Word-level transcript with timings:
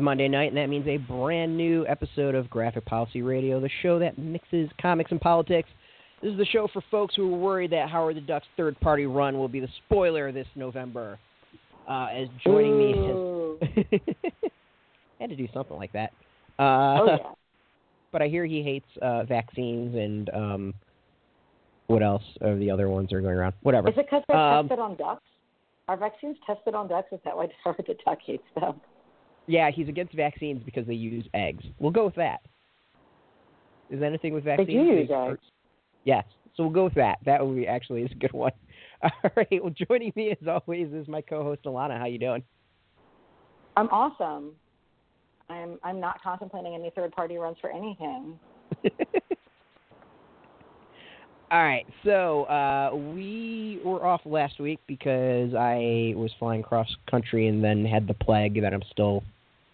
Monday 0.00 0.28
night, 0.28 0.48
and 0.48 0.56
that 0.56 0.68
means 0.68 0.86
a 0.86 0.96
brand 0.96 1.56
new 1.56 1.86
episode 1.86 2.34
of 2.34 2.48
Graphic 2.50 2.84
Policy 2.84 3.22
Radio, 3.22 3.60
the 3.60 3.70
show 3.82 3.98
that 3.98 4.18
mixes 4.18 4.68
comics 4.80 5.10
and 5.10 5.20
politics. 5.20 5.68
This 6.22 6.32
is 6.32 6.38
the 6.38 6.44
show 6.46 6.68
for 6.72 6.82
folks 6.90 7.14
who 7.14 7.32
are 7.32 7.38
worried 7.38 7.70
that 7.72 7.88
Howard 7.88 8.16
the 8.16 8.20
Duck's 8.20 8.46
third 8.56 8.78
party 8.80 9.06
run 9.06 9.38
will 9.38 9.48
be 9.48 9.60
the 9.60 9.68
spoiler 9.86 10.32
this 10.32 10.46
November. 10.54 11.18
Uh, 11.88 12.06
as 12.12 12.28
joining 12.44 12.72
Ooh. 12.72 13.58
me 13.60 13.88
is. 13.92 14.00
had 15.20 15.30
to 15.30 15.36
do 15.36 15.48
something 15.52 15.76
like 15.76 15.92
that. 15.92 16.12
Uh, 16.58 16.62
oh 16.62 17.06
yeah. 17.06 17.16
But 18.12 18.22
I 18.22 18.26
hear 18.26 18.44
he 18.44 18.60
hates 18.60 18.88
uh, 19.00 19.22
vaccines 19.22 19.94
and 19.94 20.30
um, 20.30 20.74
what 21.86 22.02
else 22.02 22.24
are 22.42 22.56
the 22.56 22.68
other 22.68 22.88
ones 22.88 23.08
that 23.10 23.16
are 23.16 23.20
going 23.20 23.36
around? 23.36 23.54
Whatever. 23.62 23.88
Is 23.88 23.94
it 23.96 24.06
because 24.06 24.24
they're 24.26 24.36
Um, 24.36 24.68
tested 24.68 24.82
on 24.82 24.96
ducks? 24.96 25.22
Are 25.86 25.96
vaccines 25.96 26.36
tested 26.44 26.74
on 26.74 26.88
ducks? 26.88 27.12
Is 27.12 27.20
that 27.24 27.36
why 27.36 27.46
Howard 27.64 27.84
the 27.86 27.94
Duck 28.04 28.18
hates 28.26 28.42
them? 28.56 28.80
Yeah, 29.50 29.72
he's 29.72 29.88
against 29.88 30.14
vaccines 30.14 30.62
because 30.64 30.86
they 30.86 30.94
use 30.94 31.26
eggs. 31.34 31.64
We'll 31.80 31.90
go 31.90 32.04
with 32.04 32.14
that. 32.14 32.40
Is 33.90 33.98
that 33.98 34.06
anything 34.06 34.32
with 34.32 34.44
vaccines? 34.44 34.68
They 34.68 34.74
do 34.74 35.00
use 35.00 35.10
Or- 35.10 35.32
eggs. 35.32 35.40
Yes. 36.04 36.24
So 36.54 36.62
we'll 36.62 36.72
go 36.72 36.84
with 36.84 36.94
that. 36.94 37.18
That 37.24 37.44
would 37.44 37.56
be 37.56 37.66
actually 37.66 38.02
is 38.02 38.12
a 38.12 38.14
good 38.14 38.32
one. 38.32 38.52
All 39.02 39.10
right. 39.36 39.60
Well, 39.60 39.74
joining 39.88 40.12
me 40.14 40.30
as 40.30 40.46
always 40.46 40.92
is 40.92 41.08
my 41.08 41.20
co-host 41.20 41.64
Alana. 41.64 41.98
How 41.98 42.06
you 42.06 42.18
doing? 42.18 42.44
I'm 43.76 43.88
awesome. 43.88 44.52
I'm 45.48 45.80
I'm 45.82 45.98
not 45.98 46.22
contemplating 46.22 46.74
any 46.76 46.90
third 46.90 47.10
party 47.10 47.36
runs 47.36 47.56
for 47.60 47.70
anything. 47.72 48.38
All 51.50 51.64
right. 51.64 51.86
So 52.04 52.44
uh, 52.44 52.94
we 52.94 53.80
were 53.84 54.06
off 54.06 54.20
last 54.24 54.60
week 54.60 54.78
because 54.86 55.54
I 55.54 56.14
was 56.16 56.30
flying 56.38 56.62
cross 56.62 56.94
country 57.10 57.48
and 57.48 57.64
then 57.64 57.84
had 57.84 58.06
the 58.06 58.14
plague 58.14 58.62
that 58.62 58.72
I'm 58.72 58.84
still 58.92 59.24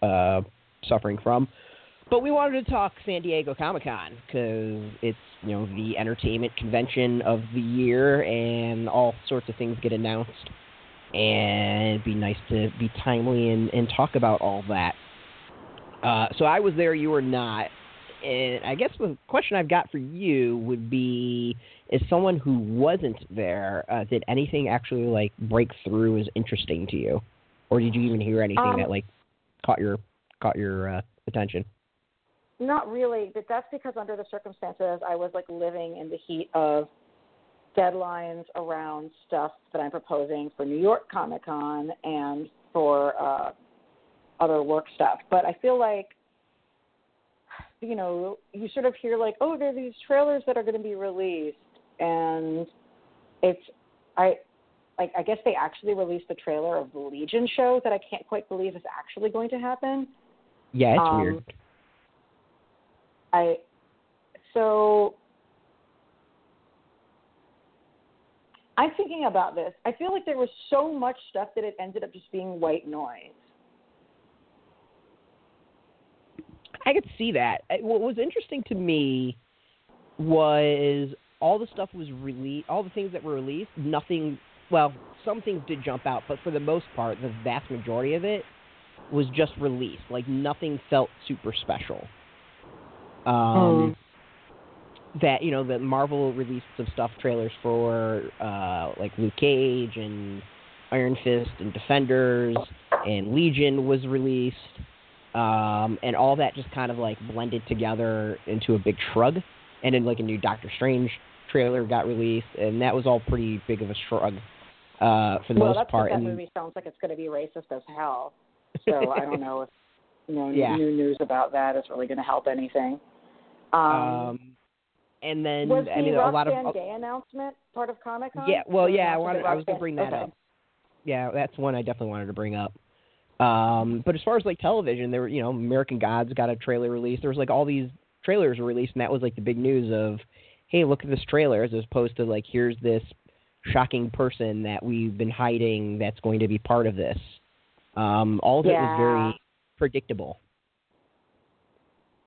uh, 0.01 0.41
suffering 0.87 1.17
from. 1.23 1.47
But 2.09 2.21
we 2.21 2.31
wanted 2.31 2.65
to 2.65 2.71
talk 2.71 2.93
San 3.05 3.21
Diego 3.21 3.53
Comic 3.53 3.83
Con 3.83 4.11
because 4.25 4.91
it's 5.01 5.17
you 5.41 5.51
know 5.51 5.65
the 5.75 5.97
entertainment 5.97 6.55
convention 6.55 7.21
of 7.23 7.41
the 7.53 7.59
year 7.59 8.23
and 8.23 8.87
all 8.87 9.13
sorts 9.27 9.49
of 9.49 9.55
things 9.55 9.77
get 9.81 9.91
announced. 9.91 10.31
And 11.13 11.89
it'd 11.89 12.05
be 12.05 12.15
nice 12.15 12.37
to 12.49 12.69
be 12.79 12.91
timely 13.03 13.49
and, 13.49 13.69
and 13.73 13.91
talk 13.95 14.15
about 14.15 14.41
all 14.41 14.63
that. 14.69 14.93
Uh, 16.03 16.27
so 16.37 16.45
I 16.45 16.59
was 16.59 16.73
there, 16.75 16.93
you 16.93 17.09
were 17.09 17.21
not. 17.21 17.67
And 18.25 18.63
I 18.65 18.75
guess 18.75 18.89
the 18.99 19.17
question 19.27 19.57
I've 19.57 19.69
got 19.69 19.91
for 19.91 19.99
you 19.99 20.57
would 20.59 20.89
be: 20.89 21.55
As 21.91 22.01
someone 22.09 22.37
who 22.37 22.57
wasn't 22.59 23.17
there, 23.35 23.85
uh, 23.89 24.05
did 24.05 24.23
anything 24.27 24.69
actually 24.69 25.05
like 25.05 25.31
break 25.37 25.69
through 25.83 26.19
as 26.19 26.27
interesting 26.35 26.87
to 26.87 26.97
you, 26.97 27.21
or 27.69 27.79
did 27.79 27.93
you 27.93 28.01
even 28.01 28.21
hear 28.21 28.41
anything 28.41 28.63
Um, 28.63 28.79
that 28.79 28.89
like 28.89 29.05
caught 29.67 29.79
your 29.79 29.97
caught 30.41 30.55
your 30.55 30.95
uh, 30.95 31.01
attention? 31.27 31.63
Not 32.59 32.91
really, 32.91 33.31
but 33.35 33.45
that's 33.47 33.67
because 33.71 33.93
under 33.97 34.15
the 34.15 34.25
circumstances, 34.31 34.99
I 35.07 35.15
was 35.15 35.29
like 35.35 35.45
living 35.49 35.97
in 35.97 36.09
the 36.09 36.17
heat 36.25 36.49
of 36.55 36.87
deadlines 37.77 38.45
around 38.55 39.11
stuff 39.27 39.51
that 39.71 39.79
I'm 39.79 39.91
proposing 39.91 40.49
for 40.57 40.65
New 40.65 40.79
York 40.79 41.11
Comic 41.11 41.45
Con 41.45 41.91
and 42.03 42.49
for 42.73 43.13
uh, 43.21 43.51
other 44.39 44.63
work 44.63 44.85
stuff. 44.95 45.19
But 45.29 45.45
I 45.45 45.55
feel 45.61 45.77
like, 45.77 46.07
you 47.81 47.95
know, 47.95 48.39
you 48.53 48.67
sort 48.73 48.85
of 48.85 48.95
hear 48.99 49.17
like, 49.17 49.35
oh, 49.41 49.55
there 49.55 49.69
are 49.69 49.75
these 49.75 49.93
trailers 50.07 50.41
that 50.47 50.57
are 50.57 50.63
going 50.63 50.77
to 50.77 50.81
be 50.81 50.95
released, 50.95 51.57
and 51.99 52.65
it's 53.43 53.61
I. 54.15 54.37
Like 54.97 55.11
I 55.17 55.23
guess 55.23 55.37
they 55.45 55.53
actually 55.53 55.93
released 55.93 56.27
the 56.27 56.35
trailer 56.35 56.77
of 56.77 56.91
the 56.91 56.99
Legion 56.99 57.47
show 57.55 57.79
that 57.83 57.93
I 57.93 57.99
can't 58.09 58.25
quite 58.27 58.47
believe 58.49 58.75
is 58.75 58.81
actually 58.97 59.29
going 59.29 59.49
to 59.49 59.59
happen. 59.59 60.07
Yeah, 60.73 60.93
it's 60.93 61.01
um, 61.01 61.21
weird. 61.21 61.43
I 63.33 63.57
so 64.53 65.15
I'm 68.77 68.91
thinking 68.95 69.25
about 69.25 69.55
this. 69.55 69.73
I 69.85 69.91
feel 69.93 70.11
like 70.11 70.25
there 70.25 70.37
was 70.37 70.49
so 70.69 70.93
much 70.93 71.17
stuff 71.29 71.49
that 71.55 71.63
it 71.63 71.75
ended 71.79 72.03
up 72.03 72.13
just 72.13 72.31
being 72.31 72.59
white 72.59 72.87
noise. 72.87 73.33
I 76.85 76.93
could 76.93 77.05
see 77.17 77.31
that. 77.33 77.63
What 77.81 78.01
was 78.01 78.17
interesting 78.17 78.63
to 78.67 78.75
me 78.75 79.35
was 80.19 81.09
all 81.39 81.59
the 81.59 81.67
stuff 81.73 81.89
was 81.93 82.09
released, 82.21 82.69
all 82.69 82.83
the 82.83 82.89
things 82.91 83.11
that 83.13 83.23
were 83.23 83.33
released. 83.33 83.71
Nothing. 83.77 84.37
Well, 84.69 84.93
some 85.23 85.41
things 85.41 85.61
did 85.67 85.83
jump 85.83 86.05
out, 86.05 86.23
but 86.27 86.39
for 86.43 86.51
the 86.51 86.59
most 86.59 86.85
part, 86.95 87.17
the 87.21 87.33
vast 87.43 87.69
majority 87.69 88.15
of 88.15 88.23
it 88.23 88.43
was 89.11 89.27
just 89.33 89.51
released. 89.59 90.03
Like 90.09 90.27
nothing 90.27 90.79
felt 90.89 91.09
super 91.27 91.53
special. 91.53 92.05
Um, 93.25 93.95
That 95.21 95.41
you 95.41 95.51
know, 95.51 95.63
that 95.65 95.79
Marvel 95.79 96.33
released 96.33 96.65
some 96.75 96.87
stuff 96.93 97.11
trailers 97.21 97.51
for 97.63 98.23
uh, 98.39 98.91
like 98.99 99.11
Luke 99.17 99.33
Cage 99.37 99.95
and 99.95 100.41
Iron 100.91 101.17
Fist 101.23 101.49
and 101.59 101.73
Defenders 101.73 102.55
and 103.05 103.33
Legion 103.33 103.87
was 103.87 104.05
released 104.05 104.55
um, 105.33 105.97
and 106.03 106.15
all 106.15 106.35
that 106.35 106.55
just 106.55 106.69
kind 106.71 106.91
of 106.91 106.97
like 106.97 107.17
blended 107.31 107.61
together 107.67 108.37
into 108.47 108.75
a 108.75 108.79
big 108.79 108.95
shrug. 109.13 109.35
And 109.83 109.93
then 109.93 110.05
like 110.05 110.19
a 110.19 110.23
new 110.23 110.37
Doctor 110.37 110.71
Strange 110.75 111.11
trailer 111.51 111.85
got 111.85 112.07
released, 112.07 112.47
and 112.57 112.81
that 112.81 112.95
was 112.95 113.05
all 113.05 113.21
pretty 113.21 113.61
big 113.67 113.81
of 113.81 113.89
a 113.89 113.95
shrug 114.09 114.33
uh, 114.99 115.39
for 115.45 115.53
the 115.53 115.59
well, 115.59 115.69
most 115.69 115.77
that's 115.77 115.91
part. 115.91 116.09
because 116.09 116.21
that 116.21 116.27
and 116.27 116.37
movie 116.37 116.49
sounds 116.53 116.73
like 116.75 116.85
it's 116.85 116.97
going 117.01 117.11
to 117.11 117.17
be 117.17 117.27
racist 117.27 117.75
as 117.75 117.81
hell. 117.95 118.33
So 118.85 119.11
I 119.11 119.21
don't 119.21 119.39
know 119.39 119.61
if 119.61 119.69
you 120.27 120.35
know 120.35 120.49
Yeah. 120.53 120.75
new 120.75 120.91
news 120.91 121.17
about 121.19 121.51
that 121.53 121.75
is 121.75 121.83
really 121.89 122.07
going 122.07 122.17
to 122.17 122.23
help 122.23 122.47
anything. 122.47 122.99
Um, 123.73 123.81
um, 123.81 124.39
and 125.23 125.45
then 125.45 125.69
was 125.69 125.87
I 125.93 126.01
mean 126.01 126.15
a 126.15 126.29
lot 126.29 126.47
of 126.47 126.73
Gay 126.73 126.93
announcement 126.95 127.55
part 127.73 127.89
of 127.89 127.99
Comic 128.03 128.33
Con? 128.33 128.45
yeah, 128.47 128.61
well 128.67 128.87
yeah, 128.87 129.13
I 129.13 129.17
wanted 129.17 129.43
I 129.43 129.55
was 129.55 129.65
going 129.65 129.75
gonna 129.75 129.79
bring 129.79 129.95
that 129.95 130.13
okay. 130.13 130.23
up. 130.23 130.33
Yeah, 131.05 131.31
that's 131.31 131.57
one 131.57 131.75
I 131.75 131.81
definitely 131.81 132.09
wanted 132.09 132.27
to 132.27 132.33
bring 132.33 132.55
up. 132.55 132.73
Um, 133.39 134.03
but 134.05 134.15
as 134.15 134.21
far 134.23 134.37
as 134.37 134.45
like 134.45 134.59
television, 134.59 135.11
there 135.11 135.21
were 135.21 135.27
you 135.27 135.41
know 135.41 135.49
American 135.49 135.99
Gods 135.99 136.33
got 136.33 136.49
a 136.49 136.55
trailer 136.55 136.91
released. 136.91 137.21
There 137.21 137.29
was 137.29 137.37
like 137.37 137.49
all 137.49 137.65
these 137.65 137.89
trailers 138.23 138.59
were 138.59 138.65
released, 138.65 138.93
and 138.93 139.01
that 139.01 139.11
was 139.11 139.21
like 139.21 139.35
the 139.35 139.41
big 139.41 139.57
news 139.57 139.91
of, 139.93 140.19
hey, 140.67 140.85
look 140.85 141.03
at 141.03 141.09
this 141.09 141.23
trailer, 141.27 141.63
as 141.63 141.71
opposed 141.73 142.15
to 142.17 142.23
like 142.23 142.45
here's 142.51 142.75
this 142.81 143.03
shocking 143.65 144.09
person 144.11 144.63
that 144.63 144.83
we've 144.83 145.17
been 145.17 145.29
hiding 145.29 145.97
that's 145.99 146.19
going 146.21 146.39
to 146.39 146.47
be 146.47 146.57
part 146.57 146.87
of 146.87 146.95
this. 146.95 147.17
Um, 147.95 148.39
all 148.43 148.59
of 148.59 148.65
it 148.65 148.73
was 148.73 148.97
very 148.97 149.39
predictable, 149.77 150.39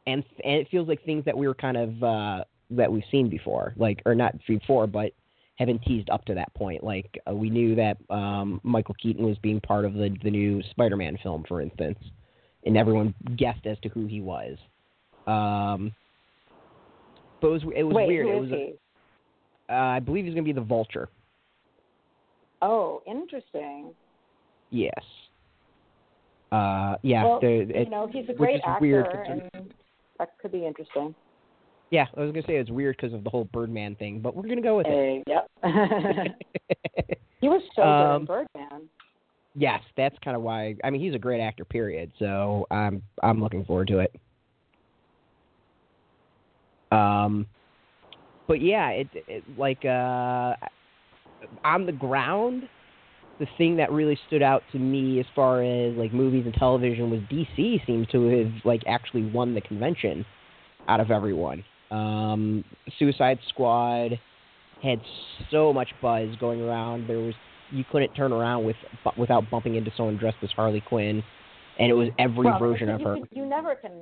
and 0.07 0.25
and 0.45 0.55
it 0.57 0.69
feels 0.71 0.89
like 0.89 1.05
things 1.05 1.25
that 1.25 1.37
we 1.37 1.47
were 1.47 1.55
kind 1.55 1.77
of 1.77 2.03
uh, 2.03 2.45
that 2.71 2.91
we've 2.91 3.05
seen 3.11 3.29
before, 3.29 3.73
like 3.77 4.03
or 4.05 4.15
not 4.15 4.35
before, 4.47 4.87
but 4.87 5.13
have 5.57 5.67
been 5.67 5.79
teased 5.81 6.11
up 6.11 6.25
to 6.25 6.35
that 6.35 6.53
point. 6.55 6.83
Like 6.83 7.19
uh, 7.29 7.35
we 7.35 7.51
knew 7.51 7.75
that 7.77 7.99
um, 8.11 8.61
Michael 8.65 8.97
Keaton 9.01 9.25
was 9.25 9.39
being 9.39 9.61
part 9.61 9.85
of 9.85 9.95
the 9.95 10.15
the 10.23 10.31
new 10.31 10.63
Spider-Man 10.71 11.19
film, 11.23 11.45
for 11.47 11.61
instance, 11.61 11.99
and 12.65 12.77
everyone 12.77 13.15
guessed 13.37 13.67
as 13.67 13.79
to 13.81 13.89
who 13.91 14.07
he 14.07 14.21
was. 14.21 14.57
Um, 15.27 15.93
but 17.41 17.49
it 17.49 17.51
was 17.51 17.63
it 17.77 17.83
was 17.85 17.95
Wait, 17.95 18.09
weird. 18.09 18.27
who 18.27 18.33
it 18.33 18.37
is 18.37 18.51
was 18.51 18.59
he? 18.59 18.75
uh, 19.69 19.75
I 19.75 20.01
believe 20.01 20.25
he's 20.25 20.35
going 20.35 20.45
to 20.45 20.49
be 20.49 20.59
the 20.59 20.67
Vulture. 20.67 21.09
Oh, 22.63 23.03
interesting. 23.07 23.93
Yes. 24.71 24.93
Uh, 26.53 26.97
yeah. 27.03 27.25
well, 27.25 27.41
the- 27.41 27.67
you 27.75 27.91
know, 27.91 28.09
he's 28.13 28.29
a 28.29 28.33
great 28.33 28.61
actor, 28.67 28.81
weird 28.81 29.07
and 29.27 29.73
that 30.19 30.31
could 30.41 30.53
be 30.53 30.67
interesting. 30.67 31.15
yeah, 31.91 32.07
I 32.17 32.21
was 32.21 32.33
going 32.33 32.43
to 32.43 32.47
say 32.49 32.57
it's 32.57 32.71
weird 32.71 32.97
because 32.97 33.13
of 33.15 33.25
the 33.25 33.31
whole 33.31 33.45
Birdman 33.53 33.95
thing, 33.97 34.21
but 34.21 34.35
we're 34.37 34.43
going 34.45 34.57
to 34.57 34.63
go 34.63 34.77
with 34.77 34.87
it. 34.89 35.25
Yep. 35.27 35.51
he 37.41 37.49
was 37.49 37.63
so 37.75 37.83
Um, 37.83 38.25
good 38.27 38.41
in 38.41 38.47
Birdman. 38.55 38.89
yes, 39.55 39.81
that's 39.97 40.17
kind 40.25 40.37
of 40.37 40.43
why. 40.43 40.77
I 40.85 40.91
mean, 40.91 41.01
he's 41.01 41.15
a 41.15 41.19
great 41.19 41.41
actor. 41.41 41.65
Period. 41.65 42.11
So 42.19 42.67
I'm 42.71 43.03
I'm 43.23 43.41
looking 43.41 43.65
forward 43.65 43.89
to 43.89 44.01
it. 44.01 44.15
Um, 46.93 47.47
but 48.49 48.61
yeah, 48.61 48.91
it, 48.91 49.09
it 49.29 49.45
like 49.57 49.85
uh, 49.85 50.55
on 51.65 51.87
the 51.87 51.93
ground, 51.93 52.69
the 53.39 53.47
thing 53.57 53.77
that 53.77 53.91
really 53.91 54.19
stood 54.27 54.43
out 54.43 54.63
to 54.73 54.79
me 54.79 55.19
as 55.19 55.27
far 55.35 55.63
as 55.63 55.95
like 55.97 56.13
movies 56.13 56.45
and 56.45 56.55
television 56.55 57.11
was 57.11 57.21
DC 57.31 57.85
seems 57.87 58.07
to 58.09 58.29
have 58.29 58.53
like 58.65 58.83
actually 58.87 59.25
won 59.31 59.55
the 59.55 59.61
convention 59.61 60.25
out 60.89 61.01
of 61.01 61.11
everyone. 61.11 61.65
Um, 61.91 62.65
Suicide 62.99 63.39
Squad 63.49 64.19
had 64.83 65.01
so 65.51 65.73
much 65.73 65.89
buzz 66.01 66.29
going 66.39 66.61
around. 66.61 67.09
There 67.09 67.19
was 67.19 67.35
you 67.71 67.85
couldn't 67.91 68.15
turn 68.15 68.33
around 68.33 68.65
with 68.65 68.77
without 69.17 69.51
bumping 69.51 69.77
into 69.77 69.91
someone 69.97 70.17
dressed 70.17 70.39
as 70.43 70.51
Harley 70.51 70.83
Quinn, 70.87 71.23
and 71.79 71.91
it 71.91 71.95
was 71.95 72.09
every 72.19 72.45
well, 72.45 72.59
version 72.59 72.89
you, 72.89 72.95
of 72.95 73.01
her. 73.03 73.17
You, 73.17 73.27
you 73.33 73.47
never 73.47 73.75
can. 73.75 73.93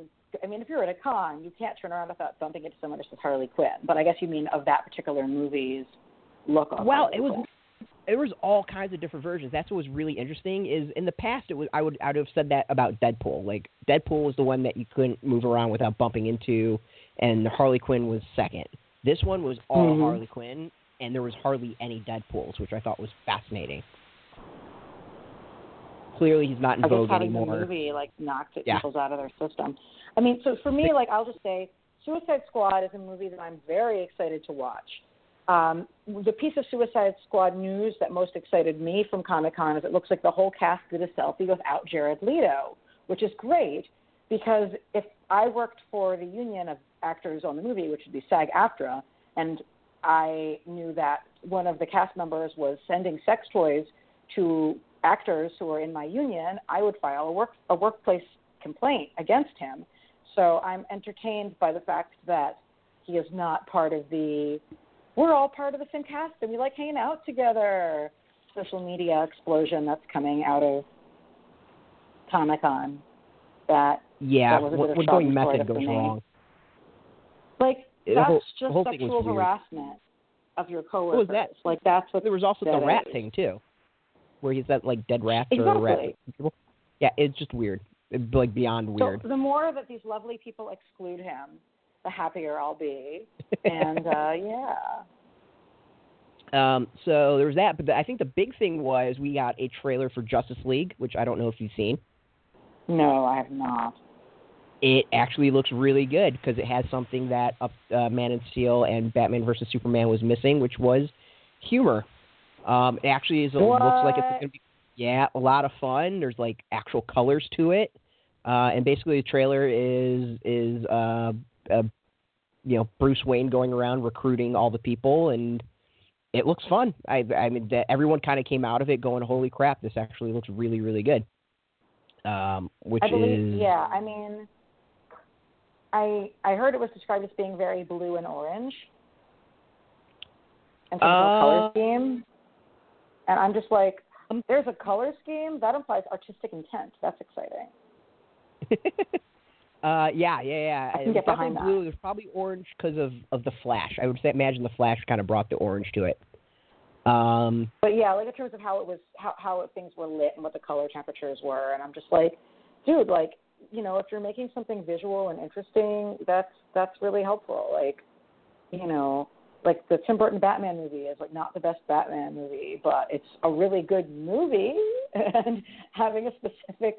I 0.43 0.47
mean, 0.47 0.61
if 0.61 0.69
you're 0.69 0.83
at 0.83 0.89
a 0.89 0.95
con, 0.95 1.43
you 1.43 1.53
can't 1.59 1.77
turn 1.81 1.93
around 1.93 2.09
without 2.09 2.39
bumping 2.39 2.65
into 2.65 2.77
someone 2.81 2.99
dressed 2.99 3.13
as 3.13 3.19
Harley 3.23 3.47
Quinn. 3.47 3.71
But 3.85 3.97
I 3.97 4.05
guess 4.05 4.17
you 4.21 4.29
mean 4.29 4.47
of 4.49 4.65
that 4.67 4.85
particular 4.85 5.27
movie's 5.27 5.87
look. 6.49 6.69
Of 6.73 6.85
Well, 6.85 7.11
it 7.13 7.21
was 7.21 7.45
there 8.07 8.19
was 8.19 8.33
all 8.43 8.65
kinds 8.65 8.95
of 8.95 9.01
different 9.01 9.23
versions. 9.23 9.53
That's 9.53 9.71
what 9.71 9.77
was 9.77 9.89
really 9.91 10.15
interesting. 10.15 10.65
Is 10.67 10.91
in 10.97 11.05
the 11.05 11.13
past, 11.13 11.47
it 11.51 11.55
was 11.55 11.69
I 11.73 11.83
would 11.83 11.99
I 12.01 12.09
would 12.09 12.17
have 12.17 12.27
said 12.35 12.49
that 12.49 12.65
about 12.71 12.99
Deadpool. 13.01 13.45
Like 13.45 13.69
Deadpool 13.87 14.25
was 14.25 14.35
the 14.37 14.43
one 14.43 14.63
that 14.63 14.77
you 14.77 14.87
couldn't 14.95 15.23
move 15.23 15.45
around 15.45 15.71
without 15.71 15.97
bumping 15.99 16.27
into, 16.27 16.81
and 17.21 17.47
Harley 17.47 17.79
Quinn 17.79 18.09
was 18.09 18.23
second. 18.35 18.65
This 19.05 19.23
one 19.23 19.43
was 19.43 19.59
all 19.69 19.95
Mhm. 19.95 20.01
Harley 20.01 20.27
Quinn, 20.27 20.71
and 21.01 21.15
there 21.15 21.23
was 21.23 21.35
hardly 21.35 21.77
any 21.81 22.01
Deadpools, 22.01 22.59
which 22.59 22.73
I 22.73 22.81
thought 22.81 22.99
was 22.99 23.11
fascinating. 23.27 23.83
Clearly, 26.17 26.47
he's 26.49 26.59
not 26.59 26.79
in 26.79 26.85
I 26.85 26.89
vogue 26.89 27.11
having 27.11 27.33
the 27.33 27.45
movie 27.45 27.93
like 27.93 28.11
knocked 28.19 28.57
it 28.57 28.65
Yeah. 28.67 28.77
people's 28.77 28.97
out 28.97 29.13
of 29.13 29.19
their 29.19 29.31
system. 29.39 29.77
I 30.17 30.21
mean, 30.21 30.41
so 30.43 30.57
for 30.57 30.73
me, 30.73 30.93
like 30.93 31.09
I'll 31.11 31.25
just 31.25 31.43
say, 31.43 31.71
Suicide 32.05 32.43
Squad 32.49 32.85
is 32.85 32.91
a 32.95 32.99
movie 32.99 33.29
that 33.29 33.39
I'm 33.39 33.61
very 33.67 34.03
excited 34.03 34.43
to 34.45 34.53
watch. 34.53 35.03
Um, 35.49 35.89
the 36.07 36.33
piece 36.33 36.53
of 36.59 36.65
Suicide 36.71 37.15
Squad 37.27 37.57
news 37.57 37.95
that 38.01 38.13
most 38.13 38.33
excited 38.37 38.81
me 38.81 39.07
from 39.09 39.23
Comic 39.23 39.57
Con 39.57 39.77
is 39.77 39.85
it 39.85 39.93
looks 39.93 40.11
like 40.11 40.23
the 40.23 40.31
whole 40.31 40.51
cast 40.51 40.83
did 40.91 41.03
a 41.03 41.09
selfie 41.09 41.49
without 41.49 41.87
Jared 41.87 42.19
Leto, 42.21 42.77
which 43.07 43.23
is 43.23 43.31
great 43.39 43.87
because 44.29 44.69
if 44.93 45.05
I 45.31 45.49
worked 45.49 45.81
for 45.91 46.19
the 46.19 46.25
union 46.27 46.69
of 46.69 46.77
actors 47.03 47.45
on 47.45 47.57
the 47.57 47.63
movie, 47.63 47.89
which 47.89 48.03
would 48.05 48.13
be 48.13 48.25
SAG-AFTRA, 48.29 49.03
and 49.37 49.63
I 50.05 50.59
knew 50.67 50.93
that 50.95 51.21
one 51.43 51.67
of 51.67 51.79
the 51.79 51.87
cast 51.87 52.15
members 52.15 52.53
was 52.57 52.77
sending 52.87 53.19
sex 53.25 53.47
toys 53.51 53.87
to 54.35 54.77
actors 55.03 55.51
who 55.59 55.71
are 55.71 55.81
in 55.81 55.93
my 55.93 56.05
union, 56.05 56.59
I 56.69 56.83
would 56.83 56.97
file 57.01 57.25
a 57.25 57.33
work 57.33 57.53
a 57.71 57.75
workplace 57.75 58.23
complaint 58.63 59.11
against 59.19 59.57
him. 59.59 59.87
So 60.35 60.59
I'm 60.59 60.85
entertained 60.91 61.59
by 61.59 61.73
the 61.73 61.81
fact 61.81 62.15
that 62.27 62.59
he 63.05 63.15
is 63.15 63.27
not 63.33 63.67
part 63.67 63.93
of 63.93 64.05
the 64.11 64.61
we're 65.19 65.33
all 65.35 65.49
part 65.49 65.75
of 65.75 65.81
the 65.81 65.87
same 65.91 66.05
cast 66.05 66.35
and 66.43 66.51
we 66.51 66.57
like 66.57 66.75
hanging 66.75 66.97
out 66.97 67.27
together 67.27 68.11
social 68.55 68.85
media 68.85 69.25
explosion 69.25 69.85
that's 69.85 70.01
coming 70.13 70.45
out 70.47 70.63
of 70.63 70.85
Comic 72.31 72.61
Con. 72.61 73.03
That 73.67 74.01
Yeah, 74.21 74.53
That 74.61 74.63
was 74.63 74.73
a 74.73 74.77
bit 74.77 74.91
of 74.91 74.97
when 74.97 75.07
going 75.07 75.35
method 75.35 75.67
goes 75.67 75.77
wrong. 75.87 76.23
like 77.61 77.79
that's 78.07 78.27
whole- 78.27 78.43
just 78.59 78.73
whole 78.73 78.85
thing 78.85 79.01
was 79.01 79.11
sexual 79.11 79.23
harassment 79.23 79.99
of 80.57 80.71
your 80.71 80.83
What 80.83 80.91
coworkers. 80.91 81.19
was 81.19 81.29
that? 81.29 81.51
Like 81.65 81.79
that's 81.85 82.11
what 82.13 82.23
There 82.23 82.33
was 82.33 82.45
also 82.45 82.65
the 82.65 82.79
rat 82.87 83.07
is. 83.09 83.13
thing 83.13 83.31
too, 83.33 83.61
where 84.41 84.53
he's 84.53 84.67
that 84.69 84.85
like 84.85 85.05
dead 85.09 85.25
rats 85.25 85.49
or 85.53 85.61
Exactly. 85.61 86.17
rat. 86.41 86.53
Yeah, 87.01 87.11
it's 87.17 87.37
just 87.39 87.53
weird, 87.53 87.81
It- 88.11 88.35
like 88.35 88.55
beyond 88.55 88.89
weird. 88.89 89.21
So 89.23 89.29
the 89.29 89.37
more 89.37 89.71
that 89.73 89.87
these 89.89 90.05
lovely 90.05 90.39
people 90.39 90.71
exclude 90.71 91.21
him, 91.21 91.61
the 92.05 92.11
happier 92.11 92.59
I'll 92.59 92.75
be. 92.75 93.27
And 93.65 94.07
uh 94.07 94.33
yeah. 94.37 94.75
Um, 96.53 96.87
so 97.05 97.37
there 97.37 97.47
was 97.47 97.57
that, 97.57 97.77
but 97.77 97.87
the, 97.87 97.95
I 97.95 98.03
think 98.03 98.19
the 98.19 98.25
big 98.25 98.57
thing 98.59 98.83
was 98.83 99.17
we 99.19 99.35
got 99.35 99.55
a 99.61 99.71
trailer 99.83 100.09
for 100.09 100.23
Justice 100.23 100.57
League, 100.65 100.95
which 100.99 101.15
I 101.17 101.25
don't 101.25 101.39
know 101.39 101.49
if 101.49 101.57
you've 101.59 101.73
seen. 101.77 101.99
No, 102.89 103.25
I 103.25 103.37
have 103.37 103.51
not. 103.51 103.95
It 104.81 105.05
actually 105.13 105.51
looks 105.51 105.71
really 105.73 106.07
good 106.07 106.39
because 106.41 106.59
it 106.59 106.65
has 106.65 106.85
something 106.91 107.29
that 107.29 107.57
uh, 107.61 108.09
Man 108.09 108.33
of 108.33 108.41
Steel 108.53 108.85
and 108.85 109.13
Batman 109.13 109.45
versus 109.45 109.67
Superman 109.71 110.09
was 110.09 110.23
missing, 110.23 110.61
which 110.61 110.79
was 110.79 111.09
humor. 111.61 112.05
Um, 112.67 112.99
it 113.03 113.09
actually 113.09 113.45
is, 113.45 113.53
it 113.55 113.59
looks 113.59 113.81
like 113.81 114.15
it's 114.17 114.27
going 114.31 114.41
to 114.43 114.49
be 114.49 114.61
yeah 114.97 115.27
a 115.35 115.39
lot 115.39 115.65
of 115.65 115.71
fun. 115.81 116.21
There's 116.21 116.39
like 116.39 116.59
actual 116.73 117.03
colors 117.03 117.47
to 117.57 117.73
it, 117.73 117.93
uh, 118.45 118.71
and 118.75 118.85
basically 118.85 119.21
the 119.21 119.29
trailer 119.29 119.69
is 119.69 120.39
is 120.45 120.85
uh, 120.87 121.33
uh, 121.71 121.83
you 122.65 122.77
know 122.77 122.89
Bruce 122.99 123.25
Wayne 123.25 123.49
going 123.49 123.73
around 123.73 124.03
recruiting 124.03 124.55
all 124.57 124.71
the 124.71 124.79
people 124.79 125.31
and 125.31 125.63
it 126.33 126.47
looks 126.47 126.65
fun. 126.69 126.95
I 127.09 127.25
I 127.37 127.49
mean 127.49 127.69
that 127.71 127.87
everyone 127.89 128.21
kind 128.21 128.39
of 128.39 128.45
came 128.45 128.65
out 128.65 128.83
of 128.83 128.91
it 128.91 129.01
going, 129.01 129.23
"Holy 129.23 129.51
crap, 129.51 129.81
this 129.81 129.97
actually 129.97 130.33
looks 130.33 130.49
really 130.49 130.81
really 130.81 131.03
good." 131.03 131.25
Um, 132.25 132.71
which 132.85 133.03
I 133.03 133.09
believe 133.09 133.55
is 133.55 133.61
yeah, 133.61 133.89
I 133.91 134.01
mean 134.01 134.47
I 135.93 136.31
I 136.45 136.55
heard 136.55 136.75
it 136.75 136.81
was 136.81 136.91
described 136.95 137.25
as 137.25 137.31
being 137.37 137.57
very 137.57 137.85
blue 137.85 138.17
and 138.17 138.27
orange. 138.27 138.75
And 140.91 141.01
some 141.01 141.09
Uh, 141.09 141.41
color 141.41 141.71
scheme. 141.71 142.25
And 143.29 143.39
I'm 143.39 143.53
just 143.53 143.71
like, 143.71 144.03
Um, 144.31 144.43
there's 144.49 144.67
a 144.67 144.73
color 144.73 145.15
scheme 145.23 145.59
that 145.61 145.75
implies 145.75 146.03
artistic 146.13 146.53
intent. 146.53 146.95
That's 147.01 147.21
exciting. 147.21 147.69
uh, 149.83 150.09
yeah, 150.15 150.41
yeah, 150.41 150.43
yeah. 150.43 150.91
I 150.95 150.99
can 150.99 151.11
It 151.11 151.15
get 151.15 151.27
was 151.27 151.35
behind 151.35 151.55
definitely 151.55 151.73
blue. 151.75 151.85
There's 151.85 152.01
probably 152.01 152.29
orange 152.35 152.67
because 152.77 152.99
of 152.99 153.13
of 153.33 153.45
the 153.45 153.53
Flash. 153.63 153.97
I 154.03 154.07
would 154.07 154.19
say 154.23 154.31
imagine 154.31 154.63
the 154.63 154.71
Flash 154.71 154.99
kind 155.07 155.21
of 155.21 155.27
brought 155.27 155.49
the 155.51 155.57
orange 155.57 155.91
to 155.95 156.05
it. 156.05 156.21
Um, 157.07 157.71
But 157.81 157.97
yeah, 157.97 158.13
like 158.13 158.27
in 158.27 158.33
terms 158.35 158.53
of 158.55 158.61
how 158.61 158.81
it 158.81 158.87
was, 158.87 158.99
how 159.17 159.35
how 159.39 159.69
things 159.75 159.93
were 159.97 160.07
lit 160.07 160.33
and 160.35 160.43
what 160.43 160.53
the 160.53 160.59
color 160.59 160.89
temperatures 160.93 161.39
were, 161.43 161.73
and 161.75 161.83
I'm 161.83 161.95
just 161.95 162.07
like, 162.11 162.33
dude, 162.87 163.09
like 163.09 163.31
you 163.71 163.83
know, 163.83 163.99
if 163.99 164.07
you're 164.11 164.21
making 164.21 164.51
something 164.55 164.85
visual 164.85 165.29
and 165.29 165.39
interesting, 165.39 166.19
that's 166.27 166.53
that's 166.75 166.93
really 167.01 167.23
helpful. 167.23 167.71
Like, 167.73 168.03
you 168.71 168.87
know, 168.87 169.29
like 169.65 169.89
the 169.89 169.99
Tim 170.07 170.19
Burton 170.19 170.39
Batman 170.39 170.77
movie 170.77 171.03
is 171.03 171.17
like 171.21 171.33
not 171.33 171.55
the 171.55 171.61
best 171.61 171.81
Batman 171.87 172.35
movie, 172.35 172.81
but 172.83 173.07
it's 173.11 173.25
a 173.43 173.51
really 173.51 173.83
good 173.83 174.11
movie, 174.11 174.75
and 175.15 175.63
having 175.93 176.27
a 176.27 176.31
specific 176.37 176.99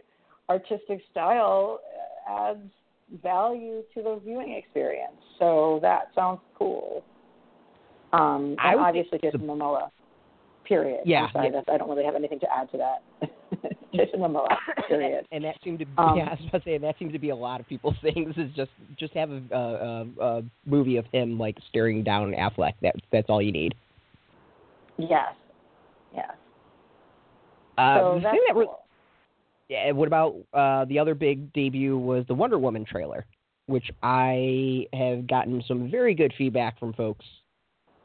artistic 0.49 1.01
style 1.11 1.79
adds 2.29 2.69
value 3.23 3.83
to 3.93 4.03
the 4.03 4.19
viewing 4.23 4.53
experience. 4.53 5.13
So 5.39 5.79
that 5.81 6.09
sounds 6.13 6.39
cool. 6.57 7.03
Um, 8.13 8.55
I 8.59 8.75
obviously 8.75 9.19
think 9.19 9.33
Jason 9.33 9.47
Momoa. 9.47 9.89
Period. 10.65 11.01
Yeah, 11.05 11.23
I'm 11.23 11.29
sorry, 11.33 11.51
yeah. 11.51 11.61
I 11.73 11.77
don't 11.77 11.89
really 11.89 12.05
have 12.05 12.15
anything 12.15 12.39
to 12.41 12.47
add 12.53 12.71
to 12.71 12.77
that. 12.77 13.29
Jason 13.93 14.19
Momoa. 14.19 14.55
Period. 14.87 15.25
and 15.31 15.43
that 15.43 15.55
seemed 15.63 15.79
to 15.79 15.85
be, 15.85 15.91
Um, 15.97 16.17
yeah, 16.17 16.25
I 16.25 16.31
was 16.31 16.39
about 16.47 16.59
to 16.59 16.63
say 16.65 16.75
and 16.75 16.83
that 16.83 16.95
seems 16.99 17.11
to 17.13 17.19
be 17.19 17.29
a 17.29 17.35
lot 17.35 17.59
of 17.59 17.67
people's 17.67 17.95
things 18.01 18.35
is 18.37 18.51
just 18.55 18.71
just 18.97 19.13
have 19.13 19.31
a, 19.31 19.41
a, 19.51 20.07
a, 20.23 20.43
movie 20.65 20.97
of 20.97 21.05
him 21.11 21.39
like 21.39 21.57
staring 21.69 22.03
down 22.03 22.31
Affleck. 22.33 22.73
That 22.81 22.95
that's 23.11 23.29
all 23.29 23.41
you 23.41 23.51
need. 23.51 23.73
Yes. 24.97 25.33
Yes. 26.13 26.31
Uh, 27.77 27.99
so 27.99 28.15
the 28.15 28.21
that's 28.21 28.33
thing 28.33 28.41
that 28.47 28.55
re- 28.55 28.65
cool. 28.65 28.79
Yeah, 29.69 29.91
what 29.91 30.07
about 30.07 30.35
uh, 30.53 30.85
the 30.85 30.97
other 30.97 31.13
big 31.13 31.53
debut 31.53 31.97
was 31.97 32.25
the 32.27 32.33
Wonder 32.33 32.57
Woman 32.57 32.85
trailer, 32.85 33.25
which 33.67 33.89
I 34.01 34.87
have 34.93 35.27
gotten 35.27 35.63
some 35.67 35.91
very 35.91 36.15
good 36.15 36.33
feedback 36.37 36.79
from 36.79 36.93
folks 36.93 37.25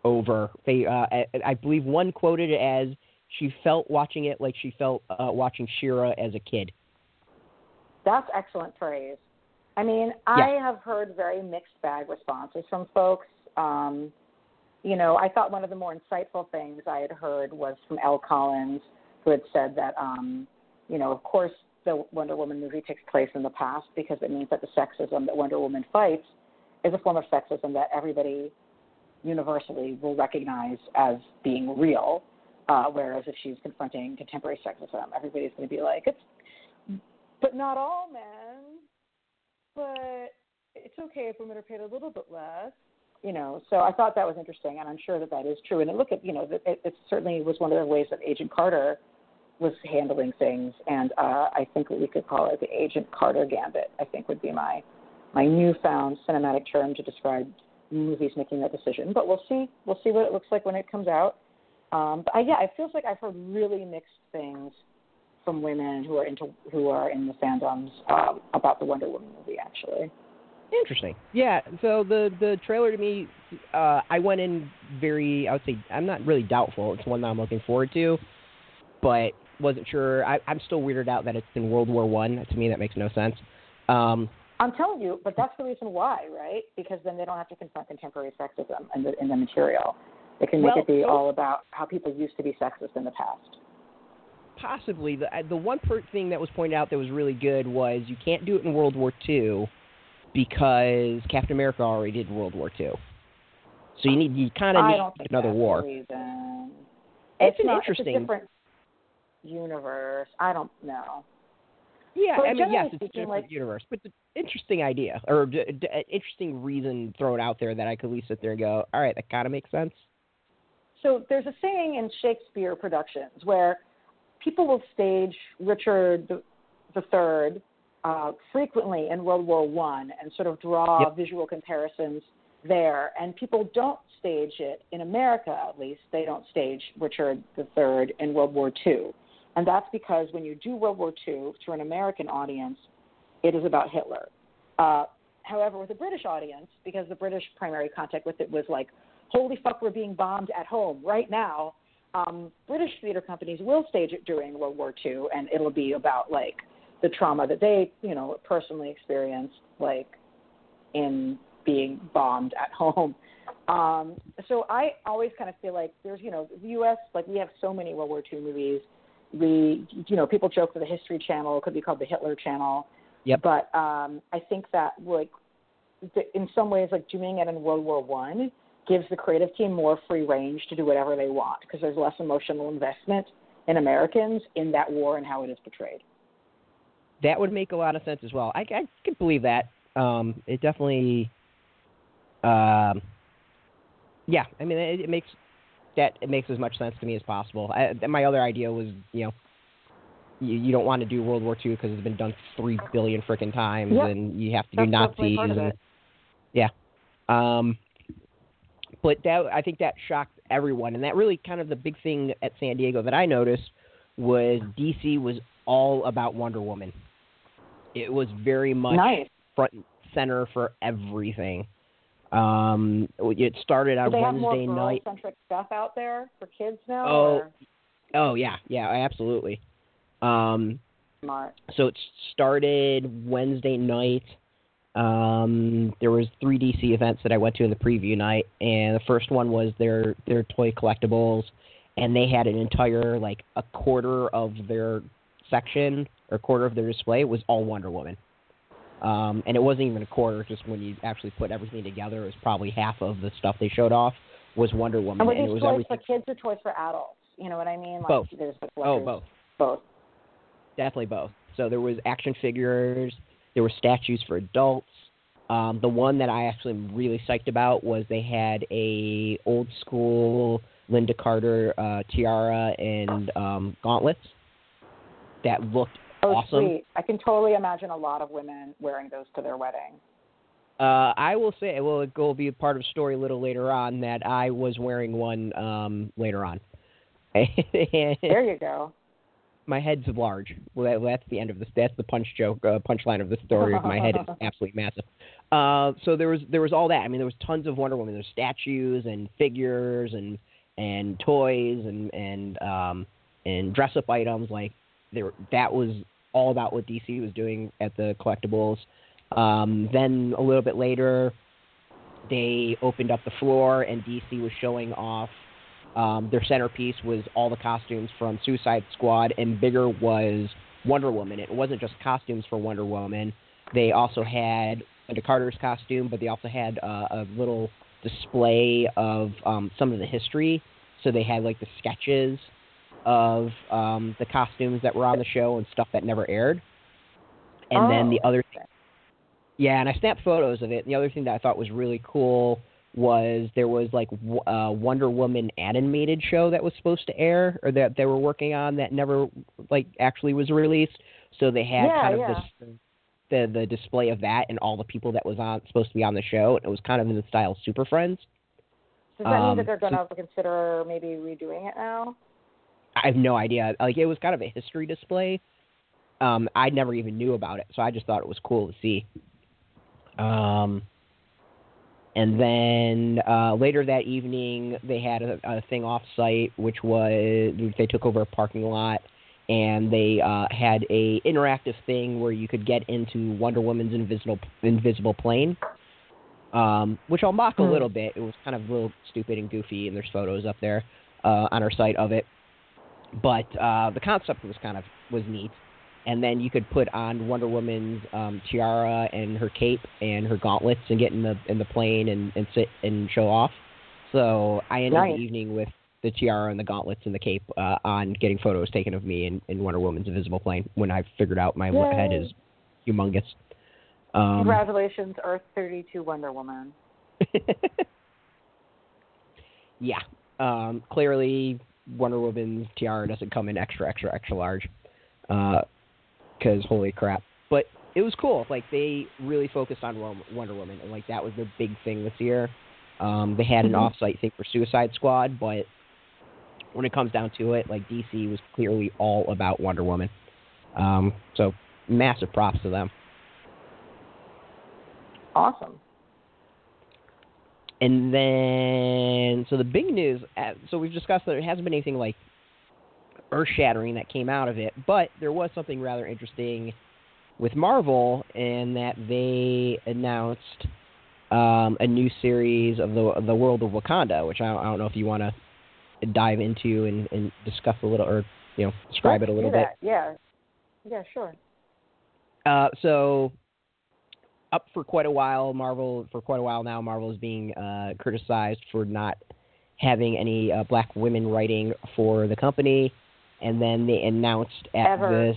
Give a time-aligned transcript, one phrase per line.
[0.04, 0.50] over.
[0.66, 2.88] They, uh, I, I believe one quoted it as
[3.38, 6.70] she felt watching it like she felt uh, watching She-Ra as a kid.
[8.04, 9.16] That's excellent praise.
[9.76, 13.26] I mean, I have heard very mixed bag responses from folks.
[13.56, 14.12] Um,
[14.82, 17.98] you know, I thought one of the more insightful things I had heard was from
[18.04, 18.82] Elle Collins,
[19.24, 20.46] who had said that, um,
[20.88, 21.52] you know, of course,
[21.84, 25.26] the Wonder Woman movie takes place in the past because it means that the sexism
[25.26, 26.26] that Wonder Woman fights
[26.84, 28.50] is a form of sexism that everybody
[29.22, 32.22] universally will recognize as being real.
[32.68, 37.00] Uh, whereas if she's confronting contemporary sexism, everybody's going to be like, it's,
[37.42, 38.78] but not all men.
[39.74, 40.32] But
[40.74, 42.72] it's okay if women are paid a little bit less.
[43.22, 45.80] You know, so I thought that was interesting, and I'm sure that that is true.
[45.80, 48.50] And look at, you know, it, it certainly was one of the ways that Agent
[48.50, 48.98] Carter
[49.60, 53.90] was handling things, and uh, I think we could call it the Agent Carter Gambit.
[54.00, 54.82] I think would be my
[55.34, 57.50] my newfound cinematic term to describe
[57.90, 59.12] movies making that decision.
[59.12, 59.68] But we'll see.
[59.86, 61.36] We'll see what it looks like when it comes out.
[61.92, 64.72] Um, but I, yeah, it feels like I've heard really mixed things
[65.44, 69.28] from women who are into who are in the fandoms um, about the Wonder Woman
[69.38, 69.58] movie.
[69.58, 70.10] Actually,
[70.72, 71.14] Interesting.
[71.32, 71.60] Yeah.
[71.80, 73.28] So the the trailer to me,
[73.72, 74.70] uh, I went in
[75.00, 75.48] very.
[75.48, 76.94] I would say I'm not really doubtful.
[76.94, 78.18] It's one that I'm looking forward to,
[79.02, 79.30] but
[79.60, 80.24] wasn't sure.
[80.24, 82.44] I, I'm still weirded out that it's in World War One.
[82.48, 83.34] To me, that makes no sense.
[83.88, 84.28] Um,
[84.60, 86.62] I'm telling you, but that's the reason why, right?
[86.76, 89.96] Because then they don't have to confront contemporary sexism in the in the material.
[90.40, 92.96] It can make Well, it be so- all about how people used to be sexist
[92.96, 93.58] in the past.
[94.60, 97.66] Possibly the uh, the one per- thing that was pointed out that was really good
[97.66, 99.68] was you can't do it in World War II
[100.32, 102.90] because Captain America already did World War II.
[104.02, 105.82] So you need you kind of I need don't think another that's war.
[105.84, 106.70] Reason.
[107.40, 108.48] It's an not, interesting- It's a different
[109.44, 110.28] universe.
[110.40, 111.24] I don't know.
[112.16, 115.20] Yeah, But I mean, yes, it's a different like- universe, but it's an interesting idea
[115.26, 118.52] or d- d- interesting reason thrown out there that I could at least sit there
[118.52, 119.92] and go, all right, that kind of makes sense.
[121.02, 123.78] So there's a saying in Shakespeare productions where
[124.38, 126.40] people will stage Richard the,
[126.94, 127.60] the Third
[128.04, 131.16] uh, frequently in World War One and sort of draw Yep.
[131.16, 132.22] visual comparisons
[132.66, 133.10] there.
[133.20, 138.12] And people don't stage it in America, at least they don't stage Richard the Third
[138.20, 139.12] in World War Two,
[139.56, 142.78] and that's because when you do World War II to an American audience,
[143.42, 144.28] it is about Hitler.
[144.78, 145.04] Uh,
[145.42, 148.88] however, with a British audience, because the British primary contact with it was like,
[149.28, 151.74] holy fuck, we're being bombed at home right now.
[152.14, 156.30] Um, British theater companies will stage it during World War II, and it'll be about
[156.30, 156.56] like
[157.02, 160.06] the trauma that they, you know, personally experienced, like
[160.94, 163.14] in being bombed at home.
[163.66, 166.98] Um, so I always kind of feel like there's, you know, the U.S.
[167.14, 168.80] like we have so many World War II movies.
[169.38, 172.86] We, you know, people joke that the History Channel could be called the Hitler Channel.
[173.24, 173.40] Yep.
[173.42, 175.30] But um, I think that like
[176.34, 178.50] in some ways, like doing it in World War One
[178.86, 182.12] gives the creative team more free range to do whatever they want because there's less
[182.20, 183.26] emotional investment
[183.66, 186.02] in Americans in that war and how it is portrayed.
[187.22, 188.52] That would make a lot of sense as well.
[188.54, 189.70] I, I can believe that.
[189.96, 191.30] Um, it definitely,
[192.42, 193.00] um,
[194.26, 194.44] yeah.
[194.60, 195.28] I mean, it, it makes
[195.96, 197.70] that it makes as much sense to me as possible.
[197.72, 199.32] I, my other idea was, you know,
[200.40, 203.22] you, you don't want to do World War II because it's been done three billion
[203.22, 204.08] freaking times, Yep.
[204.10, 205.72] and you have to do That's definitely Nazis and
[206.52, 206.68] yeah.
[207.28, 207.78] Um,
[209.02, 212.32] but that I think that shocked everyone, and that really kind of the big thing
[212.42, 213.70] at San Diego that I noticed
[214.16, 215.36] was DC was
[215.66, 216.92] all about Wonder Woman.
[217.94, 219.28] It was very much Nice.
[219.56, 221.66] front and center for everything.
[222.34, 225.04] Um, it started on they have more Wednesday night.
[225.04, 227.06] girl-centric stuff out there for kids now?
[227.06, 227.34] Oh.
[227.36, 227.50] or
[228.14, 229.60] Oh yeah, yeah, absolutely.
[230.22, 230.78] Um,
[231.22, 231.54] smart.
[231.76, 231.98] so it
[232.32, 234.22] started Wednesday night.
[234.94, 238.94] Um, there was three DC events that I went to in the preview night, and
[238.94, 241.42] the first one was their their toy collectibles,
[241.96, 245.02] and they had an entire like a quarter of their
[245.50, 248.16] section or quarter of their display was all Wonder Woman.
[249.04, 250.44] Um, and it wasn't even a quarter.
[250.48, 253.68] Just when you actually put everything together, it was probably half of the stuff they
[253.68, 254.14] showed off
[254.56, 255.98] was Wonder Woman, And were and it these was toys everything.
[255.98, 257.16] for kids or toys for adults?
[257.36, 257.98] You know what I mean?
[257.98, 258.28] Like Both.
[258.36, 259.22] There's the Oh, both.
[259.58, 259.80] Both.
[260.76, 261.30] definitely both.
[261.56, 263.12] So there was action figures,
[263.54, 264.86] there were statues for adults.
[265.50, 269.68] Um, the one that I actually am really psyched about was they had a old
[269.80, 274.20] school Lynda Carter uh, tiara and um, gauntlets
[275.44, 276.64] that looked Oh, awesome.
[276.66, 276.84] sweet.
[276.96, 280.00] I can totally imagine a lot of women wearing those to their wedding.
[280.80, 283.40] Uh, I will say, well, it will be a part of the story a little
[283.40, 286.60] later on that I was wearing one um, later on.
[287.72, 288.92] There you go.
[289.66, 290.54] my head's large.
[290.74, 291.68] Well, that, that's the end of this.
[291.74, 293.74] That's the punch joke, uh, punchline of the story.
[293.80, 295.04] my head is absolutely massive.
[295.50, 297.00] Uh, so there was there was all that.
[297.00, 298.14] I mean, there was tons of Wonder Woman.
[298.14, 300.38] There's statues and figures and
[300.78, 303.06] and toys and and um,
[303.46, 304.50] and dress up items.
[304.50, 304.72] Like
[305.12, 305.90] there, that was
[306.34, 308.76] all about what DC was doing at the collectibles.
[309.32, 311.32] Um, then a little bit later,
[312.28, 315.30] they opened up the floor and DC was showing off
[315.96, 320.48] um, their centerpiece was all the costumes from Suicide Squad, and bigger was
[320.84, 321.38] Wonder Woman.
[321.38, 323.32] It wasn't just costumes for Wonder Woman.
[323.72, 327.70] They also had Lynda Carter's costume, but they also had uh, a little
[328.02, 330.62] display of um, some of the history.
[331.02, 332.38] So they had like the sketches
[333.04, 336.62] of um, the costumes that were on the show and stuff that never aired.
[337.70, 338.62] And then the Oh, other thing,
[339.58, 340.86] yeah, and I snapped photos of it.
[340.86, 342.60] The other thing that I thought was really cool
[342.96, 347.58] was there was like w- uh, Wonder Woman animated show that was supposed to air
[347.62, 349.26] or that they were working on that never
[349.70, 350.98] like actually was released.
[351.40, 352.40] So they had Yeah, kind of yeah.
[352.60, 352.78] this
[353.30, 356.04] the the display of that and all the people that was on supposed to be
[356.04, 356.56] on the show.
[356.56, 358.18] And it was kind of in the style of Super Friends.
[359.18, 362.16] Does that mean Um, that they're going to consider maybe redoing it now?
[362.96, 363.74] I have no idea.
[363.80, 365.40] Like it was kind of a history display.
[366.20, 368.74] Um, I never even knew about it, so I just thought it was cool to
[368.80, 369.04] see.
[370.18, 370.82] Um,
[372.16, 377.10] and then uh, later that evening, they had a, a thing off site, which was
[377.76, 379.00] they took over a parking lot,
[379.48, 384.38] and they uh, had a interactive thing where you could get into Wonder Woman's invisible
[384.62, 385.56] invisible plane.
[386.52, 387.70] um, which I'll mock a Hmm.
[387.72, 388.12] little bit.
[388.14, 390.84] It was kind of a little stupid and goofy, and there's photos up there
[391.24, 392.24] uh, on our site of it.
[393.22, 395.50] But uh, the concept was kind of was neat.
[396.06, 400.36] And then you could put on Wonder Woman's um, tiara and her cape and her
[400.36, 403.50] gauntlets and get in the in the plane and, and sit and show off.
[404.12, 405.16] So I ended Nice.
[405.16, 405.68] the evening with
[406.02, 409.26] the tiara and the gauntlets and the cape uh, on getting photos taken of me
[409.26, 411.96] in, in Wonder Woman's invisible plane when I figured out my Yay.
[411.96, 412.30] head is
[412.86, 413.24] humongous.
[414.12, 416.72] Um, Congratulations, Earth 32 Wonder Woman.
[419.80, 420.00] yeah.
[420.38, 421.58] Um, clearly,
[421.96, 424.68] Wonder Woman's tiara doesn't come in extra, extra, extra large.
[425.28, 427.22] Because holy crap!
[427.50, 428.46] But it was cool.
[428.50, 432.18] Like they really focused on Wonder Woman, and like that was their big thing this
[432.18, 432.48] year.
[433.00, 433.78] Um, they had an Mhm.
[433.78, 435.66] off-site thing for Suicide Squad, but
[436.72, 440.08] when it comes down to it, like DC was clearly all about Wonder Woman.
[440.76, 441.54] Um, so
[441.88, 442.90] massive props to them.
[445.34, 445.80] Awesome.
[447.80, 450.22] And then, so the big news.
[450.70, 452.16] So we've discussed that there hasn't been anything like
[453.32, 456.72] earth-shattering that came out of it, but there was something rather interesting
[457.38, 460.66] with Marvel, and that they announced
[461.30, 464.78] um, a new series of the the World of Wakanda, which I don't, I don't
[464.78, 468.24] know if you want to dive into and, and discuss a little, or
[468.56, 469.66] you know, describe Let's it a little bit.
[469.80, 470.14] Yeah.
[470.88, 471.34] Yeah, sure.
[472.46, 473.32] Uh, so
[474.54, 477.94] up for quite a while, Marvel for quite a while now, Marvel is being uh,
[477.98, 479.18] criticized for not
[479.78, 482.92] having any uh, black women writing for the company,
[483.42, 485.32] and then they announced at Ever.
[485.32, 485.36] this,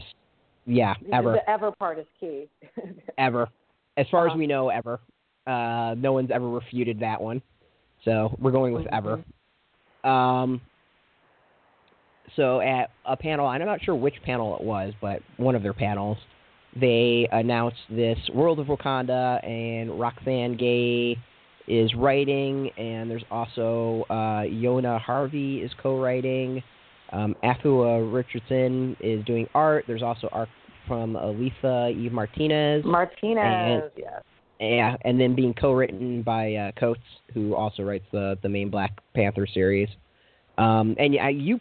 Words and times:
yeah, 0.68 0.94
ever, 1.12 1.34
The 1.34 1.50
ever 1.50 1.72
part 1.72 1.98
is 1.98 2.06
key. 2.20 2.48
ever, 3.18 3.50
as 3.98 4.06
far 4.12 4.28
as 4.28 4.32
Uh-huh. 4.32 4.38
we 4.38 4.48
know, 4.48 4.70
ever. 4.70 5.00
Uh, 5.48 5.96
no 5.98 6.14
one's 6.14 6.30
ever 6.30 6.48
refuted 6.50 7.00
that 7.00 7.20
one, 7.20 7.42
so 8.06 8.36
we're 8.40 8.52
going 8.52 8.74
with 8.74 8.86
ever. 8.94 9.24
Um, 10.04 10.62
so 12.36 12.60
at 12.60 12.92
a 13.06 13.16
panel, 13.18 13.48
I'm 13.48 13.66
not 13.66 13.82
sure 13.82 13.96
which 13.96 14.16
panel 14.24 14.56
it 14.58 14.64
was, 14.64 14.94
but 15.02 15.22
one 15.38 15.56
of 15.56 15.64
their 15.64 15.74
panels, 15.74 16.18
they 16.80 17.28
announced 17.32 17.78
this 17.90 18.18
World 18.34 18.60
of 18.60 18.68
Wakanda, 18.68 19.44
and 19.48 20.00
Roxane 20.00 20.58
Gay 20.58 21.18
is 21.68 21.94
writing, 21.96 22.70
and 22.78 23.10
there's 23.10 23.26
also 23.30 24.06
uh, 24.10 24.44
Yona 24.44 25.00
Harvey 25.02 25.58
is 25.58 25.72
co-writing. 25.82 26.64
Um, 27.12 27.36
Afua 27.44 28.14
Richardson 28.14 28.96
is 29.00 29.24
doing 29.26 29.48
art. 29.54 29.86
There's 29.88 30.04
also 30.04 30.30
art 30.32 30.50
from 30.88 31.16
Alitha 31.16 31.90
Eve 31.90 32.12
Martinez. 32.14 32.84
Martinez, 32.86 33.84
And- 33.84 33.92
yes. 33.98 34.24
Yeah, 34.60 34.96
and 35.02 35.20
then 35.20 35.36
being 35.36 35.54
co-written 35.54 36.24
by 36.24 36.56
uh, 36.56 36.72
Coates, 36.80 37.00
who 37.32 37.54
also 37.54 37.84
writes 37.84 38.06
the 38.12 38.40
the 38.42 38.50
main 38.50 38.72
Black 38.72 38.92
Panther 39.14 39.46
series. 39.46 39.88
Um, 40.58 40.96
and 40.98 41.14
yeah, 41.14 41.30
you 41.30 41.60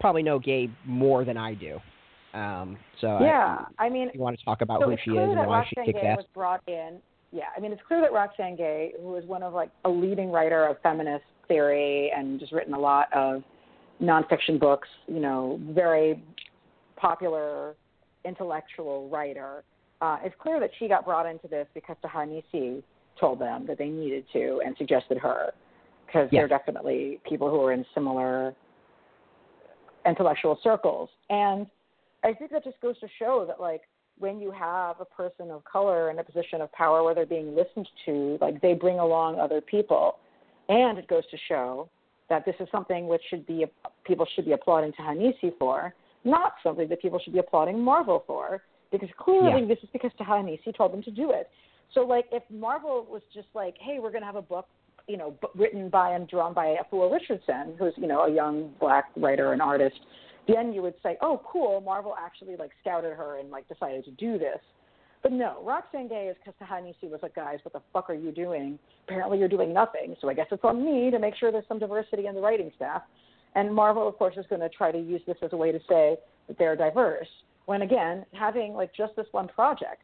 probably 0.00 0.22
know 0.22 0.38
Gabe 0.38 0.70
more 0.84 1.24
than 1.24 1.38
I 1.38 1.54
do. 1.54 1.80
Um, 2.36 2.76
so 3.00 3.18
Yeah, 3.20 3.64
I 3.78 3.88
mean, 3.88 4.10
you 4.12 4.20
want 4.20 4.38
to 4.38 4.44
talk 4.44 4.60
about 4.60 4.82
so 4.82 4.90
who 4.90 4.96
she 5.02 5.10
is 5.12 5.30
and 5.30 5.38
why 5.46 5.60
Roxane 5.60 5.86
she 5.86 5.92
kicks 5.92 6.02
Gay 6.02 6.08
ass? 6.08 6.16
was 6.18 6.26
brought 6.34 6.62
in. 6.68 6.98
Yeah, 7.32 7.44
I 7.56 7.60
mean, 7.60 7.72
it's 7.72 7.80
clear 7.88 8.00
that 8.02 8.12
Roxane 8.12 8.56
Gay, 8.56 8.92
who 9.00 9.16
is 9.16 9.24
one 9.24 9.42
of 9.42 9.54
like 9.54 9.70
a 9.86 9.88
leading 9.88 10.30
writer 10.30 10.66
of 10.66 10.76
feminist 10.82 11.24
theory 11.48 12.12
and 12.14 12.38
just 12.38 12.52
written 12.52 12.74
a 12.74 12.78
lot 12.78 13.10
of 13.14 13.42
nonfiction 14.02 14.60
books, 14.60 14.88
you 15.06 15.18
know, 15.18 15.58
very 15.70 16.22
popular 16.96 17.74
intellectual 18.26 19.08
writer. 19.08 19.64
Uh, 20.02 20.18
it's 20.22 20.34
clear 20.38 20.60
that 20.60 20.70
she 20.78 20.88
got 20.88 21.06
brought 21.06 21.24
into 21.24 21.48
this 21.48 21.66
because 21.72 21.96
Ta-Nehisi 22.02 22.82
told 23.18 23.38
them 23.38 23.66
that 23.66 23.78
they 23.78 23.88
needed 23.88 24.24
to 24.34 24.60
and 24.64 24.76
suggested 24.76 25.16
her 25.16 25.52
because 26.06 26.28
they're 26.30 26.48
definitely 26.48 27.18
people 27.26 27.48
who 27.48 27.62
are 27.62 27.72
in 27.72 27.84
similar 27.94 28.54
intellectual 30.04 30.58
circles. 30.62 31.08
And 31.30 31.66
I 32.26 32.34
think 32.34 32.50
that 32.50 32.64
just 32.64 32.80
goes 32.80 32.98
to 32.98 33.06
show 33.20 33.44
that 33.46 33.60
like 33.60 33.82
when 34.18 34.40
you 34.40 34.50
have 34.50 34.96
a 35.00 35.04
person 35.04 35.50
of 35.50 35.62
color 35.64 36.10
in 36.10 36.18
a 36.18 36.24
position 36.24 36.60
of 36.60 36.72
power 36.72 37.04
where 37.04 37.14
they're 37.14 37.26
being 37.26 37.54
listened 37.54 37.88
to, 38.06 38.38
like 38.40 38.60
they 38.60 38.74
bring 38.74 38.98
along 38.98 39.38
other 39.38 39.60
people. 39.60 40.16
And 40.68 40.98
it 40.98 41.06
goes 41.06 41.22
to 41.30 41.36
show 41.48 41.88
that 42.28 42.44
this 42.44 42.56
is 42.58 42.66
something 42.72 43.06
which 43.06 43.22
should 43.30 43.46
be 43.46 43.66
people 44.04 44.26
should 44.34 44.44
be 44.44 44.52
applauding 44.52 44.92
Ta-Nehisi 44.94 45.52
for, 45.58 45.94
not 46.24 46.54
something 46.64 46.88
that 46.88 47.00
people 47.00 47.20
should 47.22 47.32
be 47.32 47.38
applauding 47.38 47.80
Marvel 47.80 48.24
for, 48.26 48.62
because 48.90 49.08
clearly 49.18 49.60
Yeah. 49.62 49.68
this 49.68 49.78
is 49.84 49.88
because 49.92 50.10
Ta-Nehisi 50.18 50.76
told 50.76 50.92
them 50.92 51.04
to 51.04 51.12
do 51.12 51.30
it. 51.30 51.48
So 51.94 52.00
like 52.00 52.26
if 52.32 52.42
Marvel 52.50 53.06
was 53.08 53.22
just 53.32 53.48
like, 53.54 53.76
hey, 53.78 53.98
we're 54.00 54.10
going 54.10 54.22
to 54.22 54.26
have 54.26 54.34
a 54.34 54.42
book, 54.42 54.66
you 55.06 55.16
know, 55.16 55.34
written 55.54 55.88
by 55.88 56.10
and 56.16 56.26
drawn 56.26 56.52
by 56.52 56.74
Afua 56.82 57.12
Richardson, 57.12 57.74
who's 57.78 57.92
you 57.96 58.08
know 58.08 58.22
a 58.22 58.32
young 58.32 58.72
black 58.80 59.04
writer 59.16 59.52
and 59.52 59.62
artist, 59.62 60.00
then 60.46 60.72
you 60.72 60.82
would 60.82 60.94
say, 61.02 61.16
oh, 61.20 61.42
cool, 61.50 61.80
Marvel 61.80 62.14
actually 62.18 62.56
like 62.56 62.70
scouted 62.80 63.16
her 63.16 63.38
and 63.38 63.50
like 63.50 63.68
decided 63.68 64.04
to 64.04 64.10
do 64.12 64.38
this. 64.38 64.58
But 65.22 65.32
no, 65.32 65.60
Roxane 65.64 66.08
Gay 66.08 66.28
is 66.30 66.36
because 66.38 66.54
Ta-Nehisi 66.68 67.10
was 67.10 67.20
like, 67.22 67.34
guys, 67.34 67.58
what 67.64 67.72
the 67.72 67.82
fuck 67.92 68.08
are 68.10 68.14
you 68.14 68.30
doing? 68.30 68.78
Apparently 69.08 69.38
you're 69.38 69.48
doing 69.48 69.72
nothing. 69.72 70.14
So 70.20 70.28
I 70.28 70.34
guess 70.34 70.46
it's 70.52 70.62
on 70.62 70.84
me 70.84 71.10
to 71.10 71.18
make 71.18 71.34
sure 71.34 71.50
there's 71.50 71.64
some 71.66 71.80
diversity 71.80 72.26
in 72.26 72.34
the 72.34 72.40
writing 72.40 72.70
staff. 72.76 73.02
And 73.56 73.74
Marvel, 73.74 74.06
of 74.06 74.16
course, 74.18 74.36
is 74.36 74.44
going 74.48 74.60
to 74.60 74.68
try 74.68 74.92
to 74.92 74.98
use 74.98 75.22
this 75.26 75.36
as 75.42 75.52
a 75.52 75.56
way 75.56 75.72
to 75.72 75.80
say 75.88 76.16
that 76.46 76.58
they're 76.58 76.76
diverse. 76.76 77.26
When 77.64 77.82
again, 77.82 78.24
having 78.32 78.74
like 78.74 78.94
just 78.94 79.16
this 79.16 79.26
one 79.32 79.48
project 79.48 80.02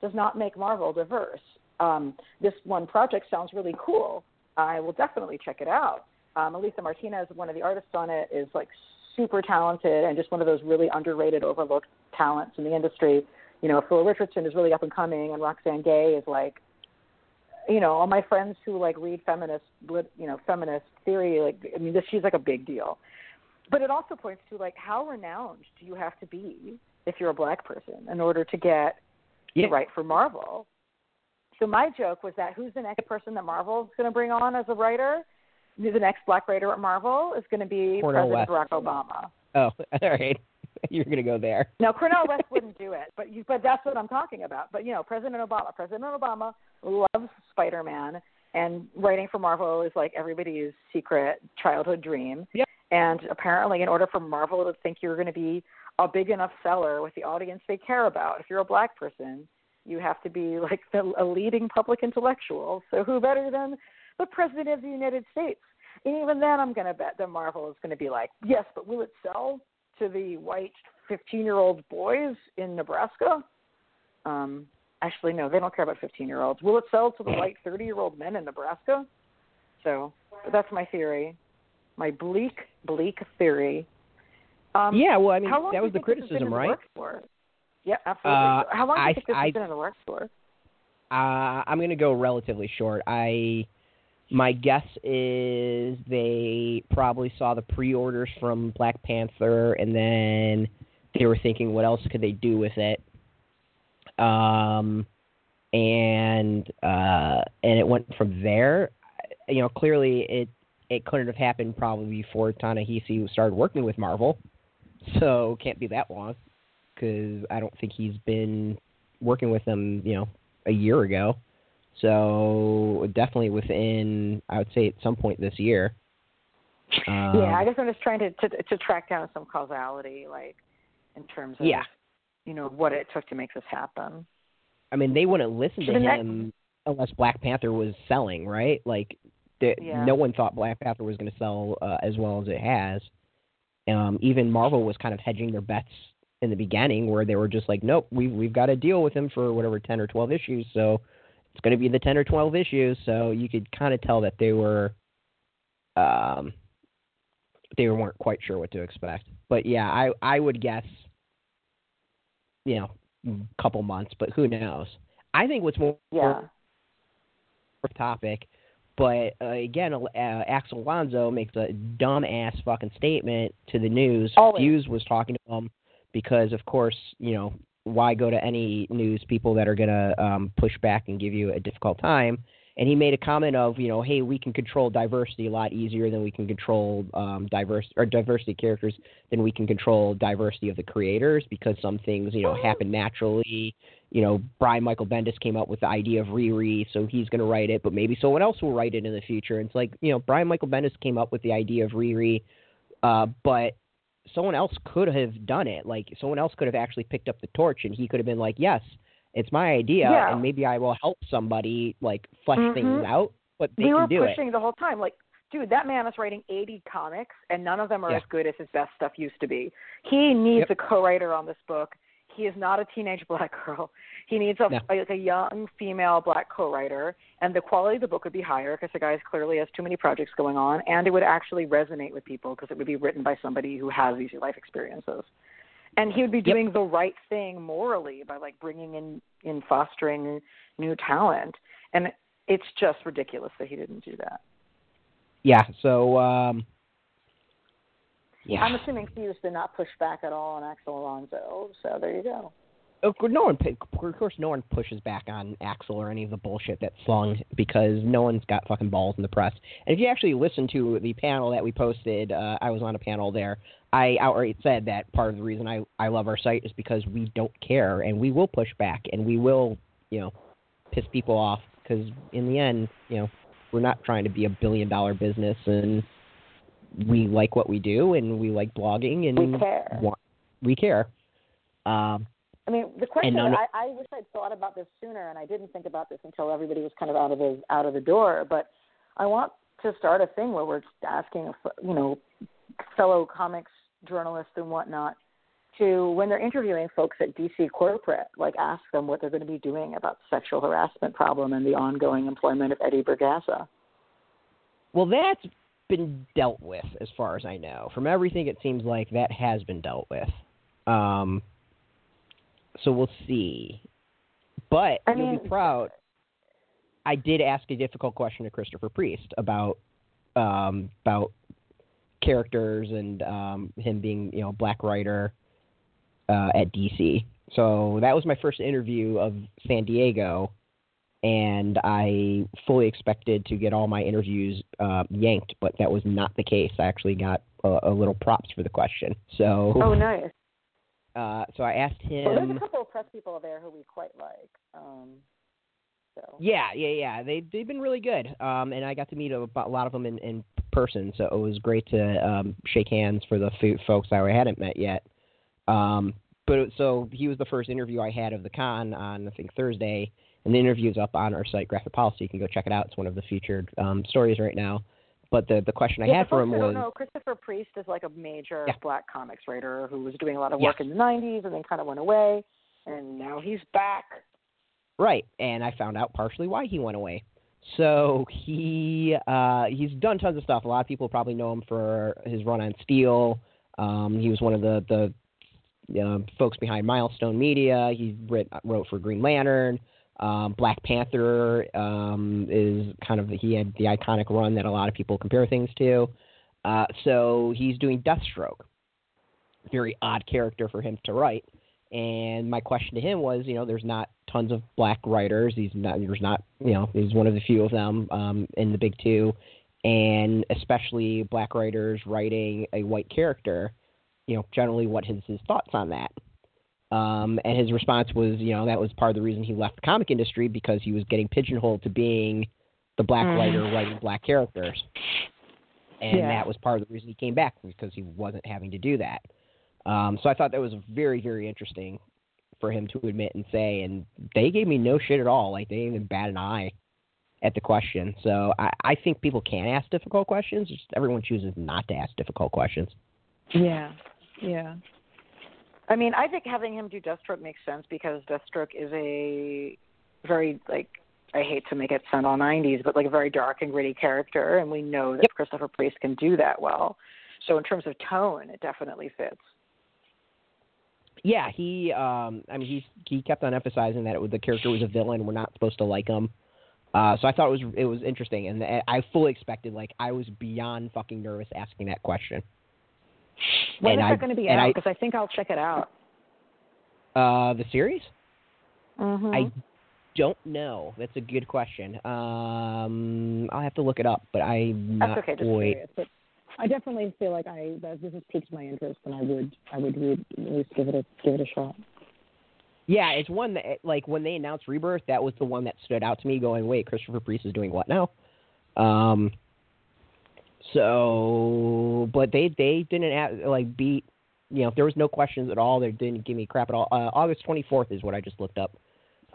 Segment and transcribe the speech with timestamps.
[0.00, 1.40] does not make Marvel diverse.
[1.78, 4.24] Um, this one project sounds really cool.
[4.56, 6.06] I will definitely check it out.
[6.34, 8.68] Um, Alitha Martinez, one of the artists on it, is like
[9.16, 13.26] super talented and just one of those really underrated, overlooked talents in the industry.
[13.62, 16.60] You know, Phil Richardson is really up and coming, and Roxane Gay is like,
[17.68, 21.78] you know, all my friends who like read feminist, you know, feminist theory, like, I
[21.78, 22.98] mean, this she's like a big deal.
[23.70, 27.30] But it also points to like how renowned do you have to be if you're
[27.30, 28.96] a black person in order to get
[29.54, 29.66] Yeah.
[29.66, 30.66] to write for Marvel.
[31.58, 34.54] So my joke was that who's the next person that Marvel's going to bring on
[34.54, 35.22] as a writer?
[35.78, 38.70] The next black writer at Marvel is going to be Cornel President West.
[38.70, 39.30] Barack Obama.
[39.54, 39.70] Oh,
[40.02, 40.36] all right.
[40.90, 41.70] You're gonna go there.
[41.80, 44.70] Now Cornel West wouldn't do it, but you, but that's what I'm talking about.
[44.72, 48.20] But you know, President Obama, President Obama loves Spider-Man,
[48.54, 52.46] and writing for Marvel is like everybody's secret childhood dream.
[52.54, 52.68] Yep.
[52.90, 55.64] And apparently, in order for Marvel to think you're going to be
[55.98, 59.48] a big enough seller with the audience they care about, if you're a black person,
[59.84, 62.82] you have to be like the, a leading public intellectual.
[62.90, 63.76] So who better than
[64.18, 65.60] the President of the United States?
[66.04, 68.64] And even then, I'm going to bet that Marvel is going to be like, yes,
[68.74, 69.60] but will it sell
[69.98, 70.72] to the white
[71.08, 73.42] 15 year old boys in Nebraska?
[74.24, 74.66] Um,
[75.02, 76.62] actually no, they don't care about 15 year olds.
[76.62, 79.04] Will it sell to the white 30 year old men in Nebraska?
[79.84, 80.12] So
[80.52, 81.36] that's my theory,
[81.96, 83.86] my bleak, bleak theory.
[84.74, 86.78] Um, yeah, well, I mean, that was the think this has been criticism, the right?
[86.94, 87.22] for?
[87.84, 88.36] Yeah, absolutely.
[88.36, 90.28] Uh, how long do you I- think this I- has been in the works for?
[91.10, 93.00] Uh, I'm going to go relatively short.
[93.06, 93.64] I
[94.30, 100.68] my guess is they probably saw the pre-orders from Black Panther, and then
[101.18, 103.02] they were thinking, what else could they do with it?
[104.18, 105.06] Um,
[105.72, 108.90] and uh, and it went from there.
[109.48, 110.48] You know, clearly it
[110.90, 114.38] it couldn't have happened probably before Ta-Nehisi started working with Marvel,
[115.20, 116.34] so can't be that long
[116.94, 118.78] because I don't think he's been
[119.20, 120.02] working with them.
[120.04, 120.28] You know,
[120.66, 121.36] a year ago.
[122.00, 125.94] So definitely within, I would say at some point this year.
[127.08, 130.56] Um, yeah, I guess I'm just trying to, to to track down some causality, like
[131.16, 131.82] in terms of Yeah.
[132.44, 134.24] you know what it took to make this happen.
[134.92, 136.52] I mean, they wouldn't listen to him
[136.86, 138.80] unless Black Panther was selling, right?
[138.84, 139.18] Like,
[139.60, 140.04] the, Yeah.
[140.04, 143.02] no one thought Black Panther was going to sell uh, as well as it has.
[143.88, 145.88] Um, even Marvel was kind of hedging their bets
[146.42, 149.12] in the beginning, where they were just like, "Nope, we've we've got to deal with
[149.12, 151.00] him for whatever ten or twelve issues." So
[151.56, 152.98] it's going to be the ten or twelve issues.
[153.06, 154.92] So you could kind of tell that they were,
[155.96, 156.52] um,
[157.78, 159.24] they weren't quite sure what to expect.
[159.48, 160.84] But yeah, I I would guess,
[162.66, 162.90] you know,
[163.26, 164.86] a couple months, but who knows?
[165.32, 166.42] I think what's more Yeah.
[167.96, 168.46] topic,
[168.98, 174.30] but uh, again, uh, Axel Alonso makes a dumb ass fucking statement to the news.
[174.36, 174.60] Always.
[174.60, 175.70] Fuse was talking to him
[176.12, 177.54] because, of course, you know
[177.86, 181.52] why go to any news people that are gonna um, push back and give you
[181.52, 182.38] a difficult time.
[182.78, 185.72] And he made a comment of, you know, hey, we can control diversity a lot
[185.72, 188.94] easier than we can control um, diverse or diversity characters
[189.30, 193.74] than we can control diversity of the creators because some things, you know, happen naturally
[194.10, 197.40] you know, Brian Michael Bendis came up with the idea of Riri, so he's going
[197.40, 199.58] to write it, but maybe someone else will write it in the future.
[199.58, 202.42] And it's like, you know, Brian Michael Bendis came up with the idea of Riri,
[203.02, 203.76] uh, but
[204.34, 205.86] someone else could have done it.
[205.86, 208.38] Like, someone else could have actually picked up the torch, and he could have been
[208.38, 208.82] like, yes,
[209.34, 210.32] it's my idea, Yeah.
[210.32, 213.04] and maybe I will help somebody, like, flesh things Mhm.
[213.04, 214.98] out, but they were pushing the whole time.
[214.98, 215.14] Like,
[215.50, 218.16] dude, that man is writing 80 comics, and none of them are Yeah.
[218.16, 219.72] as good as his best stuff used to be.
[220.04, 220.70] He needs Yep.
[220.70, 221.94] a co-writer on this book.
[222.34, 223.90] He is not a teenage black girl.
[224.26, 224.80] He needs a No.
[224.88, 228.76] like a young female black co-writer, and the quality of the book would be higher
[228.76, 232.12] because the guy clearly has too many projects going on, and it would actually resonate
[232.12, 235.22] with people because it would be written by somebody who has these life experiences.
[235.96, 240.42] And he would be doing the right thing morally by like bringing in in fostering
[240.76, 241.54] new talent.
[241.92, 242.12] And
[242.48, 244.40] it's just ridiculous that he didn't do that.
[245.42, 246.66] Yeah, so, um,
[248.44, 248.62] yeah.
[248.62, 251.70] I'm assuming he Fuse did not push back at all on Axel Alonso.
[251.82, 252.52] So there you go.
[253.06, 256.30] Of course, no one, of course, no one pushes back on Axel or any of
[256.30, 259.52] the bullshit that's slung because no one's got fucking balls in the press.
[259.86, 262.96] And if you actually listen to the panel that we posted, uh, I was on
[262.96, 263.58] a panel there.
[263.92, 267.06] I outright said that part of the reason I I love our site is because
[267.06, 269.78] we don't care and we will push back and we will,
[270.10, 270.32] you know,
[270.90, 273.30] piss people off because in the end, you know,
[273.70, 276.02] we're not trying to be a billion dollar business and
[277.06, 279.98] we like what we do and we like blogging and We care.
[280.02, 280.14] wa-
[280.62, 281.06] we care.
[281.84, 282.26] Um,
[282.66, 285.38] I mean, the question none of- I, I wish I'd thought about this sooner, and
[285.38, 287.94] I didn't think about this until everybody was kind of out of the out of
[287.94, 288.44] the door.
[288.48, 288.70] But
[289.16, 289.52] I want
[289.82, 291.52] to start a thing where we're asking,
[291.82, 292.18] you know,
[292.96, 293.70] fellow comics
[294.08, 295.16] journalists and whatnot
[295.78, 299.46] to when they're interviewing folks at DC corporate, like ask them what they're going to
[299.46, 303.68] be doing about the sexual harassment problem and the ongoing employment of Eddie Berganza.
[304.92, 305.54] Well, that's
[305.88, 307.90] been dealt with, as far as I know.
[307.94, 310.28] From everything, it seems like that has been dealt with.
[310.86, 311.42] Um,
[312.82, 313.80] so we'll see.
[314.70, 315.90] But I you'll mean- be proud.
[317.04, 319.78] I did ask a difficult question to Christopher Priest about
[320.34, 321.32] um, about
[322.22, 325.32] characters and um, him being, you know, a black writer
[326.28, 327.24] uh, at DC.
[327.52, 329.34] So that was my first interview of
[329.68, 330.50] San Diego,
[331.22, 336.32] and I fully expected to get all my interviews uh, yanked, but that was not
[336.36, 336.72] the case.
[336.78, 339.14] I actually got a, a little props for the question.
[339.38, 340.24] So, Oh, nice.
[341.16, 344.12] Uh, so I asked Well, there's a couple of press people there who we quite
[344.18, 344.50] like.
[344.74, 345.14] Um,
[346.14, 347.22] so Yeah, yeah, yeah.
[347.22, 349.92] They they've been really good, um, and I got to meet a, a lot of
[349.92, 351.12] them in, in person.
[351.16, 354.76] So it was great to um, shake hands for the f- folks I hadn't met
[354.76, 355.06] yet.
[355.68, 356.14] Um,
[356.46, 359.54] but so he was the first interview I had of the con on I think
[359.54, 360.12] Thursday,
[360.44, 362.18] and the interview is up on our site Graphic Policy.
[362.20, 362.86] You can go check it out.
[362.86, 364.82] It's one of the featured um, stories right now.
[365.30, 368.08] But the the question I had for him was know, Christopher Priest is like a
[368.10, 368.74] major Yeah.
[368.82, 370.68] black comics writer who was doing a lot of Yes.
[370.68, 372.44] work in the '90s and then kind of went away,
[372.86, 374.04] and now he's back.
[374.98, 377.24] Right, and I found out partially why he went away.
[377.76, 380.64] So he uh, he's done tons of stuff.
[380.64, 383.38] A lot of people probably know him for his run on Steel.
[383.78, 387.92] Um, he was one of the the uh, folks behind Milestone Media.
[387.96, 389.78] He writ, wrote for Green Lantern.
[390.20, 394.88] Um, Black Panther um, is kind of he had the iconic run that a lot
[394.88, 396.08] of people compare things to.
[396.64, 398.60] Uh, so he's doing Deathstroke.
[399.70, 401.44] Very odd character for him to write.
[401.92, 405.52] And my question to him was, you know, there's not tons of black writers.
[405.54, 406.00] He's not.
[406.00, 406.42] There's not.
[406.64, 409.32] You know, he's one of the few of them um, in the big two,
[409.84, 413.72] and especially black writers writing a white character.
[414.26, 416.10] You know, generally, what his his thoughts on that.
[416.92, 419.76] Um, and his response was, you know, that was part of the reason he left
[419.76, 422.46] the comic industry because he was getting pigeonholed to being
[422.96, 423.36] the black mm.
[423.36, 424.82] writer writing black characters.
[426.00, 426.28] And yeah.
[426.28, 428.98] that was part of the reason he came back because he wasn't having to do
[428.98, 429.22] that.
[429.84, 431.98] Um, so I thought that was very, very interesting
[432.60, 433.82] for him to admit and say.
[433.82, 435.52] And they gave me no shit at all.
[435.52, 436.70] Like they didn't even bat an eye
[437.42, 438.14] at the question.
[438.22, 440.68] So I, I think people can ask difficult questions.
[440.68, 442.88] Just everyone chooses not to ask difficult questions.
[443.54, 443.92] Yeah,
[444.42, 444.74] yeah.
[445.88, 449.78] I mean, I think having him do Deathstroke makes sense because Deathstroke is a
[450.26, 450.88] very like
[451.34, 453.94] I hate to make it sound all 90s, but like a very dark and gritty
[453.94, 455.30] character, and we know that yep.
[455.34, 456.96] Christopher Priest can do that well.
[457.46, 459.36] So in terms of tone, it definitely fits
[461.26, 461.92] yeah, he.
[461.92, 464.86] Um, I mean, he he kept on emphasizing that it was, the character was a
[464.86, 465.26] villain.
[465.26, 466.30] We're not supposed to like him.
[466.94, 469.74] Uh, so I thought it was it was interesting, and I fully expected.
[469.74, 472.42] Like I was beyond fucking nervous asking that question.
[473.80, 474.68] When and is that going to be out?
[474.68, 475.90] Because I, I, think I'll check it out.
[477.14, 478.02] Uh, the series?
[478.98, 479.34] Mm-hmm.
[479.34, 479.52] I
[480.16, 480.94] don't know.
[480.98, 482.00] That's a good question.
[482.04, 485.72] Um, I'll have to look it up, but I'm That's not okay, just quite.
[485.72, 486.06] Curious, but
[486.58, 489.96] I definitely feel like I this has piqued my interest, and I would I would
[489.96, 491.76] read, at least give it a give it a shot.
[492.86, 496.02] Yeah, it's one that like when they announced Rebirth, that was the one that stood
[496.02, 496.38] out to me.
[496.38, 498.10] Going, wait, Christopher Priest is doing what now?
[498.76, 499.32] Um.
[500.72, 504.04] So, but they they didn't have, like beat.
[504.50, 505.80] You know, there was no questions at all.
[505.80, 506.86] They didn't give me crap at all.
[506.92, 508.76] Uh, August 24th is what I just looked up.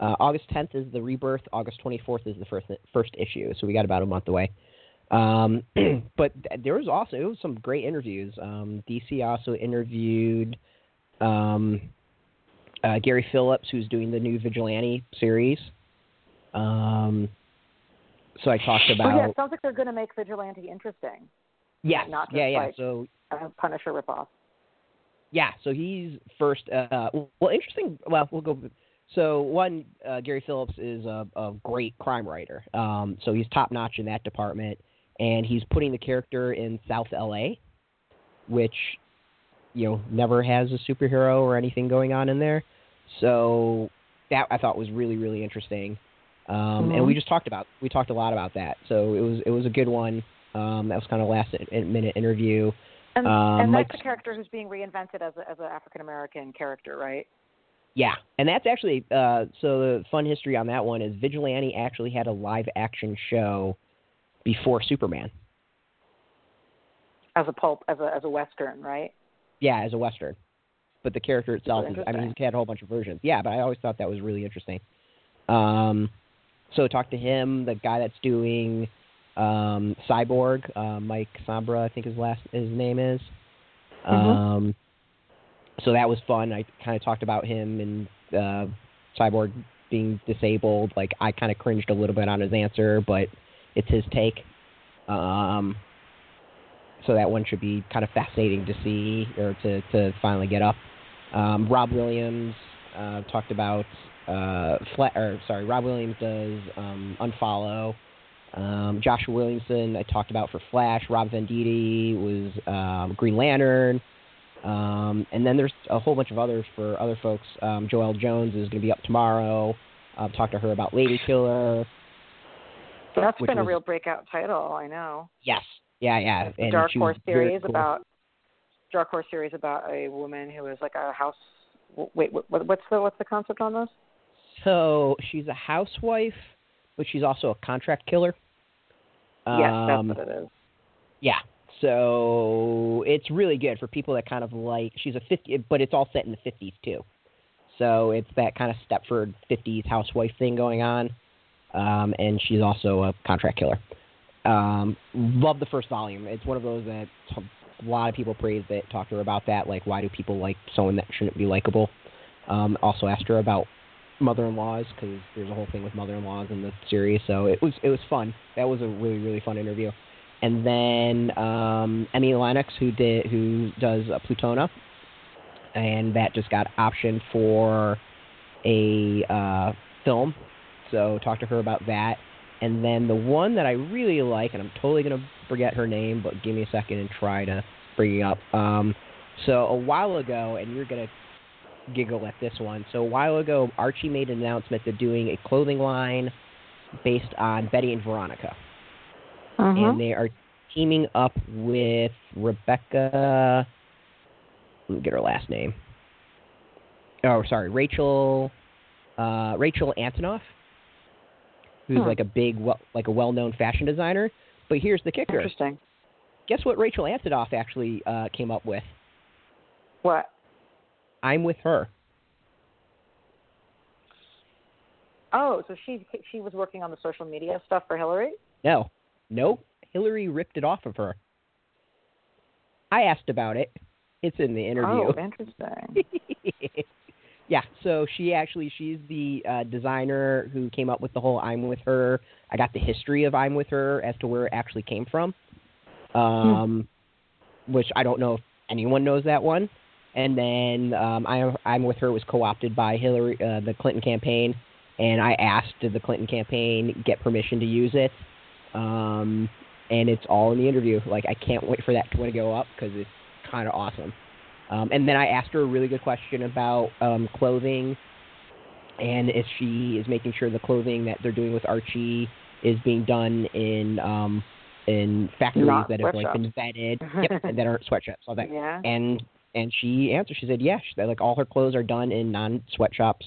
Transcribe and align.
Uh, 0.00 0.16
August 0.18 0.48
10th 0.50 0.74
is 0.74 0.90
the 0.90 1.02
rebirth. 1.02 1.42
August 1.52 1.80
24th 1.84 2.26
is 2.26 2.36
the 2.38 2.46
first 2.46 2.66
first 2.92 3.14
issue. 3.18 3.52
So 3.60 3.66
we 3.66 3.72
got 3.72 3.84
about 3.84 4.02
a 4.02 4.06
month 4.06 4.28
away. 4.28 4.50
Um, 5.10 5.62
but 6.16 6.32
there 6.64 6.74
was 6.74 6.88
also 6.88 7.16
it 7.16 7.24
was 7.24 7.38
some 7.42 7.54
great 7.56 7.84
interviews. 7.84 8.34
Um, 8.40 8.82
DC 8.88 9.24
also 9.24 9.54
interviewed 9.54 10.56
um, 11.20 11.80
uh, 12.82 12.98
Gary 13.00 13.26
Phillips, 13.30 13.68
who's 13.70 13.86
doing 13.88 14.10
the 14.10 14.18
new 14.18 14.38
Vigilante 14.38 15.04
series. 15.20 15.58
Um, 16.54 17.28
so 18.44 18.50
I 18.50 18.58
talked 18.58 18.90
about. 18.90 19.14
Oh, 19.14 19.16
yeah, 19.16 19.28
it 19.28 19.36
sounds 19.36 19.50
like 19.50 19.62
they're 19.62 19.72
going 19.72 19.86
to 19.86 19.92
make 19.92 20.10
Vigilante 20.14 20.68
interesting. 20.68 21.28
Yes. 21.82 22.06
Not 22.08 22.28
just 22.28 22.36
yeah, 22.36 22.48
yeah. 22.48 22.58
Like 22.58 22.74
so 22.76 23.06
a 23.30 23.48
Punisher 23.50 23.92
ripoff. 23.92 24.26
Yeah. 25.30 25.50
So 25.64 25.72
he's 25.72 26.18
first. 26.38 26.68
Uh, 26.68 27.10
well, 27.12 27.50
interesting. 27.52 27.98
Well, 28.06 28.28
we'll 28.30 28.42
go. 28.42 28.58
So 29.14 29.42
one, 29.42 29.84
uh, 30.08 30.20
Gary 30.20 30.42
Phillips 30.46 30.74
is 30.78 31.04
a, 31.04 31.26
a 31.36 31.52
great 31.64 31.96
crime 31.98 32.26
writer. 32.26 32.64
Um, 32.72 33.18
so 33.24 33.32
he's 33.32 33.46
top 33.52 33.70
notch 33.70 33.98
in 33.98 34.06
that 34.06 34.24
department 34.24 34.78
and 35.20 35.46
he's 35.46 35.62
putting 35.70 35.92
the 35.92 35.98
character 35.98 36.52
in 36.52 36.78
South 36.88 37.06
LA, 37.12 37.50
which 38.48 38.74
you 39.74 39.88
know 39.88 40.00
never 40.10 40.42
has 40.42 40.68
a 40.72 40.78
superhero 40.90 41.40
or 41.40 41.56
anything 41.56 41.88
going 41.88 42.12
on 42.12 42.28
in 42.28 42.38
there. 42.38 42.64
So 43.20 43.90
that 44.30 44.46
I 44.50 44.58
thought 44.58 44.76
was 44.76 44.90
really 44.90 45.16
really 45.16 45.44
interesting. 45.44 45.98
Um, 46.48 46.56
mm-hmm. 46.56 46.92
And 46.92 47.06
we 47.06 47.14
just 47.14 47.28
talked 47.28 47.46
about 47.46 47.66
we 47.80 47.88
talked 47.88 48.10
a 48.10 48.14
lot 48.14 48.32
about 48.32 48.54
that. 48.54 48.76
So 48.88 49.14
it 49.14 49.20
was 49.20 49.40
it 49.46 49.50
was 49.50 49.66
a 49.66 49.70
good 49.70 49.88
one. 49.88 50.22
Um, 50.54 50.88
that 50.88 50.96
was 50.96 51.04
kind 51.08 51.22
of 51.22 51.28
last 51.28 51.54
minute 51.72 52.16
interview. 52.16 52.70
And, 53.14 53.26
um, 53.26 53.60
and 53.60 53.74
that's 53.74 53.88
Mike's, 53.88 53.96
the 53.98 54.02
character 54.02 54.34
who's 54.34 54.48
being 54.48 54.68
reinvented 54.68 55.20
as 55.20 55.34
a, 55.36 55.50
as 55.50 55.58
an 55.58 55.66
African 55.66 56.00
American 56.00 56.52
character, 56.52 56.96
right? 56.96 57.26
Yeah, 57.94 58.14
and 58.38 58.48
that's 58.48 58.66
actually 58.66 59.04
uh, 59.10 59.44
so 59.60 59.80
the 59.80 60.04
fun 60.10 60.24
history 60.24 60.56
on 60.56 60.66
that 60.68 60.84
one 60.84 61.02
is 61.02 61.14
Vigilante 61.20 61.74
actually 61.74 62.10
had 62.10 62.26
a 62.26 62.32
live 62.32 62.66
action 62.74 63.16
show 63.28 63.76
before 64.44 64.82
Superman. 64.82 65.30
As 67.36 67.46
a 67.48 67.52
pulp, 67.52 67.84
as 67.88 67.98
a 68.00 68.10
as 68.14 68.24
a 68.24 68.28
western, 68.30 68.80
right? 68.80 69.12
Yeah, 69.60 69.82
as 69.82 69.92
a 69.92 69.98
western. 69.98 70.36
But 71.02 71.14
the 71.14 71.20
character 71.20 71.56
itself 71.56 71.84
is, 71.90 71.96
I 72.06 72.12
mean, 72.12 72.32
he's 72.36 72.44
had 72.44 72.54
a 72.54 72.56
whole 72.56 72.64
bunch 72.64 72.82
of 72.82 72.88
versions. 72.88 73.18
Yeah, 73.22 73.42
but 73.42 73.50
I 73.50 73.60
always 73.60 73.78
thought 73.82 73.98
that 73.98 74.08
was 74.08 74.20
really 74.20 74.44
interesting. 74.44 74.78
Um, 75.48 76.08
so 76.76 76.88
talk 76.88 77.10
to 77.10 77.16
him, 77.16 77.64
the 77.64 77.74
guy 77.74 77.98
that's 77.98 78.14
doing 78.22 78.88
um, 79.36 79.96
Cyborg, 80.08 80.64
uh, 80.76 81.00
Mike 81.00 81.28
Sombra, 81.46 81.78
I 81.84 81.88
think 81.88 82.06
his 82.06 82.16
last 82.16 82.40
his 82.52 82.68
name 82.70 82.98
is. 82.98 83.20
Mm-hmm. 84.06 84.14
Um, 84.14 84.74
so 85.84 85.92
that 85.92 86.08
was 86.08 86.18
fun. 86.26 86.52
I 86.52 86.64
kind 86.84 86.96
of 86.96 87.04
talked 87.04 87.22
about 87.22 87.46
him 87.46 87.80
and 87.80 88.08
uh, 88.36 88.66
Cyborg 89.18 89.52
being 89.90 90.20
disabled. 90.26 90.92
Like 90.96 91.12
I 91.20 91.32
kind 91.32 91.50
of 91.52 91.58
cringed 91.58 91.90
a 91.90 91.94
little 91.94 92.14
bit 92.14 92.28
on 92.28 92.40
his 92.40 92.52
answer, 92.52 93.00
but 93.06 93.28
it's 93.74 93.88
his 93.88 94.04
take. 94.12 94.40
Um, 95.08 95.76
so 97.06 97.14
that 97.14 97.30
one 97.30 97.44
should 97.44 97.60
be 97.60 97.84
kind 97.92 98.04
of 98.04 98.10
fascinating 98.10 98.64
to 98.66 98.74
see 98.84 99.26
or 99.38 99.56
to, 99.62 99.80
to 99.92 100.12
finally 100.22 100.46
get 100.46 100.62
up. 100.62 100.76
Um, 101.34 101.68
Rob 101.68 101.90
Williams 101.92 102.54
uh, 102.96 103.22
talked 103.22 103.50
about 103.50 103.84
uh, 104.28 104.78
Flat, 104.94 105.16
or 105.16 105.40
sorry, 105.46 105.64
Rob 105.64 105.84
Williams 105.84 106.16
does 106.20 106.60
um, 106.76 107.16
Unfollow. 107.20 107.94
Um, 108.54 109.00
Joshua 109.02 109.32
Williamson 109.34 109.96
I 109.96 110.02
talked 110.02 110.30
about 110.30 110.50
for 110.50 110.60
Flash. 110.70 111.02
Rob 111.08 111.30
Venditti 111.30 112.14
was 112.16 112.52
um, 112.66 113.14
Green 113.16 113.36
Lantern. 113.36 114.00
Um, 114.62 115.26
and 115.32 115.44
then 115.44 115.56
there's 115.56 115.72
a 115.90 115.98
whole 115.98 116.14
bunch 116.14 116.30
of 116.30 116.38
others 116.38 116.64
for 116.76 117.00
other 117.00 117.18
folks. 117.22 117.46
Um, 117.62 117.88
Joelle 117.90 118.18
Jones 118.18 118.54
is 118.54 118.68
going 118.68 118.80
to 118.80 118.80
be 118.80 118.92
up 118.92 119.02
tomorrow. 119.02 119.74
I'll 120.16 120.30
talk 120.30 120.50
to 120.52 120.58
her 120.58 120.72
about 120.72 120.94
Lady 120.94 121.20
Killer. 121.26 121.84
That's 123.16 123.38
been 123.38 123.56
was, 123.56 123.64
a 123.64 123.66
real 123.66 123.80
breakout 123.80 124.26
title. 124.30 124.72
I 124.72 124.86
know. 124.86 125.28
Yes. 125.42 125.62
Yeah. 126.00 126.18
Yeah. 126.18 126.52
And 126.58 126.72
Dark 126.72 126.92
Horse 126.94 127.18
series 127.26 127.60
cool. 127.62 127.70
about 127.70 128.06
Dark 128.92 129.10
Horse 129.10 129.26
series 129.30 129.52
about 129.54 129.90
a 129.90 130.08
woman 130.08 130.50
who 130.50 130.66
is 130.66 130.78
like 130.80 130.94
a 130.94 131.12
house. 131.12 131.34
Wait, 132.14 132.32
what, 132.32 132.48
what's 132.48 132.82
the 132.90 133.00
what's 133.00 133.18
the 133.18 133.24
concept 133.24 133.60
on 133.60 133.74
this? 133.74 133.88
So 134.64 135.16
she's 135.30 135.46
a 135.48 135.54
housewife, 135.54 136.34
but 136.96 137.06
she's 137.10 137.22
also 137.22 137.50
a 137.50 137.66
contract 137.66 138.06
killer. 138.06 138.34
Yes, 139.46 139.72
um, 139.72 140.08
that's 140.08 140.18
what 140.18 140.28
it 140.28 140.42
is. 140.42 140.48
Yeah. 141.20 141.38
So 141.80 143.02
it's 143.06 143.28
really 143.30 143.56
good 143.56 143.78
for 143.78 143.88
people 143.88 144.14
that 144.14 144.28
kind 144.28 144.44
of 144.44 144.52
like. 144.52 144.92
She's 144.96 145.16
a 145.16 145.20
fifty, 145.28 145.56
but 145.68 145.80
it's 145.80 145.92
all 145.92 146.08
set 146.12 146.24
in 146.24 146.30
the 146.30 146.38
fifties 146.44 146.74
too. 146.84 147.04
So 147.78 148.12
it's 148.12 148.28
that 148.36 148.54
kind 148.54 148.70
of 148.70 148.76
Stepford 148.88 149.34
fifties 149.48 149.84
housewife 149.88 150.30
thing 150.38 150.54
going 150.54 150.82
on 150.82 151.10
um, 151.74 152.14
and 152.18 152.40
she's 152.46 152.60
also 152.60 153.04
a 153.04 153.14
contract 153.26 153.58
killer. 153.58 153.78
Um, 154.44 154.96
love 155.14 155.60
the 155.60 155.66
first 155.66 155.88
volume. 155.88 156.26
It's 156.26 156.44
one 156.44 156.56
of 156.56 156.62
those 156.62 156.84
that 156.86 157.06
a 157.36 157.88
lot 157.88 158.08
of 158.08 158.14
people 158.14 158.34
praise 158.34 158.64
that 158.68 158.88
Talked 158.90 159.10
to 159.10 159.16
her 159.16 159.20
about 159.20 159.46
that. 159.46 159.68
Like, 159.68 159.86
why 159.86 160.00
do 160.00 160.08
people 160.08 160.38
like 160.38 160.56
someone 160.74 160.96
that 160.96 161.06
shouldn't 161.16 161.36
be 161.36 161.46
likable? 161.46 161.88
Um, 162.48 162.76
also 162.82 163.06
asked 163.06 163.28
her 163.28 163.38
about 163.38 163.66
mother-in-laws 164.22 164.86
because 164.94 165.18
there's 165.34 165.50
a 165.50 165.54
whole 165.54 165.66
thing 165.72 165.82
with 165.82 165.94
mother-in-laws 165.94 166.48
in 166.50 166.62
the 166.62 166.72
series. 166.88 167.20
So 167.26 167.46
it 167.46 167.60
was 167.62 167.72
it 167.82 167.88
was 167.88 168.00
fun. 168.08 168.34
That 168.56 168.64
was 168.64 168.80
a 168.80 168.86
really 168.86 169.18
really 169.18 169.40
fun 169.44 169.58
interview. 169.58 169.90
And 170.42 170.66
then 170.66 171.38
um, 171.38 172.08
Emi 172.14 172.38
Lenox, 172.38 172.72
who 172.78 172.90
did 172.92 173.26
who 173.26 173.70
does 173.80 174.04
uh, 174.10 174.18
Plutona, 174.28 174.68
and 175.74 176.14
that 176.16 176.34
just 176.34 176.50
got 176.50 176.66
optioned 176.78 177.20
for 177.30 177.96
a 178.64 179.24
uh, 179.28 179.72
film. 180.04 180.34
So 180.90 181.18
talk 181.22 181.40
to 181.40 181.46
her 181.46 181.58
about 181.58 181.82
that. 181.86 182.16
And 182.60 182.84
then 182.84 183.08
the 183.08 183.14
one 183.14 183.56
that 183.56 183.66
I 183.66 183.72
really 183.72 184.22
like, 184.22 184.52
and 184.52 184.62
I'm 184.62 184.70
totally 184.80 185.02
gonna 185.02 185.24
forget 185.48 185.74
her 185.74 185.86
name, 185.86 186.22
but 186.22 186.34
give 186.42 186.54
me 186.54 186.62
a 186.62 186.70
second 186.70 186.98
and 186.98 187.10
try 187.18 187.44
to 187.44 187.62
bring 187.96 188.20
it 188.20 188.22
up. 188.22 188.38
Um, 188.52 188.94
so 189.46 189.66
a 189.66 189.76
while 189.76 190.16
ago, 190.16 190.56
and 190.56 190.74
you're 190.74 190.84
gonna 190.84 191.08
giggle 191.94 192.26
at 192.26 192.34
this 192.40 192.52
one. 192.58 192.84
So 192.92 192.98
a 192.98 193.04
while 193.04 193.38
ago, 193.38 193.70
Archie 193.78 194.08
made 194.08 194.30
an 194.30 194.40
announcement 194.40 194.82
they're 194.84 194.92
doing 194.94 195.28
a 195.30 195.48
clothing 195.48 195.78
line 195.78 196.30
based 197.04 197.32
on 197.38 197.68
Betty 197.72 197.92
and 197.92 198.02
Veronica, 198.02 198.54
Uh-huh. 199.58 199.68
and 199.78 200.00
they 200.00 200.12
are 200.12 200.28
teaming 200.74 201.06
up 201.14 201.32
with 201.48 202.12
Rebecca. 202.36 203.66
Let 204.88 204.96
me 204.96 205.02
get 205.02 205.12
her 205.12 205.20
last 205.20 205.48
name. 205.48 205.74
Oh, 207.24 207.42
sorry, 207.48 207.70
Rachel. 207.70 208.50
Uh, 209.18 209.54
Rachel 209.58 209.94
Antonoff, 209.98 210.40
who's 211.86 211.98
Hmm. 211.98 212.06
like 212.08 212.20
a 212.20 212.24
big, 212.24 212.58
well, 212.58 212.80
like 212.94 213.08
a 213.08 213.10
well-known 213.10 213.52
fashion 213.52 213.86
designer. 213.86 214.30
But 214.68 214.78
here's 214.78 215.02
the 215.02 215.12
kicker: 215.12 215.36
Interesting. 215.36 215.78
guess 216.48 216.64
what 216.64 216.78
Rachel 216.78 217.04
Antonoff 217.04 217.52
actually 217.52 218.02
uh, 218.06 218.28
came 218.32 218.50
up 218.50 218.64
with? 218.64 218.82
What? 220.02 220.30
I'm 221.22 221.44
with 221.44 221.56
her. 221.64 221.88
Oh, 225.32 225.62
so 225.66 225.74
she 225.86 226.06
she 226.30 226.40
was 226.40 226.52
working 226.52 226.82
on 226.82 226.90
the 226.90 226.98
social 227.02 227.24
media 227.24 227.60
stuff 227.66 227.84
for 227.88 227.96
Hillary. 227.96 228.32
No, 228.64 228.90
nope. 229.30 229.64
Hillary 229.92 230.28
ripped 230.28 230.56
it 230.56 230.64
off 230.64 230.84
of 230.84 230.96
her. 230.96 231.16
I 232.90 233.02
asked 233.02 233.28
about 233.28 233.56
it. 233.56 233.74
It's 234.22 234.36
in 234.38 234.54
the 234.54 234.66
interview. 234.66 235.04
Oh, 235.06 235.14
interesting. 235.18 236.04
yeah, 237.48 237.62
so 237.82 238.06
she 238.16 238.34
actually 238.34 238.70
she's 238.76 238.98
the 239.08 239.42
uh, 239.48 239.64
designer 239.64 240.50
who 240.52 240.70
came 240.70 240.90
up 240.90 241.00
with 241.00 241.12
the 241.12 241.20
whole 241.20 241.40
"I'm 241.40 241.66
with 241.66 241.80
her." 241.86 242.20
I 242.50 242.56
got 242.56 242.72
the 242.72 242.78
history 242.78 243.24
of 243.24 243.34
"I'm 243.34 243.54
with 243.54 243.68
her" 243.68 244.02
as 244.04 244.14
to 244.20 244.26
where 244.26 244.46
it 244.46 244.52
actually 244.52 244.82
came 244.82 245.06
from, 245.10 245.34
um, 246.14 246.86
which 247.66 247.88
I 247.96 248.02
don't 248.02 248.20
know 248.20 248.34
if 248.34 248.40
anyone 248.70 249.02
knows 249.02 249.24
that 249.24 249.42
one. 249.42 249.70
And 250.14 250.36
then 250.36 250.94
um, 250.94 251.26
"I'm 251.26 251.56
I'm 251.64 251.84
with 251.84 251.96
her" 251.98 252.08
it 252.08 252.12
was 252.12 252.24
co-opted 252.28 252.76
by 252.76 252.96
Hillary, 252.96 253.34
uh, 253.34 253.60
the 253.60 253.74
Clinton 253.80 254.02
campaign, 254.02 254.54
and 254.98 255.20
I 255.20 255.32
asked 255.34 255.74
did 255.80 255.92
the 255.92 256.00
Clinton 256.00 256.26
campaign 256.26 257.02
get 257.06 257.20
permission 257.20 257.58
to 257.60 257.66
use 257.66 257.92
it, 257.94 258.10
um, 258.74 259.48
and 259.90 260.08
it's 260.08 260.24
all 260.28 260.52
in 260.52 260.58
the 260.58 260.68
interview. 260.68 261.00
Like 261.06 261.24
I 261.28 261.34
can't 261.34 261.66
wait 261.68 261.82
for 261.84 261.94
that 261.94 262.10
to 262.10 262.30
go 262.32 262.54
up 262.54 262.66
because 262.74 262.94
it's 262.94 263.08
kind 263.50 263.68
of 263.68 263.74
awesome. 263.74 264.12
Um, 264.70 264.88
and 264.92 265.06
then 265.06 265.16
I 265.16 265.26
asked 265.26 265.50
her 265.52 265.60
a 265.60 265.66
really 265.66 265.88
good 265.88 266.02
question 266.02 266.42
about 266.44 266.88
um, 267.02 267.28
clothing 267.36 267.96
and 268.98 269.30
if 269.30 269.46
she 269.58 269.98
is 269.98 270.06
making 270.08 270.32
sure 270.38 270.50
the 270.50 270.58
clothing 270.60 271.04
that 271.06 271.18
they're 271.22 271.32
doing 271.32 271.52
with 271.52 271.68
Archie 271.68 272.28
is 272.62 272.78
being 272.84 273.04
done 273.04 273.46
in 273.54 273.98
um, 273.98 274.44
in 274.86 275.28
factories 275.38 275.66
Not 275.66 275.88
that 275.88 276.00
have 276.00 276.14
like 276.14 276.32
been 276.32 276.52
vetted, 276.52 277.00
yep, 277.30 277.44
and 277.44 277.58
that 277.58 277.66
aren't 277.66 277.84
sweatshops. 277.84 278.22
All 278.26 278.34
that. 278.34 278.52
Yeah. 278.52 278.80
And 278.84 279.22
and 279.54 279.72
she 279.80 280.12
answered. 280.12 280.36
She 280.40 280.46
said, 280.46 280.60
"Yeah, 280.62 280.78
that, 280.96 281.08
like 281.08 281.20
all 281.20 281.34
her 281.36 281.44
clothes 281.44 281.74
are 281.74 281.82
done 281.82 282.12
in 282.12 282.32
non 282.32 282.62
sweatshops. 282.74 283.26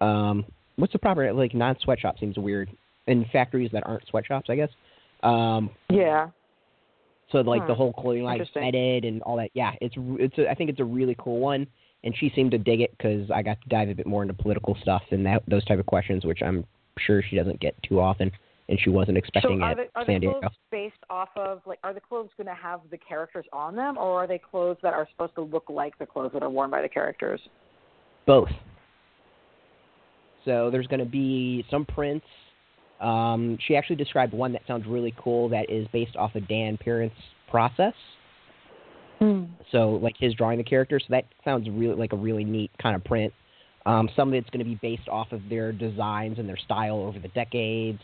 Um, 0.00 0.44
what's 0.76 0.92
the 0.92 0.98
proper 0.98 1.32
like 1.32 1.54
non 1.54 1.76
sweatshop 1.80 2.18
seems 2.18 2.36
weird 2.36 2.70
in 3.06 3.24
factories 3.32 3.70
that 3.72 3.86
aren't 3.86 4.06
sweatshops, 4.08 4.48
I 4.48 4.56
guess. 4.56 4.70
Um, 5.22 5.70
Yeah. 5.90 6.30
so 7.30 7.40
like 7.40 7.66
the 7.66 7.74
Hmm. 7.74 7.78
whole 7.78 7.92
clothing 7.92 8.24
line 8.24 8.40
vetted 8.54 9.06
and 9.06 9.22
all 9.22 9.36
that. 9.36 9.50
Yeah, 9.54 9.74
it's 9.80 9.94
it's 9.96 10.38
a, 10.38 10.50
I 10.50 10.54
think 10.54 10.70
it's 10.70 10.80
a 10.80 10.84
really 10.84 11.16
cool 11.18 11.38
one, 11.38 11.66
and 12.04 12.16
she 12.16 12.30
seemed 12.30 12.50
to 12.52 12.58
dig 12.58 12.80
it 12.80 12.90
because 12.96 13.30
I 13.30 13.42
got 13.42 13.60
to 13.62 13.68
dive 13.68 13.88
a 13.88 13.94
bit 13.94 14.06
more 14.06 14.22
into 14.22 14.34
political 14.34 14.76
stuff 14.82 15.02
and 15.10 15.24
that 15.26 15.42
those 15.46 15.64
type 15.64 15.78
of 15.78 15.86
questions, 15.86 16.24
which 16.24 16.42
I'm 16.42 16.64
sure 16.98 17.22
she 17.22 17.36
doesn't 17.36 17.60
get 17.60 17.80
too 17.82 18.00
often, 18.00 18.32
and 18.70 18.78
she 18.80 18.88
wasn't 18.88 19.18
expecting 19.18 19.58
so 19.58 19.64
are 19.64 19.74
the, 19.74 19.82
are 19.94 20.04
San 20.06 20.14
the 20.14 20.20
Diego. 20.20 20.40
clothes 20.40 20.52
based 20.70 20.94
off 21.10 21.28
of 21.36 21.60
like 21.66 21.80
are 21.82 21.92
the 21.92 22.00
clothes 22.00 22.30
going 22.36 22.46
to 22.46 22.54
have 22.54 22.80
the 22.90 22.96
characters 22.96 23.44
on 23.52 23.76
them, 23.76 23.98
or 23.98 24.24
are 24.24 24.26
they 24.26 24.38
clothes 24.38 24.78
that 24.82 24.94
are 24.94 25.06
supposed 25.10 25.34
to 25.34 25.42
look 25.42 25.64
like 25.68 25.98
the 25.98 26.06
clothes 26.06 26.30
that 26.32 26.42
are 26.42 26.48
worn 26.48 26.70
by 26.70 26.80
the 26.80 26.88
characters? 26.88 27.40
Both. 28.26 28.50
So 30.44 30.70
there's 30.70 30.86
going 30.86 31.00
to 31.00 31.10
be 31.10 31.66
some 31.70 31.84
prints. 31.84 32.24
Um, 33.00 33.58
she 33.66 33.76
actually 33.76 33.96
described 33.96 34.32
one 34.32 34.52
that 34.52 34.62
sounds 34.66 34.86
really 34.86 35.14
cool 35.18 35.48
that 35.50 35.68
is 35.68 35.86
based 35.92 36.16
off 36.16 36.34
of 36.34 36.46
Dan 36.48 36.78
Parent's 36.78 37.16
process. 37.50 37.94
So 39.70 39.98
like 40.02 40.16
his 40.18 40.32
drawing 40.34 40.58
the 40.58 40.64
characters. 40.64 41.04
So 41.06 41.12
that 41.12 41.24
sounds 41.44 41.68
really 41.68 41.94
like 41.94 42.12
a 42.12 42.16
really 42.16 42.44
neat 42.44 42.70
kind 42.80 42.96
of 42.96 43.04
print. 43.04 43.32
Um, 43.84 44.08
some 44.16 44.28
of 44.28 44.34
it's 44.34 44.48
going 44.50 44.64
to 44.64 44.64
be 44.64 44.78
based 44.80 45.08
off 45.08 45.32
of 45.32 45.40
their 45.50 45.72
designs 45.72 46.38
and 46.38 46.48
their 46.48 46.56
style 46.56 46.96
over 46.96 47.18
the 47.18 47.28
decades. 47.28 48.00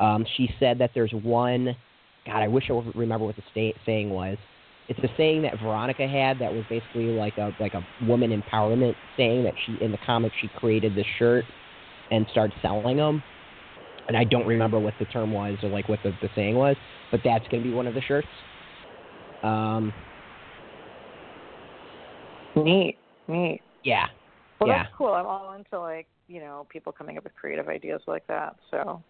Um, 0.00 0.24
she 0.36 0.54
said 0.60 0.78
that 0.78 0.92
there's 0.94 1.12
one. 1.12 1.74
God, 2.26 2.42
I 2.42 2.48
wish 2.48 2.70
I 2.70 2.80
remember 2.94 3.24
what 3.26 3.36
the 3.36 3.42
sta- 3.50 3.74
saying 3.84 4.10
was. 4.10 4.36
It's 4.88 4.98
a 5.00 5.08
saying 5.16 5.42
that 5.42 5.58
Veronica 5.60 6.06
had 6.06 6.38
that 6.38 6.52
was 6.52 6.64
basically 6.66 7.08
like 7.10 7.36
a 7.36 7.54
like 7.58 7.74
a 7.74 7.84
woman 8.00 8.30
empowerment 8.30 8.96
saying 9.16 9.44
that 9.44 9.54
she 9.64 9.72
in 9.80 9.92
the 9.92 9.98
comic 9.98 10.32
she 10.40 10.48
created 10.48 10.94
this 10.94 11.06
shirt 11.18 11.46
and 12.10 12.26
started 12.30 12.58
selling 12.62 12.96
them. 12.96 13.22
And 14.08 14.16
I 14.16 14.24
don't 14.24 14.46
remember 14.46 14.80
what 14.80 14.96
the 14.98 15.04
term 15.04 15.30
was 15.32 15.58
or 15.62 15.68
like 15.68 15.88
what 15.88 16.02
the, 16.02 16.16
the 16.22 16.30
saying 16.34 16.54
was, 16.56 16.76
but 17.10 17.20
that's 17.22 17.46
going 17.48 17.62
to 17.62 17.68
be 17.68 17.74
one 17.74 17.86
of 17.86 17.92
the 17.92 18.00
shirts. 18.00 18.28
Um, 19.42 19.92
Neat, 22.56 22.98
neat. 23.28 23.62
yeah, 23.84 24.06
Well, 24.60 24.68
Yeah. 24.68 24.82
that's 24.84 24.94
cool. 24.96 25.08
I'm 25.12 25.26
all 25.26 25.52
into 25.52 25.78
like 25.78 26.08
you 26.26 26.40
know 26.40 26.66
people 26.70 26.92
coming 26.92 27.18
up 27.18 27.24
with 27.24 27.34
creative 27.34 27.68
ideas 27.68 28.02
like 28.06 28.26
that. 28.28 28.56
So 28.70 29.02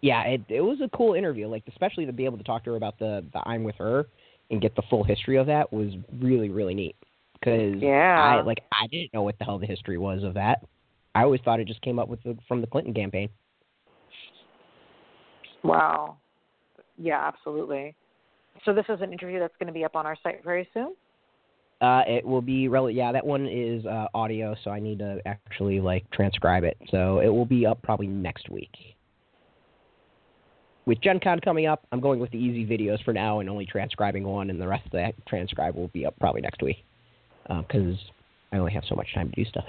yeah, 0.00 0.22
it 0.22 0.42
it 0.48 0.60
was 0.60 0.80
a 0.80 0.88
cool 0.96 1.14
interview. 1.14 1.48
Like 1.48 1.64
especially 1.68 2.06
to 2.06 2.12
be 2.12 2.24
able 2.24 2.38
to 2.38 2.44
talk 2.44 2.64
to 2.64 2.70
her 2.70 2.76
about 2.76 2.98
the 2.98 3.24
the 3.32 3.40
I'm 3.46 3.64
with 3.64 3.76
her 3.76 4.06
and 4.50 4.60
get 4.60 4.74
the 4.76 4.82
full 4.88 5.04
history 5.04 5.36
of 5.36 5.46
that 5.46 5.72
was 5.72 5.94
really 6.20 6.50
really 6.50 6.74
neat. 6.74 6.96
Because 7.34 7.80
Yeah. 7.80 8.16
I 8.18 8.42
like 8.42 8.58
I 8.72 8.86
didn't 8.88 9.12
know 9.14 9.22
what 9.22 9.38
the 9.38 9.44
hell 9.44 9.58
the 9.58 9.66
history 9.66 9.98
was 9.98 10.22
of 10.22 10.34
that. 10.34 10.64
I 11.14 11.22
always 11.22 11.40
thought 11.44 11.60
it 11.60 11.66
just 11.66 11.82
came 11.82 11.98
up 11.98 12.08
with 12.08 12.22
the, 12.22 12.36
from 12.46 12.60
the 12.60 12.66
Clinton 12.66 12.94
campaign. 12.94 13.28
wow, 15.64 16.16
yeah, 16.96 17.26
absolutely. 17.26 17.94
So 18.64 18.72
this 18.72 18.84
is 18.88 19.00
an 19.00 19.12
interview 19.12 19.38
that's 19.40 19.54
going 19.58 19.66
to 19.66 19.72
be 19.72 19.84
up 19.84 19.96
on 19.96 20.06
our 20.06 20.16
site 20.22 20.44
very 20.44 20.68
soon. 20.74 20.94
Uh, 21.80 22.02
it 22.06 22.24
will 22.24 22.42
be 22.42 22.68
rel- 22.68 22.90
yeah, 22.90 23.12
that 23.12 23.24
one 23.24 23.46
is 23.46 23.86
uh, 23.86 24.06
audio, 24.14 24.54
so 24.64 24.70
I 24.70 24.80
need 24.80 24.98
to 24.98 25.20
actually 25.26 25.80
like 25.80 26.08
transcribe 26.10 26.64
it. 26.64 26.76
So 26.90 27.20
it 27.20 27.28
will 27.28 27.46
be 27.46 27.66
up 27.66 27.80
probably 27.82 28.08
next 28.08 28.48
week. 28.48 28.72
With 30.88 31.02
Gen 31.02 31.20
Con 31.20 31.38
coming 31.40 31.66
up, 31.66 31.86
I'm 31.92 32.00
going 32.00 32.18
with 32.18 32.30
the 32.30 32.38
easy 32.38 32.64
videos 32.64 33.04
for 33.04 33.12
now 33.12 33.40
and 33.40 33.50
only 33.50 33.66
transcribing 33.66 34.24
one, 34.24 34.48
and 34.48 34.58
the 34.58 34.66
rest 34.66 34.86
of 34.86 34.92
that 34.92 35.14
transcribe 35.26 35.74
will 35.74 35.88
be 35.88 36.06
up 36.06 36.14
probably 36.18 36.40
next 36.40 36.62
week 36.62 36.82
because 37.46 37.98
I 38.52 38.56
only 38.56 38.72
have 38.72 38.84
so 38.88 38.94
much 38.94 39.06
time 39.14 39.28
to 39.28 39.36
do 39.36 39.44
stuff. 39.50 39.66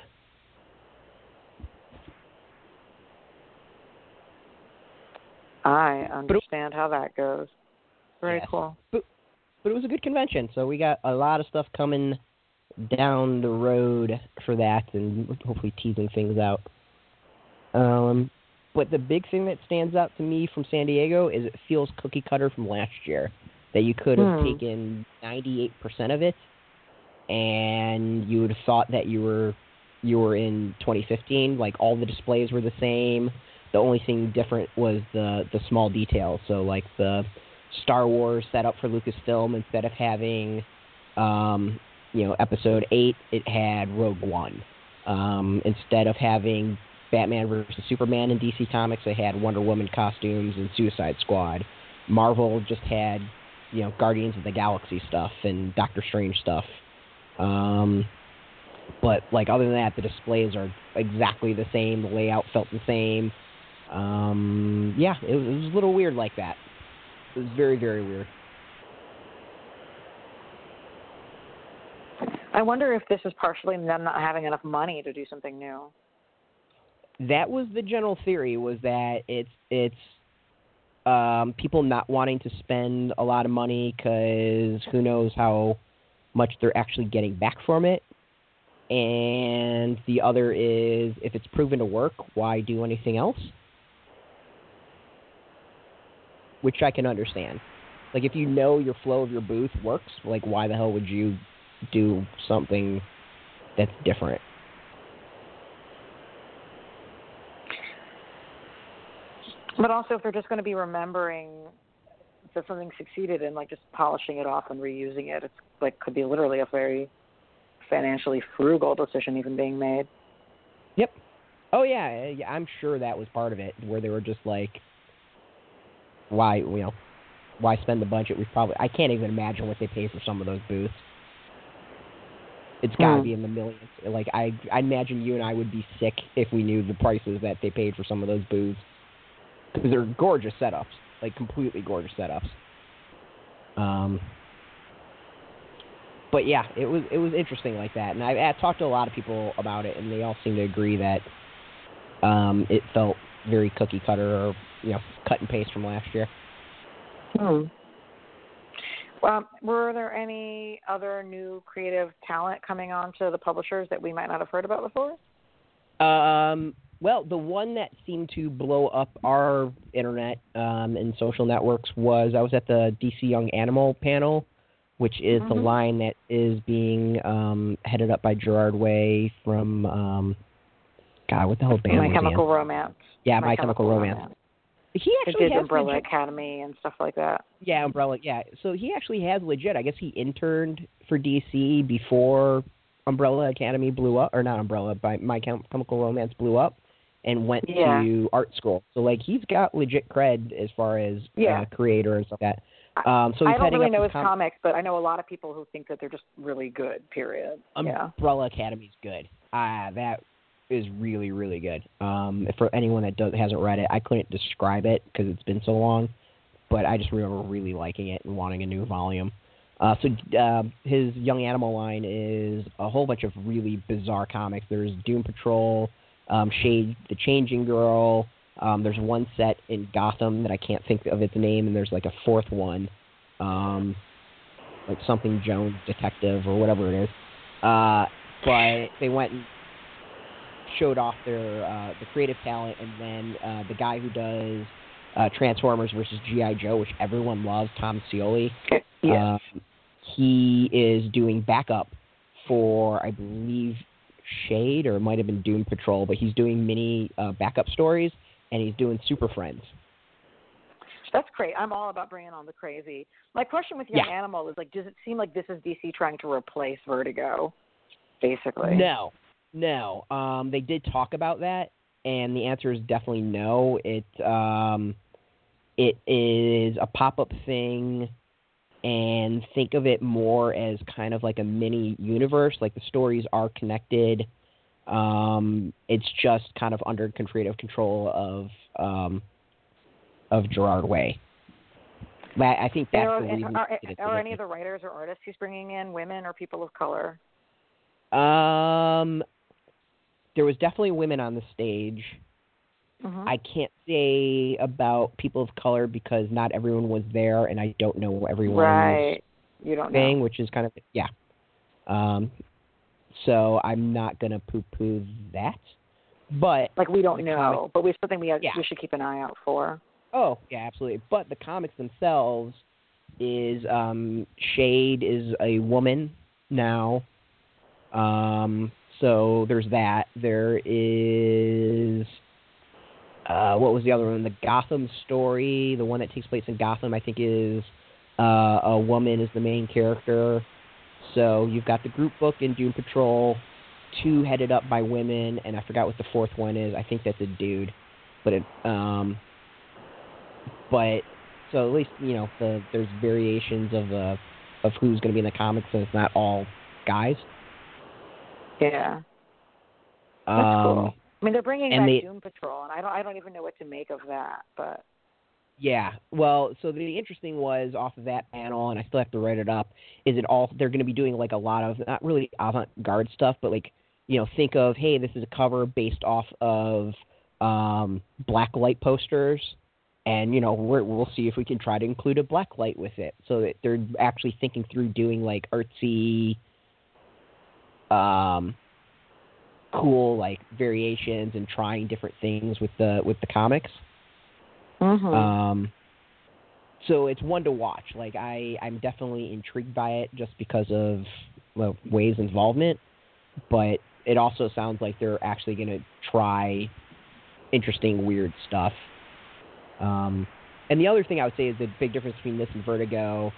I 5.65 6.08
understand 6.13 6.73
how 6.73 6.88
that 6.88 7.13
goes. 7.15 7.49
Very 8.21 8.38
Yes. 8.38 8.47
cool. 8.49 8.77
But 8.93 9.03
it 9.65 9.73
was 9.73 9.84
a 9.84 9.89
good 9.89 10.01
convention, 10.01 10.47
so 10.55 10.65
we 10.65 10.77
got 10.77 10.99
a 11.03 11.13
lot 11.13 11.41
of 11.41 11.47
stuff 11.47 11.67
coming 11.75 12.17
down 12.95 13.41
the 13.41 13.49
road 13.49 14.17
for 14.45 14.55
that, 14.55 14.86
and 14.93 15.28
hopefully 15.45 15.74
teasing 15.84 16.07
things 16.15 16.38
out. 16.38 16.61
Um, 17.74 18.32
but 18.76 18.91
the 18.91 18.97
big 18.97 19.30
thing 19.30 19.45
that 19.45 19.57
stands 19.65 19.95
out 19.95 20.11
to 20.17 20.24
me 20.24 20.47
from 20.53 20.65
San 20.70 20.86
Diego 20.86 21.30
is 21.30 21.45
it 21.45 21.55
feels 21.67 21.89
cookie 21.97 22.24
cutter 22.30 22.49
from 22.49 22.67
last 22.67 22.91
year. 23.05 23.32
That 23.74 23.82
you 23.82 23.93
could 23.93 24.17
have 24.17 24.36
Hmm. 24.39 24.43
taken 24.43 25.05
98% 25.24 26.11
of 26.11 26.22
it, 26.24 26.36
and 27.30 28.26
you 28.30 28.41
would 28.41 28.49
have 28.49 28.65
thought 28.65 28.91
that 28.91 29.05
you 29.05 29.22
were 29.22 29.53
you 30.01 30.17
were 30.20 30.36
in 30.36 30.74
2015. 30.80 31.57
Like 31.57 31.76
all 31.80 31.95
the 31.95 32.05
displays 32.05 32.51
were 32.51 32.61
the 32.61 32.74
same. 32.80 33.30
The 33.74 33.78
only 33.78 34.01
thing 34.05 34.32
different 34.34 34.70
was 34.76 35.01
the 35.13 35.47
the 35.53 35.59
small 35.70 35.89
details. 35.89 36.39
So 36.47 36.63
like 36.63 36.86
the 36.97 37.24
Star 37.84 38.07
Wars 38.07 38.45
set 38.51 38.65
up 38.65 38.76
for 38.82 38.89
Lucasfilm 38.89 39.55
instead 39.55 39.86
of 39.86 39.91
having, 39.91 40.63
um, 41.17 41.80
you 42.13 42.28
know, 42.28 42.36
Episode 42.39 42.86
Eight, 42.91 43.15
it 43.32 43.47
had 43.47 43.89
Rogue 43.97 44.22
One. 44.22 44.63
Um, 45.05 45.61
instead 45.65 46.07
of 46.07 46.15
having 46.15 46.78
Batman 47.12 47.47
versus 47.47 47.84
Superman 47.88 48.32
in 48.32 48.39
DC 48.39 48.72
Comics, 48.72 49.03
they 49.05 49.14
had 49.14 49.39
Wonder 49.39 49.62
Woman 49.62 49.89
costumes 49.93 50.53
and 50.57 50.70
Suicide 50.78 51.16
Squad. 51.22 51.66
Marvel 52.07 52.62
just 52.68 52.82
had, 52.82 53.22
you 53.72 53.84
know, 53.84 53.93
Guardians 53.99 54.36
of 54.38 54.43
the 54.43 54.51
Galaxy 54.51 55.01
stuff 55.07 55.32
and 55.43 55.74
Doctor 55.76 56.03
Strange 56.07 56.38
stuff. 56.38 56.66
Um, 57.38 58.05
but 59.01 59.24
like 59.32 59.49
other 59.49 59.66
than 59.66 59.74
that, 59.74 59.95
the 59.95 60.01
displays 60.01 60.55
are 60.55 60.74
exactly 60.95 61.53
the 61.53 61.66
same. 61.72 62.01
The 62.01 62.10
layout 62.10 62.45
felt 62.51 62.68
the 62.72 62.82
same. 62.86 63.32
Um, 63.91 64.93
yeah, 64.97 65.16
it 65.28 65.36
was, 65.36 65.45
it 65.45 65.64
was 65.64 65.72
a 65.72 65.76
little 65.76 65.93
weird 65.93 66.16
like 66.16 66.36
that. 66.38 66.55
It 67.36 67.39
was 67.39 67.47
very 67.55 67.78
very 67.78 68.03
weird. 68.03 68.28
I 72.53 72.62
wonder 72.62 72.93
if 72.93 73.03
this 73.07 73.22
is 73.26 73.34
partially 73.39 73.78
them 73.78 74.03
not 74.03 74.20
having 74.20 74.45
enough 74.45 74.64
money 74.64 75.01
to 75.03 75.14
do 75.14 75.26
something 75.30 75.57
new. 75.57 75.91
That 77.20 77.49
was 77.49 77.67
the 77.74 77.82
general 77.82 78.17
theory 78.24 78.57
was 78.57 78.78
that 78.82 79.24
it's 79.28 79.49
it's 79.70 79.95
um, 81.05 81.53
people 81.57 81.84
not 81.84 82.09
wanting 82.09 82.39
to 82.39 82.49
spend 82.59 83.13
a 83.17 83.24
lot 83.24 83.45
of 83.45 83.51
money 83.51 83.93
because 83.97 84.82
who 84.91 85.01
knows 85.01 85.32
how 85.36 85.78
much 86.34 86.53
they're 86.61 86.76
actually 86.78 87.05
getting 87.05 87.36
back 87.36 87.57
from 87.65 87.86
it. 87.86 88.03
And 88.89 89.99
the 90.07 90.22
other 90.22 90.51
is 90.51 91.13
if 91.22 91.36
it's 91.36 91.45
proven 91.53 91.80
to 91.80 91.86
work, 91.86 92.13
why 92.36 92.61
do 92.61 92.84
anything 92.84 93.17
else? 93.17 93.38
Which 96.61 96.82
I 96.82 96.91
can 96.91 97.05
understand. 97.05 97.59
Like 98.13 98.24
if 98.24 98.36
you 98.36 98.47
know 98.47 98.80
your 98.80 98.95
flow 99.03 99.22
of 99.22 99.32
your 99.32 99.41
booth 99.41 99.72
works, 99.84 100.11
like 100.26 100.45
why 100.45 100.67
the 100.67 100.74
hell 100.74 100.91
would 100.91 101.07
you 101.07 101.38
do 101.91 102.26
something 102.47 103.01
that's 103.78 103.91
different? 104.03 104.41
But 109.80 109.91
also, 109.91 110.15
if 110.15 110.23
they're 110.23 110.34
just 110.34 110.49
going 110.49 110.57
to 110.57 110.63
be 110.63 110.75
remembering 110.75 111.47
that 112.53 112.67
something 112.67 112.89
succeeded 112.97 113.41
and 113.41 113.55
like 113.55 113.69
just 113.69 113.82
polishing 113.93 114.38
it 114.38 114.45
off 114.45 114.65
and 114.69 114.80
reusing 114.80 115.36
it, 115.36 115.43
it's 115.43 115.53
like 115.82 115.97
could 115.99 116.13
be 116.13 116.25
literally 116.25 116.59
a 116.59 116.67
very 116.69 117.07
financially 117.89 118.43
frugal 118.57 118.93
decision 118.93 119.38
even 119.38 119.55
being 119.55 119.80
made. 119.80 120.05
Yep. 120.97 121.11
Oh 121.71 121.84
yeah, 121.84 122.27
yeah, 122.27 122.51
I'm 122.51 122.67
sure 122.82 122.99
that 122.99 123.17
was 123.17 123.27
part 123.34 123.53
of 123.53 123.59
it, 123.59 123.73
where 123.88 124.01
they 124.01 124.09
were 124.09 124.19
just 124.19 124.39
like, 124.43 124.69
why, 126.27 126.57
you 126.57 126.80
know, 126.80 126.93
why 127.61 127.77
spend 127.77 128.01
the 128.01 128.05
budget? 128.05 128.38
We 128.38 128.45
probably 128.51 128.75
I 128.80 128.89
can't 128.89 129.13
even 129.13 129.30
imagine 129.30 129.65
what 129.65 129.77
they 129.80 129.88
pay 129.88 130.09
for 130.09 130.19
some 130.25 130.41
of 130.41 130.45
those 130.45 130.61
booths. 130.67 130.93
It's 132.84 132.95
got 132.97 133.15
to 133.15 133.17
Hmm. 133.19 133.23
be 133.23 133.34
in 133.34 133.41
the 133.41 133.47
millions. 133.47 133.82
Like 134.05 134.27
I, 134.34 134.53
I 134.73 134.80
imagine 134.80 135.21
you 135.21 135.36
and 135.36 135.43
I 135.43 135.53
would 135.53 135.71
be 135.71 135.86
sick 136.01 136.15
if 136.36 136.51
we 136.51 136.63
knew 136.63 136.86
the 136.86 136.95
prices 136.95 137.39
that 137.43 137.57
they 137.61 137.69
paid 137.69 137.95
for 137.95 138.03
some 138.03 138.21
of 138.21 138.27
those 138.27 138.43
booths 138.49 138.80
because 139.74 139.91
they're 139.91 140.05
gorgeous 140.05 140.53
setups, 140.59 140.86
like 141.22 141.36
completely 141.36 141.82
gorgeous 141.82 142.11
setups. 142.17 142.47
Um, 143.78 144.20
but 146.32 146.45
yeah, 146.45 146.63
it 146.78 146.86
was 146.86 147.03
it 147.11 147.17
was 147.17 147.34
interesting 147.34 147.76
like 147.76 147.93
that, 147.95 148.15
and 148.15 148.24
I, 148.24 148.49
I 148.49 148.55
talked 148.59 148.80
to 148.80 148.86
a 148.86 148.88
lot 148.88 149.07
of 149.07 149.13
people 149.13 149.53
about 149.57 149.86
it, 149.86 149.97
and 149.97 150.11
they 150.11 150.24
all 150.24 150.36
seem 150.43 150.55
to 150.55 150.63
agree 150.63 150.97
that 150.97 151.22
um, 152.24 152.67
it 152.70 152.84
felt 152.93 153.15
very 153.49 153.72
cookie 153.78 154.01
cutter 154.05 154.36
or 154.36 154.55
you 154.84 154.91
know 154.91 154.99
cut 155.28 155.39
and 155.39 155.49
paste 155.49 155.72
from 155.74 155.86
last 155.86 156.07
year. 156.13 156.28
Hmm. 157.38 157.63
Well, 159.22 159.49
were 159.61 159.91
there 159.93 160.13
any 160.13 160.80
other 160.88 161.24
new 161.24 161.61
creative 161.65 162.11
talent 162.26 162.61
coming 162.65 162.91
on 162.91 163.11
to 163.20 163.30
the 163.32 163.38
publishers 163.38 163.88
that 163.89 164.01
we 164.01 164.13
might 164.13 164.28
not 164.28 164.39
have 164.39 164.49
heard 164.49 164.65
about 164.65 164.82
before? 164.82 165.17
Um, 165.99 166.74
well, 167.02 167.24
the 167.24 167.38
one 167.38 167.76
that 167.76 167.91
seemed 168.06 168.30
to 168.36 168.50
blow 168.50 168.88
up 168.88 169.10
our 169.24 169.72
internet 169.93 170.39
um, 170.56 170.97
and 170.97 171.14
social 171.18 171.45
networks 171.45 171.89
was 171.95 172.34
I 172.36 172.41
was 172.41 172.54
at 172.54 172.68
the 172.68 172.95
DC 173.02 173.22
Young 173.24 173.50
Animal 173.52 173.93
panel, 173.95 174.45
which 174.97 175.20
is 175.22 175.41
the 175.47 175.56
Mhm. 175.56 175.64
line 175.64 176.00
that 176.00 176.16
is 176.30 176.60
being 176.62 177.26
um, 177.26 177.78
headed 177.86 178.12
up 178.12 178.22
by 178.22 178.34
Gerard 178.36 178.76
Way 178.76 179.32
from 179.45 179.86
um, 179.86 180.36
God, 181.30 181.47
what 181.47 181.60
the 181.60 181.66
hell 181.66 181.78
band 181.78 181.97
My 181.97 182.04
was 182.04 182.12
he 182.12 182.18
in? 182.18 182.22
Chemical 182.24 182.47
Romance. 182.47 182.95
Yeah, 183.24 183.39
My, 183.39 183.56
Chemical, 183.56 183.88
Romance. 183.88 184.34
He 184.93 185.12
It 185.12 185.28
actually 185.28 185.43
did 185.45 185.52
has 185.54 185.62
Umbrella 185.62 185.86
legit- 185.88 186.06
Academy 186.08 186.62
and 186.62 186.76
stuff 186.80 186.95
like 187.00 187.14
that. 187.16 187.45
Yeah, 187.62 187.86
Umbrella. 187.86 188.18
Yeah, 188.22 188.41
so 188.64 188.74
he 188.74 188.91
actually 188.93 189.22
has 189.22 189.41
legit. 189.43 189.76
I 189.76 189.84
guess 189.84 189.93
he 190.00 190.08
interned 190.10 190.88
for 191.08 191.20
DC 191.20 191.84
before 191.88 192.64
Umbrella 193.06 193.50
Academy 193.52 193.91
blew 193.91 194.18
up, 194.18 194.32
or 194.34 194.41
not 194.41 194.60
Umbrella, 194.60 194.95
by 194.95 195.18
My 195.18 195.39
Chemical 195.39 196.02
Romance 196.02 196.34
blew 196.34 196.58
up, 196.58 196.76
and 197.26 197.47
went 197.47 197.65
Yeah. 197.67 198.01
to 198.01 198.30
art 198.32 198.49
school. 198.55 198.84
So 198.93 199.01
like 199.01 199.22
he's 199.22 199.43
got 199.49 199.76
legit 199.76 200.07
cred 200.09 200.51
as 200.53 200.70
far 200.76 200.97
as 200.99 201.22
Yeah. 201.36 201.61
uh, 201.61 201.65
creator 201.76 202.15
and 202.15 202.26
stuff 202.26 202.39
like 202.41 202.55
that. 202.55 203.09
Um, 203.09 203.34
so 203.38 203.45
he's 203.45 203.55
I 203.55 203.57
don't 203.70 203.74
really 203.80 203.89
know 203.89 204.03
his 204.03 204.11
com- 204.11 204.26
comics, 204.26 204.57
but 204.61 204.76
I 204.76 204.82
know 204.82 204.97
a 204.97 204.99
lot 204.99 205.20
of 205.20 205.28
people 205.28 205.53
who 205.53 205.65
think 205.72 205.88
that 205.88 205.99
they're 205.99 206.09
just 206.09 206.24
really 206.38 206.70
good. 206.70 207.07
Period. 207.11 207.59
yeah. 207.82 208.09
Umbrella 208.17 208.47
Academy's 208.47 208.91
good. 209.01 209.28
Ah, 209.53 209.89
that 209.95 210.22
is 210.70 210.86
really 210.99 211.32
really 211.32 211.59
good. 211.59 211.84
Um, 212.01 212.47
for 212.57 212.74
anyone 212.76 213.03
that 213.03 213.15
does 213.15 213.34
hasn't 213.34 213.59
read 213.61 213.80
it, 213.80 213.88
I 213.89 213.99
couldn't 213.99 214.30
describe 214.30 214.86
it 214.86 215.03
because 215.05 215.28
it's 215.28 215.43
been 215.43 215.61
so 215.65 215.72
long, 215.74 216.09
but 216.70 216.86
I 216.86 216.97
just 216.97 217.11
remember 217.11 217.38
really 217.41 217.74
liking 217.74 218.09
it 218.09 218.22
and 218.26 218.36
wanting 218.36 218.63
a 218.63 218.65
new 218.65 218.86
volume. 218.86 219.32
Uh, 219.80 219.95
so 220.01 220.38
uh, 220.38 220.63
his 220.84 221.15
Young 221.15 221.43
Animal 221.45 221.74
line 221.74 222.03
is 222.05 222.65
a 222.80 222.89
whole 222.89 223.07
bunch 223.07 223.24
of 223.24 223.32
really 223.45 223.82
bizarre 223.88 224.26
comics. 224.26 224.65
There's 224.70 224.91
Doom 225.05 225.24
Patrol, 225.24 225.89
um, 226.30 226.51
Shade, 226.61 226.95
the 227.09 227.15
Changing 227.15 227.65
Girl. 227.65 228.27
Um, 228.59 228.84
there's 228.84 228.97
one 228.97 229.25
set 229.38 229.57
in 229.69 229.88
Gotham 229.93 230.43
that 230.43 230.51
I 230.51 230.57
can't 230.57 230.84
think 230.88 231.05
of 231.05 231.21
its 231.21 231.36
name, 231.36 231.67
and 231.67 231.75
there's 231.75 231.91
like 231.91 232.05
a 232.05 232.11
fourth 232.25 232.49
one, 232.49 232.89
um, 233.39 233.95
like 234.88 234.97
something 235.07 235.41
Jones 235.45 235.75
Detective 235.86 236.45
or 236.45 236.59
whatever 236.59 236.93
it 236.93 237.03
is. 237.03 237.09
Uh, 237.63 238.05
but 238.43 238.88
they 238.99 239.09
went 239.09 239.32
and 239.32 239.45
showed 240.77 240.97
off 240.97 241.15
their 241.25 241.65
uh, 241.65 241.93
the 241.99 242.05
creative 242.13 242.38
talent, 242.43 242.77
and 242.80 242.91
then 242.99 243.36
uh, 243.43 243.63
the 243.67 243.75
guy 243.75 243.99
who 243.99 244.09
does 244.09 244.65
uh, 245.15 245.30
Transformers 245.38 245.91
versus 245.95 246.19
GI 246.27 246.55
Joe, 246.61 246.77
which 246.77 246.89
everyone 246.99 247.43
loves, 247.43 247.69
Tom 247.80 248.01
Scioli. 248.11 248.49
Yeah. 249.01 249.36
Um, 249.36 249.61
he 250.15 250.69
is 250.71 251.11
doing 251.11 251.41
backup 251.41 251.88
for, 252.47 253.05
I 253.05 253.11
believe, 253.11 253.75
Shade, 254.47 254.86
or 254.86 254.95
it 254.95 254.99
might 254.99 255.17
have 255.17 255.27
been 255.27 255.41
Doom 255.41 255.65
Patrol, 255.65 256.05
but 256.05 256.17
he's 256.17 256.34
doing 256.34 256.65
mini 256.65 257.11
uh, 257.17 257.32
backup 257.34 257.67
stories, 257.69 258.11
and 258.51 258.61
he's 258.61 258.75
doing 258.77 258.99
Super 259.07 259.27
Friends. 259.30 259.61
That's 261.11 261.27
great. 261.36 261.53
I'm 261.57 261.73
all 261.73 261.89
about 261.89 262.09
bringing 262.09 262.34
on 262.34 262.45
the 262.45 262.53
crazy. 262.53 263.07
My 263.34 263.43
question 263.43 263.77
with 263.77 263.89
Young 263.89 264.05
Yeah. 264.07 264.13
Animal 264.13 264.47
is 264.49 264.55
like, 264.57 264.71
does 264.71 264.86
it 264.86 264.95
seem 265.05 265.17
like 265.17 265.34
this 265.34 265.45
is 265.49 265.57
DC 265.63 265.93
trying 265.93 266.17
to 266.19 266.32
replace 266.32 266.80
Vertigo, 266.88 267.53
basically? 268.21 268.75
No, 268.75 269.11
no. 269.53 270.05
Um, 270.11 270.51
they 270.51 270.61
did 270.61 270.86
talk 270.91 271.13
about 271.13 271.39
that, 271.39 271.71
and 272.05 272.36
the 272.36 272.45
answer 272.45 272.71
is 272.71 272.80
definitely 272.82 273.21
no. 273.21 273.80
It 273.84 274.05
um, 274.23 274.95
it 275.77 275.97
is 276.05 276.77
a 276.80 276.88
pop 276.88 277.19
up 277.19 277.32
thing, 277.45 278.09
and 278.84 279.45
think 279.55 279.73
of 279.73 279.86
it 279.86 280.01
more 280.01 280.53
as 280.53 280.80
kind 280.95 281.13
of 281.13 281.23
like 281.23 281.39
a 281.39 281.43
mini 281.43 281.95
universe. 281.99 282.57
Like 282.61 282.73
the 282.75 282.82
stories 282.88 283.25
are 283.34 283.49
connected. 283.57 284.25
Um, 284.88 285.73
it's 285.88 286.05
just 286.21 286.45
kind 286.59 286.73
of 286.73 286.82
under 286.86 287.11
creative 287.27 287.57
control 287.57 288.11
of 288.13 288.84
um, 288.84 289.21
of 290.32 290.49
Gerard 290.49 290.86
Way. 290.86 291.19
I 292.39 292.69
think 292.73 292.88
that's 292.93 293.07
Are, 293.07 293.21
the 293.21 293.27
reason. 293.27 293.55
are, 293.55 293.80
are 293.99 294.19
any 294.19 294.32
of 294.32 294.38
the 294.38 294.45
writers 294.45 294.82
or 294.84 294.91
artists 294.91 295.21
he's 295.25 295.36
bringing 295.36 295.71
in 295.71 295.91
women 295.91 296.25
or 296.25 296.32
people 296.32 296.63
of 296.63 296.73
color? 296.73 297.19
Um, 298.11 299.23
there 300.36 300.45
was 300.45 300.55
definitely 300.57 300.91
women 300.91 301.19
on 301.19 301.36
the 301.36 301.41
stage. 301.53 302.03
Mhm. 303.04 303.28
I 303.28 303.38
can't 303.38 303.72
say 303.88 304.58
about 304.60 305.16
people 305.18 305.41
of 305.41 305.54
color 305.56 305.88
because 305.88 306.28
not 306.32 306.52
everyone 306.52 306.89
was 306.89 307.04
there, 307.14 307.45
and 307.45 307.60
I 307.60 307.74
don't 307.80 307.97
know 307.97 308.26
everyone's 308.26 308.60
right. 308.60 309.24
You 309.64 309.76
don't 309.76 309.91
know. 309.91 310.00
thing, 310.00 310.20
which 310.20 310.39
is 310.39 310.50
kind 310.50 310.66
of 310.66 310.74
yeah. 310.93 311.08
Um, 311.88 312.32
so 313.26 313.60
I'm 313.64 313.93
not 313.93 314.20
gonna 314.20 314.39
poo-poo 314.39 315.06
that, 315.34 315.60
but 316.32 316.72
Like 316.78 316.89
we 316.89 317.02
don't 317.02 317.24
know, 317.24 317.36
comic- 317.36 317.74
but 317.74 317.84
we 317.84 317.93
still 317.93 318.08
think 318.10 318.22
we 318.22 318.28
have, 318.30 318.43
Yeah. 318.43 318.52
we 318.56 318.64
should 318.64 318.78
keep 318.80 318.93
an 318.93 319.02
eye 319.02 319.20
out 319.22 319.38
for. 319.43 319.80
oh 320.14 320.38
yeah, 320.50 320.66
absolutely. 320.68 321.02
But 321.10 321.30
the 321.30 321.36
comics 321.38 321.76
themselves 321.78 322.54
is 323.20 323.66
um, 323.70 324.26
Shade 324.56 325.04
is 325.04 325.34
a 325.41 325.60
woman 325.60 326.12
now. 326.50 327.02
Um, 327.93 328.72
so 329.00 329.45
there's 329.47 329.68
that. 329.70 330.08
There 330.16 330.60
is 330.66 332.06
uh, 333.30 333.55
what 333.55 333.73
was 333.73 333.84
the 333.84 333.91
other 333.91 334.05
one? 334.05 334.23
The 334.23 334.34
Gotham 334.43 334.89
story, 335.05 335.75
the 335.75 335.86
one 335.86 335.99
that 335.99 336.11
takes 336.13 336.27
place 336.27 336.43
in 336.47 336.57
Gotham, 336.57 336.93
I 336.93 336.99
think 336.99 337.17
is 337.19 337.63
uh, 338.19 338.59
a 338.63 338.77
woman 338.80 339.21
is 339.21 339.30
the 339.34 339.39
main 339.39 339.67
character. 339.67 340.43
So 341.15 341.47
you've 341.47 341.65
got 341.65 341.82
the 341.84 341.89
group 341.89 342.11
book 342.19 342.36
in 342.41 342.53
Doom 342.55 342.73
Patrol, 342.73 343.36
two 344.03 344.23
headed 344.23 344.51
up 344.51 344.67
by 344.69 344.82
women, 344.82 345.39
and 345.45 345.55
I 345.55 345.63
forgot 345.65 345.88
what 345.88 345.97
the 345.97 346.05
fourth 346.11 346.32
one 346.36 346.57
is. 346.57 346.75
I 346.75 346.84
think 346.84 347.01
that's 347.05 347.19
a 347.21 347.27
dude, 347.27 347.71
but 348.23 348.34
it 348.34 348.43
um, 348.65 349.17
but 350.71 351.01
so 351.51 351.67
at 351.67 351.73
least 351.73 351.89
you 351.99 352.13
know 352.13 352.30
the 352.39 352.61
there's 352.71 352.88
variations 353.01 353.73
of 353.73 353.91
uh 353.91 354.17
of 354.63 354.73
who's 354.82 354.99
going 354.99 355.13
to 355.13 355.13
be 355.13 355.19
in 355.19 355.25
the 355.25 355.32
comics, 355.32 355.67
and 355.73 355.84
it's 355.84 355.93
not 355.93 356.11
all 356.15 356.45
guys. 356.86 357.15
Yeah. 358.59 359.01
That's 360.27 360.38
Um, 360.38 360.63
cool. 360.63 360.93
I 361.22 361.26
mean, 361.26 361.34
they're 361.34 361.41
bringing 361.41 361.74
and 361.74 361.82
back 361.82 361.88
they- 361.88 362.01
Doom 362.01 362.22
Patrol, 362.22 362.63
and 362.63 362.72
I 362.72 362.82
don't, 362.82 362.91
I 362.91 363.03
don't 363.03 363.17
even 363.17 363.34
know 363.34 363.43
what 363.43 363.57
to 363.59 363.65
make 363.65 363.89
of 363.89 363.99
that. 364.07 364.43
But 364.55 364.84
Yeah. 365.57 365.91
Well, 366.11 366.53
so 366.61 366.72
the 366.72 366.97
interesting 366.97 367.38
was 367.38 367.76
off 367.76 367.97
of 367.97 368.05
that 368.05 368.32
panel, 368.32 368.70
and 368.70 368.80
I 368.80 368.84
still 368.88 368.99
have 368.99 369.11
to 369.11 369.20
write 369.20 369.38
it 369.38 369.49
up. 369.49 369.74
Is 370.05 370.17
it 370.17 370.26
all? 370.26 370.49
They're 370.57 370.70
going 370.70 370.80
to 370.80 370.86
be 370.86 370.93
doing 370.93 371.15
like 371.15 371.34
a 371.34 371.38
lot 371.38 371.63
of 371.63 371.86
not 371.88 372.03
really 372.03 372.30
avant-garde 372.39 373.09
stuff, 373.13 373.36
but 373.41 373.51
like 373.51 373.72
you 374.07 374.17
know, 374.20 374.28
think 374.36 374.55
of 374.55 374.76
hey, 374.76 374.97
this 374.97 375.11
is 375.15 375.24
a 375.24 375.36
cover 375.36 375.65
based 375.65 376.03
off 376.03 376.26
of 376.41 376.93
um, 377.41 378.01
black 378.26 378.49
light 378.55 378.80
posters, 378.82 379.41
and 380.05 380.34
you 380.34 380.41
know, 380.41 380.53
we're, 380.53 380.84
we'll 380.84 381.09
see 381.15 381.28
if 381.28 381.36
we 381.38 381.45
can 381.45 381.59
try 381.59 381.78
to 381.78 381.86
include 381.86 382.17
a 382.17 382.24
black 382.24 382.57
light 382.57 382.78
with 382.78 382.97
it. 382.97 383.13
So 383.28 383.41
that 383.41 383.55
they're 383.61 383.78
actually 383.99 384.36
thinking 384.41 384.65
through 384.72 384.89
doing 384.89 385.22
like 385.22 385.47
artsy, 385.51 386.38
um, 387.91 388.55
cool 389.74 390.17
like 390.17 390.39
variations 390.57 391.34
and 391.36 391.47
trying 391.47 391.88
different 391.88 392.15
things 392.22 392.59
with 392.59 392.72
the 392.78 393.01
with 393.05 393.20
the 393.22 393.28
comics. 393.28 393.72
mm-hmm. 394.82 395.05
Um, 395.05 395.72
so 396.88 397.07
it's 397.07 397.22
one 397.22 397.43
to 397.43 397.51
watch. 397.51 397.84
Like 397.95 398.15
I, 398.15 398.55
I'm 398.61 398.80
definitely 398.80 399.34
intrigued 399.34 399.74
by 399.74 399.89
it 399.91 400.09
just 400.15 400.32
because 400.38 400.65
of 400.72 401.03
well, 401.55 401.76
Way's 401.91 402.15
involvement, 402.17 402.80
but 403.49 403.80
it 404.05 404.17
also 404.17 404.49
sounds 404.55 404.82
like 404.82 404.97
they're 404.99 405.24
actually 405.24 405.55
going 405.55 405.67
to 405.67 405.80
try 406.11 406.70
interesting, 407.51 408.05
weird 408.05 408.34
stuff. 408.47 408.74
Um, 409.80 410.28
and 410.70 410.80
the 410.80 410.88
other 410.88 411.03
thing 411.03 411.20
I 411.20 411.26
would 411.26 411.34
say 411.36 411.47
is 411.47 411.57
the 411.57 411.67
big 411.80 411.93
difference 411.93 412.15
between 412.17 412.38
this 412.38 412.49
and 412.53 412.63
Vertigo 412.63 413.32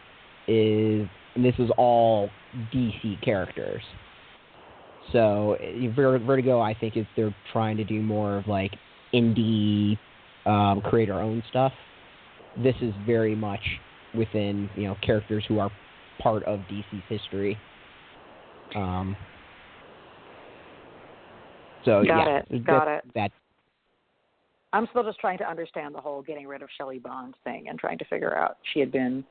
is 0.47 1.07
and 1.36 1.45
this 1.45 1.55
is 1.59 1.69
all 1.77 2.29
DC 2.73 3.23
characters. 3.23 3.82
So 5.11 5.55
uh, 5.55 6.19
Vertigo, 6.25 6.59
I 6.59 6.73
think, 6.73 6.97
is 6.97 7.05
they're 7.15 7.35
trying 7.51 7.77
to 7.77 7.83
do 7.83 8.01
more 8.01 8.37
of 8.37 8.47
like 8.47 8.71
indie 9.13 9.97
um, 10.45 10.81
create 10.81 11.09
our 11.09 11.21
own 11.21 11.43
stuff. 11.49 11.73
This 12.61 12.75
is 12.81 12.93
very 13.05 13.35
much 13.35 13.61
within 14.13 14.69
you 14.75 14.87
know 14.87 14.95
characters 15.05 15.43
who 15.47 15.59
are 15.59 15.71
part 16.19 16.43
of 16.43 16.59
DC's 16.71 17.03
history. 17.07 17.57
Um, 18.75 19.15
so 21.85 22.03
Got 22.05 22.27
yeah, 22.27 22.41
it, 22.49 22.65
got 22.65 22.85
that, 22.85 23.03
it. 23.05 23.13
That 23.15 23.31
I'm 24.73 24.87
still 24.91 25.03
just 25.03 25.19
trying 25.19 25.37
to 25.39 25.49
understand 25.49 25.93
the 25.95 25.99
whole 25.99 26.21
getting 26.21 26.47
rid 26.47 26.61
of 26.61 26.69
Shelly 26.77 26.99
Bond 26.99 27.35
thing 27.43 27.67
and 27.67 27.77
trying 27.77 27.97
to 27.97 28.05
figure 28.05 28.37
out 28.37 28.57
she 28.73 28.79
had 28.79 28.91
been 28.91 29.23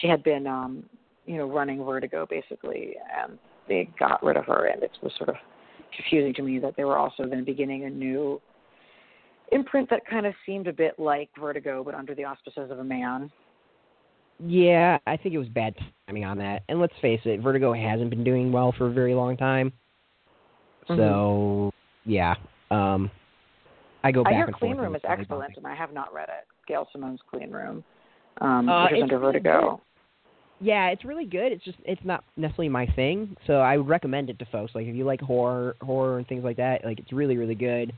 she 0.00 0.08
had 0.08 0.22
been 0.22 0.46
um 0.46 0.84
you 1.26 1.36
know 1.36 1.46
running 1.48 1.84
Vertigo 1.84 2.26
basically 2.28 2.94
and 3.16 3.38
they 3.68 3.88
got 3.98 4.22
rid 4.22 4.36
of 4.36 4.44
her 4.46 4.66
and 4.66 4.82
it 4.82 4.90
was 5.02 5.12
sort 5.16 5.28
of 5.30 5.36
confusing 5.94 6.34
to 6.34 6.42
me 6.42 6.58
that 6.58 6.74
they 6.76 6.84
were 6.84 6.98
also 6.98 7.26
then 7.28 7.44
beginning 7.44 7.84
a 7.84 7.90
new 7.90 8.40
imprint 9.52 9.88
that 9.90 10.00
kind 10.08 10.26
of 10.26 10.34
seemed 10.44 10.66
a 10.66 10.72
bit 10.72 10.98
like 10.98 11.28
Vertigo 11.38 11.84
but 11.84 11.94
under 11.94 12.14
the 12.14 12.24
auspices 12.24 12.70
of 12.70 12.78
a 12.78 12.84
man. 12.84 13.30
yeah, 14.44 14.98
I 15.06 15.16
think 15.16 15.34
it 15.34 15.38
was 15.38 15.48
bad 15.48 15.74
timing 16.06 16.24
on 16.24 16.38
that. 16.38 16.62
And 16.68 16.80
let's 16.80 16.94
face 17.00 17.20
it, 17.24 17.40
Vertigo 17.40 17.72
hasn't 17.72 18.10
been 18.10 18.24
doing 18.24 18.50
well 18.50 18.74
for 18.76 18.88
a 18.88 18.92
very 18.92 19.14
long 19.14 19.36
time. 19.36 19.72
Mhm. 20.88 20.96
So 20.96 21.72
yeah, 22.04 22.34
um, 22.70 23.10
I 24.02 24.12
go 24.12 24.22
I 24.26 24.32
hear 24.32 24.44
and 24.44 24.54
Clean 24.54 24.74
forth. 24.74 24.84
Room 24.84 24.96
is 24.96 25.02
excellent 25.04 25.56
and 25.56 25.66
I 25.66 25.74
have 25.74 25.92
not 25.92 26.12
read 26.12 26.28
it. 26.28 26.46
Gail 26.66 26.88
Simone's 26.92 27.20
Clean 27.30 27.50
Room. 27.50 27.84
Um 28.40 28.68
Uh, 28.68 28.84
which 28.84 28.92
is 28.92 28.96
it's 28.96 29.02
under 29.04 29.18
really 29.18 29.32
Vertigo. 29.34 29.80
Yeah, 30.60 30.88
it's 30.88 31.04
really 31.04 31.26
good. 31.26 31.52
It's 31.52 31.64
just 31.64 31.78
it's 31.84 32.04
not 32.04 32.24
necessarily 32.36 32.68
my 32.68 32.86
thing, 32.94 33.36
so 33.46 33.54
I 33.54 33.76
would 33.76 33.88
recommend 33.88 34.30
it 34.30 34.38
to 34.38 34.46
folks. 34.46 34.74
Like 34.74 34.86
if 34.86 34.94
you 34.94 35.04
like 35.04 35.20
horror, 35.20 35.76
horror 35.82 36.18
and 36.18 36.26
things 36.26 36.44
like 36.44 36.56
that, 36.58 36.84
like 36.84 36.98
it's 36.98 37.12
really 37.12 37.36
really 37.36 37.54
good. 37.54 37.92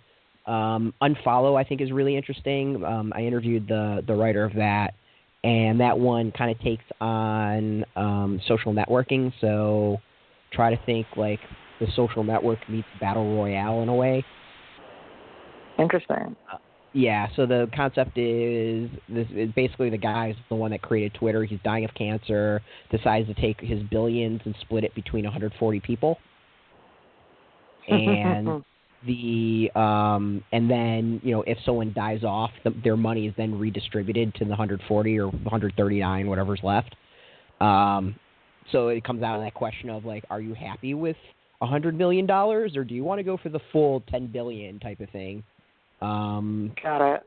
Um, 0.46 0.94
Unfollow 1.02 1.58
I 1.58 1.64
think 1.64 1.80
is 1.80 1.92
really 1.92 2.16
interesting. 2.16 2.84
Um, 2.84 3.12
I 3.14 3.20
interviewed 3.20 3.68
the 3.68 4.02
the 4.06 4.14
writer 4.14 4.44
of 4.44 4.54
that, 4.54 4.94
and 5.44 5.80
that 5.80 5.98
one 5.98 6.32
kind 6.32 6.50
of 6.50 6.58
takes 6.60 6.84
on 7.00 7.84
um, 7.94 8.40
social 8.48 8.72
networking. 8.72 9.32
So 9.40 9.98
try 10.52 10.74
to 10.74 10.82
think 10.86 11.06
like 11.16 11.40
the 11.78 11.86
social 11.94 12.24
network 12.24 12.58
meets 12.68 12.88
battle 13.00 13.36
royale 13.36 13.82
in 13.82 13.88
a 13.88 13.94
way. 13.94 14.24
Interesting. 15.78 16.34
Yeah, 16.96 17.28
so 17.36 17.44
the 17.44 17.68
concept 17.76 18.16
is 18.16 18.88
this 19.06 19.26
is 19.30 19.52
basically 19.52 19.90
the 19.90 19.98
guy 19.98 20.30
is 20.30 20.36
the 20.48 20.54
one 20.54 20.70
that 20.70 20.80
created 20.80 21.12
Twitter. 21.12 21.44
He's 21.44 21.58
dying 21.62 21.84
of 21.84 21.92
cancer, 21.92 22.62
decides 22.90 23.28
to 23.28 23.34
take 23.34 23.60
his 23.60 23.82
billions 23.90 24.40
and 24.46 24.54
split 24.62 24.82
it 24.82 24.94
between 24.94 25.24
140 25.24 25.80
people. 25.80 26.16
And 27.86 28.64
the 29.06 29.70
um 29.78 30.42
and 30.52 30.70
then, 30.70 31.20
you 31.22 31.32
know, 31.32 31.42
if 31.46 31.58
someone 31.66 31.92
dies 31.94 32.24
off, 32.24 32.50
the, 32.64 32.72
their 32.82 32.96
money 32.96 33.26
is 33.26 33.34
then 33.36 33.58
redistributed 33.58 34.34
to 34.36 34.44
the 34.44 34.50
140 34.50 35.18
or 35.18 35.26
139 35.26 36.26
whatever's 36.26 36.60
left. 36.62 36.96
Um 37.60 38.14
so 38.72 38.88
it 38.88 39.04
comes 39.04 39.22
out 39.22 39.36
of 39.36 39.42
that 39.42 39.52
question 39.52 39.90
of 39.90 40.06
like 40.06 40.24
are 40.30 40.40
you 40.40 40.54
happy 40.54 40.94
with 40.94 41.16
a 41.60 41.66
100 41.66 41.94
million 41.94 42.24
dollars 42.24 42.74
or 42.74 42.84
do 42.84 42.94
you 42.94 43.04
want 43.04 43.18
to 43.18 43.22
go 43.22 43.36
for 43.36 43.50
the 43.50 43.60
full 43.70 44.02
10 44.08 44.28
billion 44.28 44.80
type 44.80 45.00
of 45.00 45.10
thing? 45.10 45.44
Um 46.00 46.72
Got 46.82 47.14
it. 47.14 47.22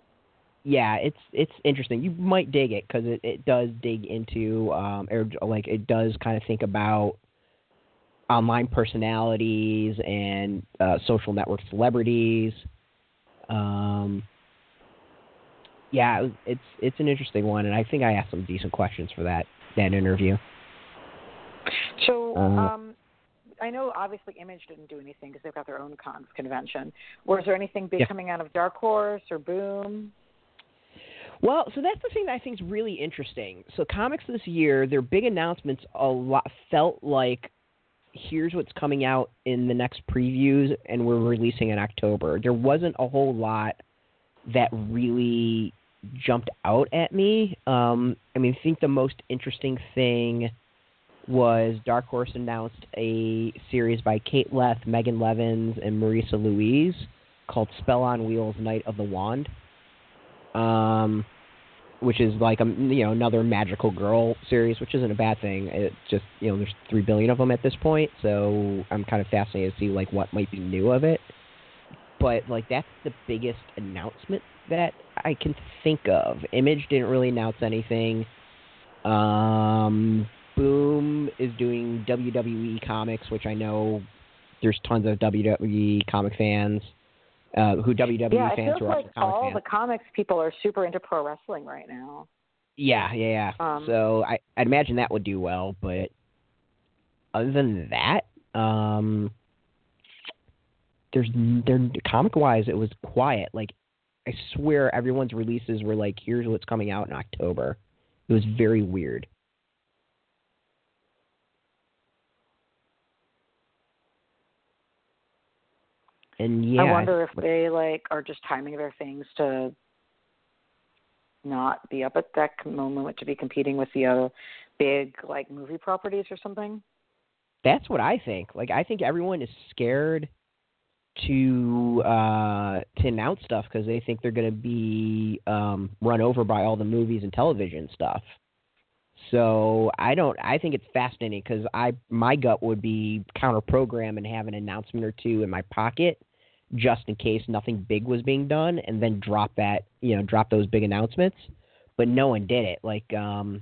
yeah, 0.63 0.95
it's 0.95 1.17
it's 1.31 1.51
interesting. 1.63 2.03
You 2.03 2.11
might 2.11 2.51
dig 2.51 2.71
it 2.71 2.85
because 2.87 3.05
it, 3.05 3.19
it 3.23 3.45
does 3.45 3.69
dig 3.81 4.05
into 4.05 4.71
um 4.73 5.07
or 5.11 5.27
like 5.47 5.67
it 5.67 5.87
does 5.87 6.13
kind 6.23 6.37
of 6.37 6.43
think 6.47 6.61
about 6.61 7.15
online 8.29 8.67
personalities 8.67 9.95
and 10.05 10.65
uh, 10.79 10.97
social 11.07 11.33
network 11.33 11.59
celebrities. 11.69 12.53
Um, 13.49 14.23
yeah, 15.91 16.27
it's 16.45 16.61
it's 16.79 16.95
an 16.99 17.07
interesting 17.07 17.45
one, 17.45 17.65
and 17.65 17.73
I 17.73 17.83
think 17.83 18.03
I 18.03 18.13
asked 18.13 18.29
some 18.29 18.45
decent 18.45 18.71
questions 18.71 19.09
for 19.15 19.23
that 19.23 19.45
that 19.75 19.93
interview. 19.93 20.37
So, 22.05 22.35
Uh, 22.35 22.39
um, 22.39 22.88
I 23.61 23.69
know 23.69 23.91
obviously 23.95 24.35
Image 24.39 24.61
didn't 24.67 24.89
do 24.89 24.99
anything 24.99 25.31
because 25.31 25.43
they've 25.43 25.53
got 25.53 25.67
their 25.67 25.79
own 25.79 25.95
con- 26.03 26.27
convention. 26.35 26.91
Was 27.25 27.43
there 27.45 27.55
anything 27.55 27.87
big 27.87 28.01
Yeah. 28.01 28.05
coming 28.05 28.29
out 28.29 28.41
of 28.41 28.51
Dark 28.53 28.75
Horse 28.75 29.21
or 29.31 29.39
Boom? 29.39 30.11
Well, 31.41 31.71
so 31.73 31.81
that's 31.81 32.01
the 32.01 32.09
thing 32.13 32.25
that 32.25 32.33
I 32.33 32.39
think 32.39 32.61
is 32.61 32.67
really 32.67 32.93
interesting. 32.93 33.63
So 33.75 33.85
comics 33.85 34.25
this 34.27 34.45
year, 34.45 34.85
their 34.87 35.01
big 35.01 35.23
announcements 35.23 35.83
a 35.95 36.07
lot 36.07 36.45
felt 36.69 36.99
like 37.01 37.49
here's 38.13 38.53
what's 38.53 38.71
coming 38.73 39.05
out 39.05 39.29
in 39.45 39.67
the 39.67 39.73
next 39.73 40.01
previews 40.07 40.75
and 40.87 41.05
we're 41.05 41.19
releasing 41.19 41.69
in 41.69 41.79
October. 41.79 42.39
There 42.39 42.53
wasn't 42.53 42.95
a 42.99 43.07
whole 43.07 43.33
lot 43.33 43.75
that 44.53 44.69
really 44.71 45.73
jumped 46.25 46.49
out 46.65 46.87
at 46.91 47.13
me. 47.13 47.57
Um 47.67 48.15
I 48.35 48.39
mean, 48.39 48.55
I 48.59 48.63
think 48.63 48.79
the 48.79 48.87
most 48.87 49.21
interesting 49.29 49.77
thing 49.95 50.49
was 51.29 51.77
Dark 51.85 52.05
Horse 52.07 52.31
announced 52.33 52.85
a 52.97 53.53
series 53.71 54.01
by 54.01 54.19
Kate 54.19 54.51
Leth, 54.51 54.85
Megan 54.85 55.19
Levens, 55.19 55.77
and 55.83 56.01
Marissa 56.01 56.33
Louise 56.33 56.95
called 57.47 57.69
Spell 57.79 58.03
on 58.03 58.25
Wheels: 58.25 58.55
Night 58.59 58.83
of 58.85 58.97
the 58.97 59.03
Wand 59.03 59.47
um, 60.53 61.25
which 62.01 62.19
is 62.19 62.33
like 62.39 62.59
a 62.61 62.65
you 62.65 63.03
know 63.05 63.11
another 63.11 63.43
magical 63.43 63.91
girl 63.91 64.35
series, 64.49 64.79
which 64.79 64.95
isn't 64.95 65.11
a 65.11 65.15
bad 65.15 65.39
thing. 65.41 65.67
It's 65.67 65.95
just 66.09 66.23
you 66.39 66.51
know 66.51 66.57
there's 66.57 66.73
three 66.89 67.01
billion 67.01 67.29
of 67.29 67.37
them 67.37 67.51
at 67.51 67.61
this 67.61 67.75
point, 67.81 68.09
so 68.21 68.83
I'm 68.91 69.03
kind 69.05 69.21
of 69.21 69.27
fascinated 69.27 69.73
to 69.73 69.79
see 69.79 69.89
like 69.89 70.11
what 70.11 70.31
might 70.33 70.49
be 70.51 70.59
new 70.59 70.91
of 70.91 71.03
it. 71.03 71.19
But 72.19 72.43
like 72.49 72.67
that's 72.69 72.87
the 73.03 73.11
biggest 73.27 73.59
announcement 73.77 74.41
that 74.69 74.93
I 75.17 75.33
can 75.33 75.55
think 75.83 76.01
of. 76.07 76.37
Image 76.51 76.85
didn't 76.89 77.07
really 77.07 77.29
announce 77.29 77.57
anything. 77.61 78.25
Um, 79.05 80.27
Boom 80.59 81.29
is 81.39 81.51
doing 81.57 82.05
WWE 82.05 82.85
comics, 82.85 83.29
which 83.31 83.45
I 83.45 83.53
know 83.53 84.01
there's 84.61 84.77
tons 84.85 85.07
of 85.07 85.17
WWE 85.19 86.05
comic 86.11 86.33
fans. 86.37 86.81
Uh, 87.55 87.77
who 87.77 87.95
WWE 87.95 88.33
yeah, 88.33 88.55
fans 88.55 88.75
who 88.77 88.85
are 88.85 88.97
like 88.97 89.05
all 89.15 89.43
fans. 89.43 89.55
the 89.55 89.61
comics 89.61 90.03
people 90.13 90.39
are 90.39 90.53
super 90.61 90.85
into 90.85 90.99
pro 90.99 91.25
wrestling 91.25 91.65
right 91.65 91.87
now. 91.87 92.27
Yeah, 92.75 93.11
yeah, 93.13 93.27
yeah. 93.27 93.51
Um, 93.59 93.83
so 93.87 94.23
I, 94.27 94.37
I'd 94.57 94.67
imagine 94.67 94.97
that 94.97 95.09
would 95.11 95.23
do 95.23 95.39
well, 95.39 95.75
but 95.81 96.09
other 97.33 97.51
than 97.51 97.89
that, 97.89 98.25
um, 98.59 99.31
there's 101.13 101.29
there 101.65 101.79
comic 102.05 102.35
wise, 102.35 102.65
it 102.67 102.77
was 102.77 102.89
quiet. 103.03 103.47
Like 103.53 103.69
I 104.27 104.33
swear, 104.53 104.93
everyone's 104.93 105.31
releases 105.33 105.83
were 105.83 105.95
like, 105.95 106.17
"Here's 106.21 106.45
what's 106.47 106.65
coming 106.65 106.91
out 106.91 107.07
in 107.07 107.13
October." 107.13 107.77
It 108.27 108.33
was 108.33 108.43
very 108.57 108.83
weird. 108.83 109.25
And 116.39 116.73
yeah, 116.73 116.83
I 116.83 116.91
wonder 116.91 117.21
if 117.23 117.29
they 117.41 117.69
like 117.69 118.03
are 118.11 118.21
just 118.21 118.39
timing 118.47 118.77
their 118.77 118.93
things 118.97 119.25
to 119.37 119.73
not 121.43 121.87
be 121.89 122.03
up 122.03 122.13
at 122.15 122.25
that 122.35 122.51
moment 122.65 123.17
to 123.17 123.25
be 123.25 123.35
competing 123.35 123.77
with 123.77 123.89
the 123.93 124.05
other 124.05 124.29
big 124.77 125.13
like 125.27 125.51
movie 125.51 125.77
properties 125.77 126.25
or 126.31 126.37
something. 126.41 126.81
That's 127.63 127.89
what 127.89 127.99
I 127.99 128.21
think. 128.23 128.55
Like 128.55 128.71
I 128.71 128.83
think 128.83 129.01
everyone 129.01 129.41
is 129.41 129.49
scared 129.69 130.29
to 131.27 132.01
uh 132.05 132.79
to 132.99 133.07
announce 133.07 133.41
stuff 133.43 133.65
because 133.71 133.85
they 133.85 133.99
think 133.99 134.21
they're 134.21 134.31
going 134.31 134.49
to 134.49 134.55
be 134.55 135.41
um 135.47 135.89
run 136.01 136.21
over 136.21 136.45
by 136.45 136.63
all 136.63 136.77
the 136.77 136.85
movies 136.85 137.23
and 137.23 137.33
television 137.33 137.89
stuff. 137.93 138.21
So 139.31 139.91
I 139.99 140.15
don't. 140.15 140.37
I 140.41 140.57
think 140.57 140.73
it's 140.73 140.85
fascinating 140.93 141.41
because 141.45 141.65
I 141.73 141.93
my 142.09 142.35
gut 142.35 142.63
would 142.63 142.81
be 142.81 143.25
counter 143.35 143.61
program 143.61 144.17
and 144.17 144.25
have 144.25 144.47
an 144.47 144.53
announcement 144.53 145.05
or 145.05 145.11
two 145.11 145.43
in 145.43 145.49
my 145.49 145.61
pocket 145.73 146.17
just 146.75 147.01
in 147.07 147.15
case 147.15 147.41
nothing 147.47 147.85
big 147.87 148.05
was 148.05 148.21
being 148.21 148.47
done, 148.47 148.79
and 148.79 149.01
then 149.01 149.19
drop 149.19 149.51
that 149.57 149.83
you 150.01 150.15
know 150.15 150.23
drop 150.23 150.49
those 150.49 150.67
big 150.67 150.83
announcements. 150.83 151.37
But 151.97 152.07
no 152.07 152.29
one 152.29 152.47
did 152.47 152.65
it. 152.65 152.79
Like 152.83 153.11
um, 153.13 153.61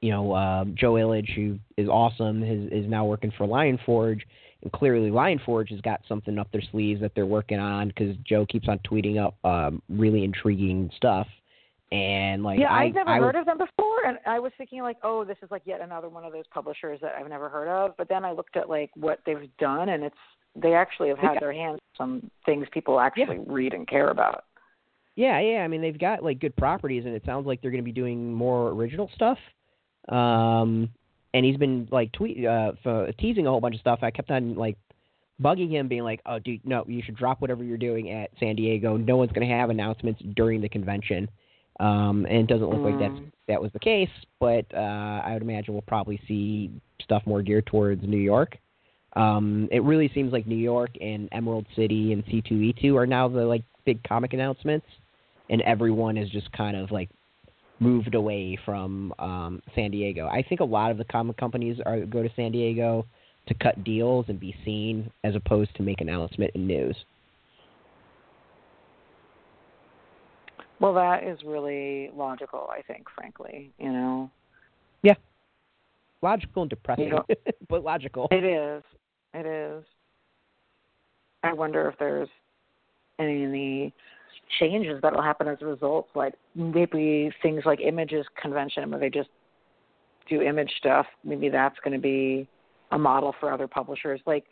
you 0.00 0.10
know 0.10 0.32
uh, 0.32 0.64
Joe 0.74 0.94
Illidge, 0.94 1.34
who 1.34 1.58
is 1.76 1.88
awesome, 1.88 2.42
is 2.42 2.70
is 2.72 2.90
now 2.90 3.04
working 3.04 3.32
for 3.36 3.46
Lion 3.46 3.78
Forge, 3.84 4.26
and 4.62 4.72
clearly 4.72 5.10
Lion 5.10 5.40
Forge 5.44 5.70
has 5.70 5.80
got 5.80 6.00
something 6.08 6.38
up 6.38 6.50
their 6.52 6.62
sleeves 6.70 7.00
that 7.00 7.12
they're 7.14 7.26
working 7.26 7.58
on 7.58 7.88
because 7.88 8.16
Joe 8.26 8.46
keeps 8.46 8.68
on 8.68 8.78
tweeting 8.80 9.18
up 9.22 9.36
um, 9.44 9.82
really 9.88 10.24
intriguing 10.24 10.90
stuff. 10.96 11.26
And 11.90 12.42
like, 12.42 12.58
yeah, 12.58 12.72
I, 12.72 12.84
I've 12.84 12.94
never 12.94 13.10
I, 13.10 13.18
heard 13.18 13.36
of 13.36 13.44
them 13.44 13.58
before, 13.58 14.06
and 14.06 14.16
I 14.26 14.38
was 14.38 14.50
thinking 14.56 14.80
like, 14.80 14.96
oh, 15.02 15.24
this 15.24 15.36
is 15.42 15.50
like 15.50 15.62
yet 15.66 15.82
another 15.82 16.08
one 16.08 16.24
of 16.24 16.32
those 16.32 16.46
publishers 16.50 16.98
that 17.02 17.12
I've 17.18 17.28
never 17.28 17.50
heard 17.50 17.68
of. 17.68 17.94
But 17.98 18.08
then 18.08 18.24
I 18.24 18.32
looked 18.32 18.56
at 18.56 18.68
like 18.68 18.90
what 18.94 19.20
they've 19.26 19.50
done, 19.58 19.90
and 19.90 20.02
it's 20.04 20.16
they 20.54 20.74
actually 20.74 21.08
have 21.08 21.18
had 21.18 21.34
Yeah. 21.34 21.40
their 21.40 21.52
hands 21.52 21.78
on 21.98 22.20
some 22.20 22.30
things 22.44 22.66
people 22.72 23.00
actually 23.00 23.38
read 23.46 23.72
and 23.74 23.86
care 23.86 24.08
about. 24.08 24.44
Yeah, 25.16 25.40
yeah. 25.40 25.62
I 25.64 25.68
mean, 25.68 25.80
they've 25.82 25.98
got 25.98 26.22
like 26.22 26.38
good 26.40 26.56
properties, 26.56 27.04
and 27.04 27.14
it 27.14 27.24
sounds 27.24 27.46
like 27.46 27.60
they're 27.60 27.70
going 27.70 27.82
to 27.82 27.84
be 27.84 27.92
doing 27.92 28.32
more 28.32 28.68
original 28.70 29.10
stuff. 29.14 29.38
Um, 30.08 30.88
and 31.34 31.44
he's 31.44 31.56
been 31.56 31.88
like 31.90 32.12
tweet 32.12 32.44
uh, 32.44 32.72
f- 32.84 33.16
teasing 33.18 33.46
a 33.46 33.50
whole 33.50 33.60
bunch 33.60 33.74
of 33.74 33.80
stuff. 33.80 34.00
I 34.02 34.10
kept 34.10 34.30
on 34.30 34.54
like 34.54 34.76
bugging 35.40 35.70
him, 35.70 35.88
being 35.88 36.02
like, 36.02 36.20
"Oh, 36.26 36.38
dude, 36.38 36.66
no, 36.66 36.84
you 36.86 37.02
should 37.02 37.16
drop 37.16 37.40
whatever 37.40 37.64
you're 37.64 37.78
doing 37.78 38.10
at 38.10 38.30
San 38.38 38.56
Diego. 38.56 38.96
No 38.96 39.16
one's 39.16 39.32
going 39.32 39.46
to 39.48 39.54
have 39.54 39.70
announcements 39.70 40.20
during 40.34 40.60
the 40.60 40.68
convention." 40.68 41.28
Um, 41.80 42.26
and 42.26 42.38
it 42.38 42.46
doesn't 42.46 42.68
look 42.68 42.82
like 42.82 42.98
that's 42.98 43.14
Mm. 43.14 43.32
that 43.48 43.60
was 43.62 43.72
the 43.72 43.78
case, 43.80 44.10
but 44.38 44.66
uh, 44.74 45.22
I 45.24 45.32
would 45.32 45.42
imagine 45.42 45.72
we'll 45.74 45.82
probably 45.82 46.20
see 46.28 46.70
stuff 47.00 47.22
more 47.26 47.42
geared 47.42 47.66
towards 47.66 48.02
New 48.02 48.18
York. 48.18 48.58
Um, 49.14 49.68
it 49.70 49.82
really 49.82 50.10
seems 50.14 50.32
like 50.32 50.46
New 50.46 50.56
York 50.56 50.90
and 51.00 51.28
Emerald 51.32 51.66
City 51.76 52.12
and 52.12 52.24
C2E2 52.26 52.94
are 52.96 53.06
now 53.06 53.28
the 53.28 53.44
like 53.44 53.62
big 53.84 54.02
comic 54.04 54.32
announcements, 54.32 54.86
and 55.50 55.60
everyone 55.62 56.16
is 56.16 56.30
just 56.30 56.50
kind 56.52 56.76
of 56.76 56.90
like 56.90 57.10
moved 57.78 58.14
away 58.14 58.58
from 58.64 59.12
um, 59.18 59.62
San 59.74 59.90
Diego. 59.90 60.28
I 60.28 60.42
think 60.42 60.60
a 60.60 60.64
lot 60.64 60.90
of 60.90 60.98
the 60.98 61.04
comic 61.04 61.36
companies 61.36 61.78
are 61.84 62.00
go 62.06 62.22
to 62.22 62.30
San 62.36 62.52
Diego 62.52 63.04
to 63.48 63.54
cut 63.54 63.82
deals 63.84 64.26
and 64.28 64.38
be 64.38 64.54
seen, 64.64 65.10
as 65.24 65.34
opposed 65.34 65.74
to 65.76 65.82
make 65.82 66.00
announcement 66.00 66.52
and 66.54 66.66
news. 66.66 66.96
Well, 70.80 70.94
that 70.94 71.24
is 71.24 71.38
really 71.44 72.10
logical, 72.14 72.68
I 72.70 72.82
think, 72.82 73.06
frankly. 73.14 73.72
You 73.78 73.92
know, 73.92 74.30
Yeah. 75.02 75.14
Logical 76.22 76.62
and 76.62 76.70
depressing, 76.70 77.12
but 77.68 77.84
logical. 77.84 78.28
it 78.30 78.44
is. 78.44 78.82
It 79.34 79.46
is. 79.46 79.84
I 81.42 81.52
wonder 81.52 81.88
if 81.88 81.98
there's 81.98 82.28
any 83.18 83.92
changes 84.60 85.00
that 85.02 85.12
will 85.12 85.22
happen 85.22 85.48
as 85.48 85.58
a 85.60 85.66
result, 85.66 86.08
like 86.14 86.34
maybe 86.54 87.30
things 87.42 87.62
like 87.64 87.80
images 87.80 88.26
convention 88.40 88.90
where 88.90 89.00
they 89.00 89.10
just 89.10 89.30
do 90.28 90.42
image 90.42 90.70
stuff. 90.78 91.06
Maybe 91.24 91.48
that's 91.48 91.78
going 91.84 91.94
to 91.94 92.02
be 92.02 92.48
a 92.90 92.98
model 92.98 93.34
for 93.40 93.52
other 93.52 93.66
publishers. 93.66 94.20
Like, 94.26 94.44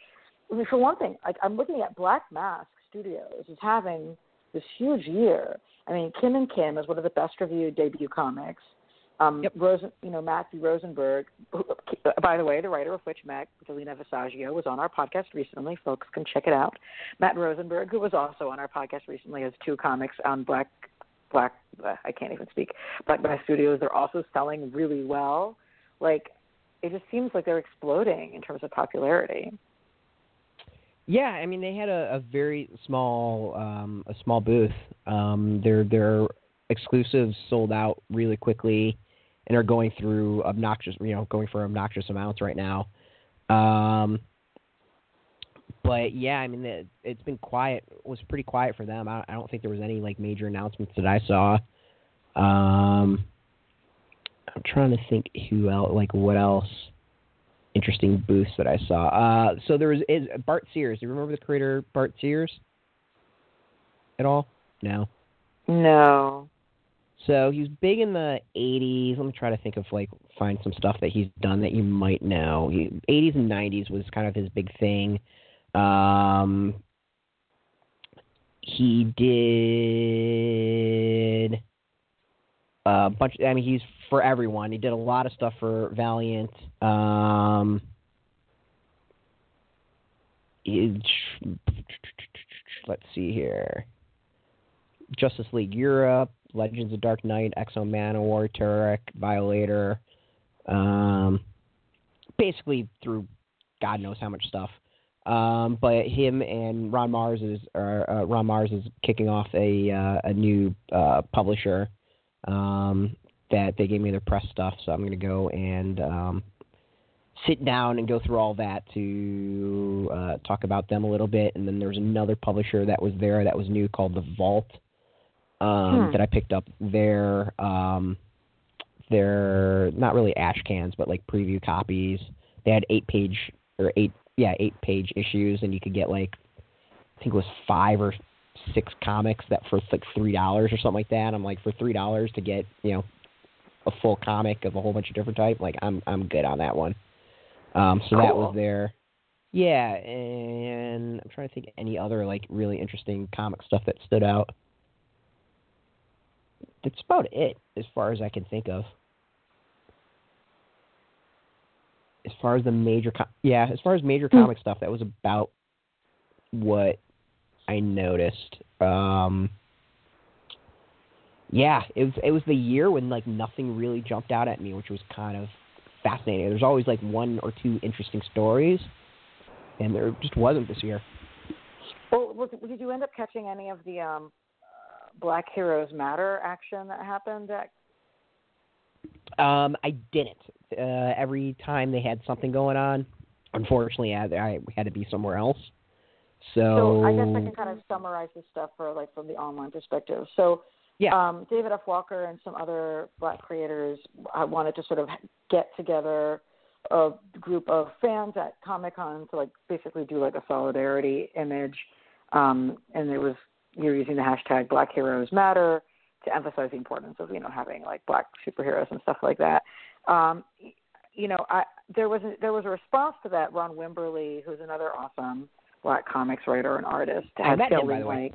I 0.50 0.56
mean, 0.56 0.66
for 0.68 0.78
one 0.78 0.96
thing, 0.96 1.16
like 1.24 1.36
I'm 1.42 1.56
looking 1.56 1.82
at 1.82 1.94
Black 1.94 2.22
Mask 2.32 2.66
Studios 2.88 3.44
is 3.48 3.58
having 3.60 4.16
this 4.52 4.64
huge 4.78 5.06
year. 5.06 5.58
I 5.86 5.92
mean, 5.92 6.12
Kim 6.20 6.34
and 6.34 6.50
Kim 6.52 6.78
is 6.78 6.88
one 6.88 6.98
of 6.98 7.04
the 7.04 7.10
best 7.10 7.34
reviewed 7.40 7.76
debut 7.76 8.08
comics. 8.08 8.62
Um, 9.20 9.42
Yep. 9.42 9.52
Rosen, 9.56 9.92
you 10.02 10.10
know, 10.10 10.22
Matthew 10.22 10.60
Rosenberg, 10.60 11.26
who, 11.52 11.62
by 12.22 12.36
the 12.38 12.44
way, 12.44 12.60
the 12.60 12.68
writer 12.70 12.94
of 12.94 13.00
Witch 13.06 13.18
Meg, 13.24 13.48
Delina 13.68 13.94
Visaggio, 13.94 14.52
was 14.52 14.64
on 14.66 14.80
our 14.80 14.88
podcast 14.88 15.26
recently. 15.34 15.76
Folks 15.84 16.06
can 16.14 16.24
check 16.24 16.46
it 16.46 16.54
out. 16.54 16.78
Matt 17.20 17.36
Rosenberg, 17.36 17.90
who 17.90 18.00
was 18.00 18.14
also 18.14 18.48
on 18.48 18.58
our 18.58 18.68
podcast 18.68 19.02
recently, 19.06 19.42
has 19.42 19.52
two 19.64 19.76
comics 19.76 20.16
on 20.24 20.42
Black 20.42 20.68
Black. 21.30 21.54
uh, 21.84 21.94
I 22.04 22.10
can't 22.12 22.32
even 22.32 22.48
speak. 22.50 22.70
Black 23.06 23.22
Mask 23.22 23.44
Studios. 23.44 23.78
They're 23.78 23.92
also 23.92 24.24
selling 24.32 24.70
really 24.72 25.04
well. 25.04 25.56
Like, 26.00 26.30
it 26.82 26.90
just 26.90 27.04
seems 27.10 27.30
like 27.34 27.44
they're 27.44 27.58
exploding 27.58 28.32
in 28.34 28.40
terms 28.40 28.62
of 28.64 28.70
popularity. 28.70 29.52
Yeah, 31.06 31.30
I 31.30 31.44
mean 31.44 31.60
they 31.60 31.74
had 31.74 31.88
a, 31.88 32.14
a 32.14 32.20
very 32.20 32.70
small 32.86 33.54
um, 33.56 34.04
a 34.06 34.14
small 34.24 34.40
booth. 34.40 34.70
Um, 35.06 35.60
their 35.62 35.84
their 35.84 36.26
exclusives 36.70 37.34
sold 37.48 37.72
out 37.72 38.00
really 38.10 38.36
quickly, 38.36 38.96
and 39.50 39.56
are 39.56 39.64
going 39.64 39.92
through 39.98 40.44
obnoxious 40.44 40.94
you 41.00 41.12
know 41.12 41.26
going 41.28 41.48
for 41.48 41.64
obnoxious 41.64 42.04
amounts 42.08 42.40
right 42.40 42.54
now. 42.54 42.86
Um, 43.48 44.20
but 45.82 46.14
yeah, 46.14 46.36
I 46.36 46.46
mean 46.46 46.64
it, 46.64 46.86
it's 47.02 47.22
been 47.22 47.36
quiet. 47.38 47.82
It 47.90 48.06
was 48.06 48.20
pretty 48.28 48.44
quiet 48.44 48.76
for 48.76 48.86
them. 48.86 49.08
I, 49.08 49.24
I 49.28 49.32
don't 49.32 49.50
think 49.50 49.62
there 49.62 49.70
was 49.72 49.80
any 49.80 49.98
like 49.98 50.20
major 50.20 50.46
announcements 50.46 50.92
that 50.96 51.04
I 51.04 51.20
saw. 51.26 51.54
Um, 52.36 53.24
I'm 54.54 54.62
trying 54.64 54.92
to 54.92 54.98
think 55.08 55.26
who 55.50 55.68
else 55.68 55.90
like 55.92 56.14
what 56.14 56.36
else 56.36 56.68
interesting 57.74 58.22
booths 58.28 58.52
that 58.56 58.68
I 58.68 58.78
saw. 58.86 59.08
Uh, 59.08 59.54
so 59.66 59.76
there 59.76 59.88
was 59.88 59.98
is 60.08 60.28
Bart 60.46 60.64
Sears. 60.72 61.00
Do 61.00 61.06
you 61.06 61.12
remember 61.12 61.32
the 61.32 61.44
creator 61.44 61.84
Bart 61.92 62.14
Sears 62.20 62.52
at 64.20 64.26
all? 64.26 64.46
No. 64.80 65.08
No. 65.66 66.49
So 67.26 67.50
he 67.50 67.60
was 67.60 67.68
big 67.80 68.00
in 68.00 68.12
the 68.12 68.40
'80s. 68.56 69.16
Let 69.18 69.26
me 69.26 69.32
try 69.32 69.50
to 69.50 69.56
think 69.58 69.76
of 69.76 69.84
like 69.92 70.08
find 70.38 70.58
some 70.62 70.72
stuff 70.72 70.96
that 71.00 71.10
he's 71.10 71.28
done 71.40 71.60
that 71.60 71.72
you 71.72 71.82
might 71.82 72.22
know. 72.22 72.70
He, 72.72 72.90
'80s 73.08 73.34
and 73.34 73.50
'90s 73.50 73.90
was 73.90 74.04
kind 74.12 74.26
of 74.26 74.34
his 74.34 74.48
big 74.50 74.70
thing. 74.78 75.20
Um, 75.74 76.74
he 78.62 79.04
did 79.16 80.00
a 82.86 83.10
bunch. 83.10 83.36
I 83.44 83.54
mean, 83.54 83.64
he's 83.64 83.82
for 84.08 84.22
everyone. 84.22 84.72
He 84.72 84.78
did 84.78 84.92
a 84.92 84.96
lot 84.96 85.26
of 85.26 85.32
stuff 85.32 85.52
for 85.60 85.90
Valiant. 85.94 86.50
Um, 86.82 87.80
let's 92.86 93.02
see 93.14 93.32
here. 93.32 93.86
Justice 95.18 95.46
League 95.52 95.74
Europe, 95.74 96.30
Legends 96.54 96.92
of 96.92 97.00
Dark 97.00 97.24
Knight, 97.24 97.52
X-O 97.56 97.84
Manowar, 97.84 98.48
Turok, 98.54 98.98
Violator. 99.14 100.00
Um, 100.66 101.40
basically 102.38 102.88
through 103.02 103.26
God 103.80 104.00
knows 104.00 104.16
how 104.20 104.28
much 104.28 104.44
stuff. 104.46 104.70
Um, 105.26 105.78
but 105.80 106.06
him 106.06 106.40
and 106.42 106.92
Ron 106.92 107.10
Marz 107.10 107.42
is 107.42 107.60
uh, 107.74 108.24
Ron 108.26 108.46
Marz 108.46 108.72
is 108.72 108.84
kicking 109.04 109.28
off 109.28 109.46
a 109.52 109.90
uh, 109.90 110.20
a 110.24 110.32
new 110.32 110.74
uh, 110.92 111.22
publisher 111.32 111.88
um, 112.48 113.14
that 113.50 113.74
they 113.76 113.86
gave 113.86 114.00
me 114.00 114.10
their 114.10 114.20
press 114.20 114.44
stuff, 114.50 114.74
so 114.84 114.92
I'm 114.92 115.00
going 115.00 115.10
to 115.10 115.16
go 115.16 115.50
and 115.50 116.00
um, 116.00 116.42
sit 117.46 117.64
down 117.64 117.98
and 117.98 118.08
go 118.08 118.20
through 118.24 118.38
all 118.38 118.54
that 118.54 118.82
to 118.94 120.10
uh, 120.12 120.36
talk 120.46 120.64
about 120.64 120.88
them 120.88 121.04
a 121.04 121.10
little 121.10 121.26
bit. 121.26 121.52
And 121.54 121.66
then 121.66 121.78
there's 121.78 121.98
another 121.98 122.36
publisher 122.36 122.86
that 122.86 123.00
was 123.00 123.12
there 123.20 123.44
that 123.44 123.56
was 123.56 123.68
new 123.68 123.88
called 123.88 124.14
The 124.14 124.24
Vault 124.38 124.70
um, 125.60 126.06
Hmm. 126.06 126.12
that 126.12 126.20
I 126.20 126.26
picked 126.26 126.52
up 126.52 126.64
their 126.80 127.52
um, 127.60 128.16
their 129.10 129.90
not 129.92 130.14
really 130.14 130.36
ash 130.36 130.60
cans, 130.64 130.94
but 130.96 131.08
like 131.08 131.26
preview 131.26 131.62
copies. 131.64 132.20
They 132.64 132.70
had 132.70 132.84
eight 132.90 133.06
page 133.06 133.36
or 133.78 133.92
eight 133.96 134.12
yeah 134.36 134.54
eight 134.60 134.74
page 134.82 135.12
issues, 135.16 135.62
and 135.62 135.74
you 135.74 135.80
could 135.80 135.94
get 135.94 136.08
like 136.08 136.34
I 136.58 137.22
think 137.22 137.34
it 137.34 137.36
was 137.36 137.44
five 137.66 138.00
or 138.00 138.14
six 138.74 138.92
comics 139.02 139.44
that 139.50 139.62
for 139.68 139.80
like 139.92 140.02
three 140.14 140.32
dollars 140.32 140.72
or 140.72 140.78
something 140.78 140.94
like 140.94 141.08
that. 141.10 141.34
I'm 141.34 141.44
like 141.44 141.62
for 141.62 141.72
three 141.72 141.92
dollars 141.92 142.30
to 142.34 142.40
get 142.40 142.64
you 142.82 142.92
know 142.92 143.04
a 143.86 143.90
full 144.02 144.16
comic 144.16 144.64
of 144.64 144.76
a 144.76 144.80
whole 144.80 144.92
bunch 144.92 145.08
of 145.08 145.14
different 145.14 145.36
type. 145.36 145.60
Like 145.60 145.76
I'm 145.82 146.02
I'm 146.06 146.28
good 146.28 146.44
on 146.44 146.58
that 146.58 146.74
one. 146.74 146.94
Um, 147.74 148.00
so 148.08 148.16
that 148.16 148.34
was 148.34 148.54
there. 148.54 148.92
Yeah, 149.52 149.94
and 149.94 151.20
I'm 151.20 151.30
trying 151.34 151.48
to 151.48 151.54
think 151.54 151.66
of 151.66 151.72
any 151.76 151.98
other 151.98 152.24
like 152.24 152.44
really 152.48 152.78
interesting 152.80 153.28
comic 153.34 153.62
stuff 153.62 153.82
that 153.86 153.96
stood 154.06 154.22
out. 154.22 154.50
That's 156.82 157.00
about 157.04 157.26
it 157.32 157.58
as 157.76 157.84
far 157.94 158.12
as 158.12 158.22
I 158.22 158.28
can 158.28 158.44
think 158.46 158.68
of. 158.68 158.84
As 162.26 162.32
far 162.40 162.56
as 162.56 162.64
the 162.64 162.72
major, 162.72 163.10
com- 163.10 163.28
yeah, 163.42 163.68
as 163.72 163.80
far 163.80 163.94
as 163.94 164.02
major 164.02 164.28
Hmm. 164.28 164.40
comic 164.40 164.58
stuff, 164.58 164.80
that 164.80 164.90
was 164.90 165.00
about 165.00 165.50
what 166.52 166.98
I 167.68 167.80
noticed. 167.80 168.56
Um, 168.80 169.50
yeah, 171.50 171.82
it 171.96 172.04
was 172.04 172.14
it 172.22 172.30
was 172.30 172.42
the 172.46 172.54
year 172.54 172.90
when 172.90 173.08
like 173.08 173.26
nothing 173.26 173.76
really 173.76 174.00
jumped 174.02 174.30
out 174.30 174.48
at 174.48 174.60
me, 174.60 174.74
which 174.74 174.88
was 174.88 175.00
kind 175.14 175.36
of 175.36 175.48
fascinating. 176.02 176.48
There's 176.48 176.62
always 176.62 176.86
like 176.86 177.00
one 177.00 177.40
or 177.42 177.52
two 177.62 177.78
interesting 177.82 178.22
stories, 178.32 178.80
and 179.80 179.94
there 179.94 180.14
just 180.22 180.36
wasn't 180.36 180.68
this 180.68 180.82
year. 180.82 181.02
Well, 182.12 182.48
did 182.66 182.80
you 182.80 182.90
end 182.90 183.02
up 183.02 183.10
catching 183.16 183.48
any 183.48 183.70
of 183.70 183.78
the 183.84 184.00
um, 184.00 184.32
Black 185.20 185.46
Heroes 185.54 185.92
Matter 185.92 186.40
action 186.42 186.88
that 186.88 187.04
happened 187.04 187.50
at 187.50 187.70
um, 189.38 189.76
I 189.82 189.94
didn't. 190.12 190.36
Uh, 190.76 191.14
every 191.16 191.56
time 191.64 191.90
they 191.90 192.00
had 192.00 192.20
something 192.26 192.52
going 192.52 192.76
on, 192.76 193.06
unfortunately, 193.54 194.14
I, 194.14 194.24
I 194.24 194.58
had 194.76 194.84
to 194.84 194.90
be 194.90 195.06
somewhere 195.10 195.36
else. 195.36 195.58
So, 196.54 196.60
so 196.60 197.04
I 197.04 197.12
guess 197.12 197.28
I 197.28 197.40
can 197.40 197.52
kind 197.52 197.70
of 197.70 197.78
summarize 197.88 198.28
this 198.34 198.44
stuff 198.50 198.70
for 198.76 198.92
like 198.92 199.12
from 199.14 199.26
the 199.26 199.34
online 199.34 199.70
perspective. 199.70 200.26
So 200.36 200.62
yeah. 200.98 201.14
um, 201.14 201.46
David 201.50 201.72
F. 201.72 201.80
Walker 201.86 202.24
and 202.24 202.38
some 202.42 202.54
other 202.54 203.08
black 203.18 203.40
creators 203.42 203.98
I 204.34 204.44
wanted 204.44 204.74
to 204.76 204.82
sort 204.84 205.00
of 205.00 205.08
get 205.50 205.70
together 205.76 206.40
a 206.90 207.10
group 207.38 207.68
of 207.68 207.88
fans 208.00 208.34
at 208.36 208.54
Comic 208.64 208.96
Con 208.96 209.26
to 209.30 209.36
like 209.36 209.50
basically 209.68 210.04
do 210.04 210.18
like 210.18 210.34
a 210.34 210.42
solidarity 210.48 211.30
image. 211.36 211.76
Um, 212.32 212.78
and 212.94 213.10
it 213.10 213.18
was 213.18 213.34
you're 213.74 213.96
using 213.96 214.16
the 214.16 214.22
hashtag 214.22 214.68
Black 214.68 214.92
Heroes 214.92 215.30
Matter 215.32 215.82
to 216.24 216.34
emphasize 216.34 216.70
the 216.70 216.76
importance 216.76 217.16
of 217.18 217.32
you 217.32 217.40
know 217.40 217.50
having 217.52 217.82
like 217.82 218.04
black 218.06 218.26
superheroes 218.46 218.90
and 218.90 219.00
stuff 219.02 219.18
like 219.22 219.38
that. 219.38 219.62
Um, 220.06 220.44
you 221.14 221.28
know, 221.28 221.44
I 221.48 221.64
there 221.94 222.08
was 222.08 222.22
a, 222.22 222.34
there 222.40 222.52
was 222.52 222.64
a 222.64 222.70
response 222.70 223.16
to 223.22 223.28
that. 223.30 223.52
Ron 223.52 223.76
Wimberly, 223.76 224.42
who's 224.44 224.58
another 224.62 224.90
awesome 224.96 225.48
black 225.82 226.06
comics 226.06 226.42
writer 226.46 226.76
and 226.76 226.86
artist, 226.86 227.28
I 227.38 227.56
met 227.56 227.72
him, 227.72 227.86
by 227.86 228.00
the 228.00 228.04
like, 228.04 228.16
way. 228.16 228.32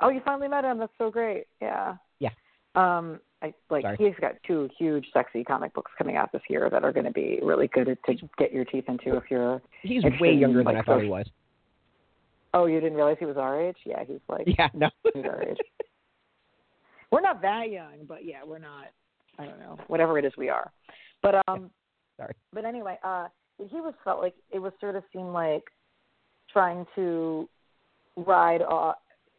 oh, 0.00 0.10
you 0.10 0.20
finally 0.24 0.48
met 0.48 0.64
him. 0.64 0.78
That's 0.78 0.92
so 0.98 1.10
great. 1.10 1.46
Yeah. 1.60 1.96
Yeah. 2.18 2.30
Um, 2.74 3.20
I 3.42 3.52
like 3.70 3.82
Sorry. 3.82 3.96
he's 3.98 4.14
got 4.20 4.34
two 4.46 4.68
huge, 4.78 5.06
sexy 5.12 5.42
comic 5.44 5.74
books 5.74 5.90
coming 5.98 6.16
out 6.16 6.30
this 6.32 6.42
year 6.48 6.70
that 6.70 6.84
are 6.84 6.92
going 6.92 7.06
to 7.06 7.12
be 7.12 7.40
really 7.42 7.68
good 7.68 7.98
to 8.06 8.14
get 8.38 8.52
your 8.52 8.64
teeth 8.64 8.84
into 8.88 9.16
if 9.16 9.24
you're. 9.30 9.60
He's 9.82 10.04
way 10.20 10.30
in, 10.32 10.38
younger 10.38 10.58
than 10.58 10.66
like, 10.66 10.76
I 10.76 10.82
thought 10.82 11.02
he 11.02 11.08
was. 11.08 11.26
Oh, 12.54 12.66
you 12.66 12.80
didn't 12.80 12.96
realize 12.96 13.16
he 13.18 13.26
was 13.26 13.36
our 13.36 13.60
age? 13.60 13.76
Yeah, 13.84 14.04
he's 14.06 14.20
like 14.28 14.46
Yeah, 14.58 14.68
no. 14.74 14.90
he's 15.14 15.24
our 15.24 15.42
age. 15.42 15.58
We're 17.10 17.20
not 17.20 17.42
that 17.42 17.70
young, 17.70 18.06
but 18.08 18.24
yeah, 18.24 18.40
we're 18.46 18.58
not. 18.58 18.86
I 19.38 19.46
don't 19.46 19.58
know, 19.58 19.78
whatever 19.88 20.18
it 20.18 20.24
is, 20.24 20.32
we 20.36 20.50
are. 20.50 20.70
But 21.22 21.36
um, 21.48 21.70
Sorry. 22.16 22.34
But 22.52 22.64
anyway, 22.64 22.98
uh, 23.02 23.28
he 23.58 23.80
was 23.80 23.94
felt 24.04 24.20
like 24.20 24.34
it 24.50 24.58
was 24.58 24.72
sort 24.80 24.96
of 24.96 25.02
seemed 25.12 25.32
like 25.32 25.64
trying 26.52 26.86
to 26.94 27.48
ride, 28.16 28.62
uh, 28.62 28.92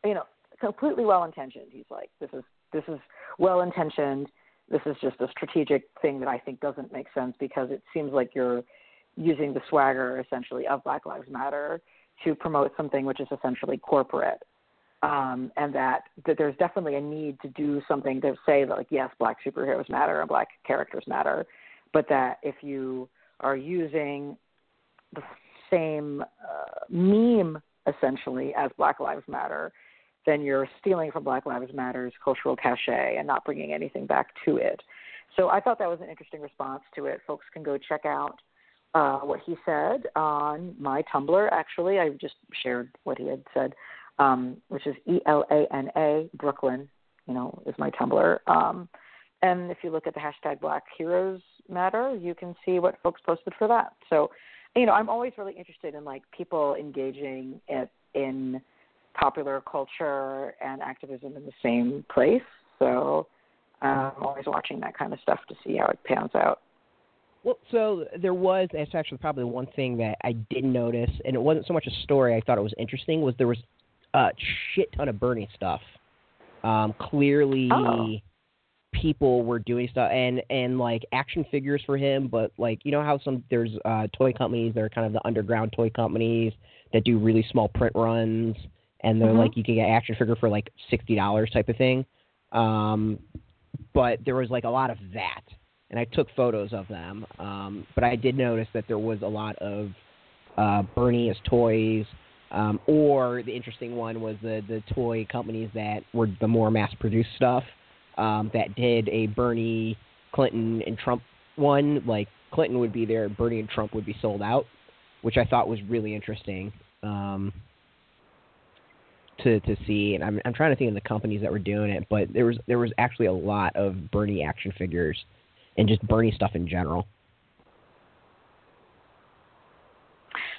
you 0.04 0.14
know, 0.14 0.24
completely 0.60 1.06
well 1.06 1.24
intentioned. 1.24 1.68
He's 1.72 1.86
like, 1.90 2.10
this 2.20 2.30
is 2.34 2.44
this 2.72 2.84
is 2.88 3.00
well 3.38 3.62
intentioned. 3.62 4.28
This 4.70 4.82
is 4.86 4.96
just 5.02 5.20
a 5.20 5.28
strategic 5.30 5.90
thing 6.02 6.20
that 6.20 6.30
I 6.30 6.40
think 6.40 6.60
doesn't 6.60 6.92
make 6.92 7.08
sense 7.14 7.36
because 7.40 7.70
it 7.70 7.84
seems 7.94 8.12
like 8.14 8.32
you're 8.34 8.64
using 9.16 9.54
the 9.54 9.62
swagger 9.70 10.20
essentially 10.20 10.68
of 10.68 10.84
Black 10.84 11.06
Lives 11.06 11.28
Matter 11.30 11.82
to 12.24 12.36
promote 12.36 12.72
something 12.78 13.06
which 13.06 13.20
is 13.20 13.28
essentially 13.32 13.78
corporate 13.78 14.42
um, 15.04 15.52
and 15.58 15.76
that 15.76 16.04
that 16.26 16.38
there's 16.38 16.56
definitely 16.58 16.96
a 16.96 17.02
need 17.02 17.40
to 17.42 17.50
do 17.50 17.82
something 17.88 18.22
to 18.22 18.36
say 18.46 18.64
that 18.64 18.78
like 18.78 18.88
yes, 18.90 19.10
black 19.20 19.38
superheroes 19.46 19.90
matter 19.90 20.22
and 20.22 20.30
black 20.30 20.48
characters 20.66 21.04
matter, 21.08 21.46
but 21.92 22.08
that 22.08 22.38
if 22.42 22.56
you 22.62 23.10
are 23.42 23.58
using 23.58 24.38
the 25.14 25.22
same 25.70 26.22
uh, 26.22 26.86
meme 26.90 27.62
essentially 27.86 28.54
as 28.58 28.72
Black 28.78 29.02
Lives 29.02 29.24
Matter, 29.28 29.74
then 30.26 30.42
you're 30.42 30.70
stealing 30.80 31.12
from 31.12 31.26
Black 31.26 31.46
Lives 31.46 31.72
Matter's 31.74 32.14
cultural 32.24 32.56
cachet 32.56 33.18
and 33.18 33.28
not 33.28 33.44
bringing 33.44 33.74
anything 33.74 34.06
back 34.06 34.28
to 34.46 34.56
it. 34.56 34.80
So 35.36 35.50
I 35.50 35.60
thought 35.60 35.80
that 35.80 35.90
was 35.90 36.00
an 36.02 36.10
interesting 36.10 36.40
response 36.40 36.84
to 36.96 37.08
it. 37.08 37.20
Folks 37.28 37.46
can 37.52 37.62
go 37.62 37.78
check 37.78 38.06
out 38.06 38.38
uh, 38.94 39.20
what 39.20 39.40
he 39.46 39.56
said 39.66 40.04
on 40.16 40.76
my 40.80 41.04
Tumblr. 41.14 41.50
Actually, 41.52 42.00
I 42.00 42.10
just 42.10 42.36
shared 42.62 42.90
what 43.04 43.18
he 43.18 43.28
had 43.28 43.44
said 43.54 43.74
um, 44.20 44.58
which 44.70 44.86
is 44.88 44.96
E 45.08 45.20
L 45.26 45.46
A 45.52 45.66
N 45.74 45.90
A 45.96 46.30
Brooklyn. 46.36 46.90
You 47.28 47.34
know, 47.34 47.62
is 47.66 47.76
my 47.78 47.90
Tumblr. 47.92 48.38
Um, 48.48 48.90
and 49.42 49.72
if 49.72 49.78
you 49.82 49.92
look 49.92 50.08
at 50.08 50.14
the 50.14 50.20
hashtag 50.20 50.60
Black 50.60 50.84
Heroes 50.98 51.42
Matter, 51.70 52.16
you 52.16 52.36
can 52.36 52.54
see 52.66 52.80
what 52.80 52.98
folks 53.02 53.22
posted 53.26 53.54
for 53.58 53.68
that. 53.70 53.94
So, 54.10 54.30
you 54.76 54.86
know, 54.86 54.92
I'm 54.92 55.10
always 55.10 55.32
really 55.38 55.54
interested 55.54 55.96
in 55.96 56.04
like 56.04 56.24
people 56.36 56.76
engaging 56.76 57.62
in, 57.70 57.88
in 58.14 58.62
popular 59.14 59.62
culture 59.70 60.54
and 60.62 60.82
activism 60.82 61.38
in 61.38 61.46
the 61.46 61.52
same 61.62 62.04
place. 62.14 62.42
So, 62.80 63.28
um, 63.82 64.12
I'm 64.18 64.24
always 64.24 64.46
watching 64.46 64.80
that 64.82 64.98
kind 64.98 65.14
of 65.14 65.20
stuff 65.22 65.40
to 65.48 65.56
see 65.66 65.78
how 65.78 65.88
it 65.88 66.00
pans 66.06 66.32
out. 66.36 66.60
Well, 67.44 67.58
so 67.72 68.06
there 68.22 68.34
was. 68.34 68.70
That's 68.72 68.96
actually 68.96 69.18
probably 69.18 69.44
one 69.44 69.68
thing 69.76 69.98
that 69.98 70.18
I 70.24 70.32
did 70.50 70.64
notice, 70.64 71.12
and 71.26 71.36
it 71.36 71.40
wasn't 71.42 71.68
so 71.68 71.74
much 71.74 71.86
a 71.88 72.04
story. 72.04 72.36
I 72.36 72.42
thought 72.42 72.58
it 72.58 72.62
was 72.62 72.74
interesting. 72.78 73.22
Was 73.22 73.36
there 73.38 73.48
was 73.48 73.58
a 74.14 74.30
shit 74.74 74.92
ton 74.94 75.10
of 75.10 75.20
Bernie 75.20 75.50
stuff. 75.56 75.82
Um, 76.64 76.94
clearly, 77.00 77.70
Oh. 77.72 78.16
people 78.94 79.44
were 79.44 79.60
doing 79.60 79.88
stuff 79.90 80.10
and 80.14 80.42
and 80.50 80.78
like 80.78 81.04
action 81.12 81.44
figures 81.52 81.82
for 81.86 81.98
him. 81.98 82.28
But 82.28 82.52
like 82.58 82.80
you 82.86 82.92
know 82.92 83.02
how 83.04 83.18
some 83.20 83.44
there's 83.50 83.72
uh, 83.84 84.08
toy 84.14 84.32
companies 84.32 84.74
that 84.76 84.82
are 84.82 84.90
kind 84.90 85.06
of 85.06 85.12
the 85.14 85.26
underground 85.28 85.74
toy 85.74 85.90
companies 85.90 86.54
that 86.94 87.04
do 87.04 87.18
really 87.18 87.44
small 87.52 87.68
print 87.68 87.92
runs, 87.96 88.56
and 89.02 89.20
they're 89.22 89.32
Mhm. 89.34 89.40
like 89.40 89.58
you 89.58 89.64
can 89.64 89.76
get 89.76 89.90
action 89.90 90.16
figure 90.16 90.36
for 90.38 90.48
like 90.48 90.70
sixty 90.90 91.16
dollars 91.16 91.50
type 91.52 91.68
of 91.68 91.76
thing. 91.76 92.06
Um, 92.54 93.20
but 93.94 94.24
there 94.24 94.36
was 94.36 94.50
like 94.50 94.64
a 94.64 94.70
lot 94.70 94.92
of 94.92 94.98
that, 95.14 95.42
and 95.94 96.00
I 96.00 96.06
took 96.06 96.28
photos 96.36 96.74
of 96.74 96.88
them. 96.88 97.24
Um, 97.38 97.86
but 97.94 98.04
I 98.04 98.16
did 98.16 98.36
notice 98.36 98.68
that 98.74 98.86
there 98.88 98.98
was 98.98 99.20
a 99.22 99.28
lot 99.28 99.56
of 99.58 99.92
uh, 100.58 100.82
Bernie 100.96 101.30
as 101.30 101.38
toys. 101.48 102.06
Um, 102.50 102.80
or 102.88 103.44
the 103.46 103.56
interesting 103.56 103.96
one 103.96 104.20
was 104.20 104.36
the 104.42 104.62
the 104.68 104.84
toy 104.94 105.28
companies 105.32 105.70
that 105.76 106.02
were 106.14 106.28
the 106.42 106.48
more 106.48 106.72
mass 106.72 106.92
produced 107.00 107.30
stuff 107.36 107.64
um, 108.18 108.50
that 108.54 108.76
did 108.76 109.08
a 109.10 109.28
Bernie, 109.28 109.96
Clinton, 110.34 110.82
and 110.88 110.98
Trump 110.98 111.22
one. 111.58 112.04
Like 112.08 112.28
Clinton 112.52 112.80
would 112.80 112.94
be 112.94 113.06
there, 113.06 113.30
Bernie 113.30 113.60
and 113.60 113.70
Trump 113.70 113.94
would 113.94 114.06
be 114.06 114.16
sold 114.20 114.42
out, 114.42 114.66
which 115.22 115.38
I 115.38 115.46
thought 115.46 115.68
was 115.68 115.80
really 115.90 116.16
interesting 116.16 116.74
um, 117.04 117.54
to 119.44 119.60
to 119.60 119.76
see. 119.86 120.16
And 120.16 120.24
I'm 120.24 120.40
I'm 120.46 120.54
trying 120.54 120.72
to 120.72 120.76
think 120.76 120.90
of 120.90 120.96
the 120.96 121.08
companies 121.08 121.42
that 121.42 121.52
were 121.52 121.60
doing 121.60 121.92
it, 121.92 122.08
but 122.10 122.34
there 122.34 122.46
was 122.46 122.58
there 122.68 122.80
was 122.80 122.92
actually 122.98 123.28
a 123.28 123.34
lot 123.34 123.76
of 123.76 124.12
Bernie 124.12 124.44
action 124.44 124.74
figures 124.76 125.18
and 125.78 125.88
just 125.88 126.02
Bernie 126.08 126.32
stuff 126.32 126.52
in 126.54 126.68
general. 126.68 127.08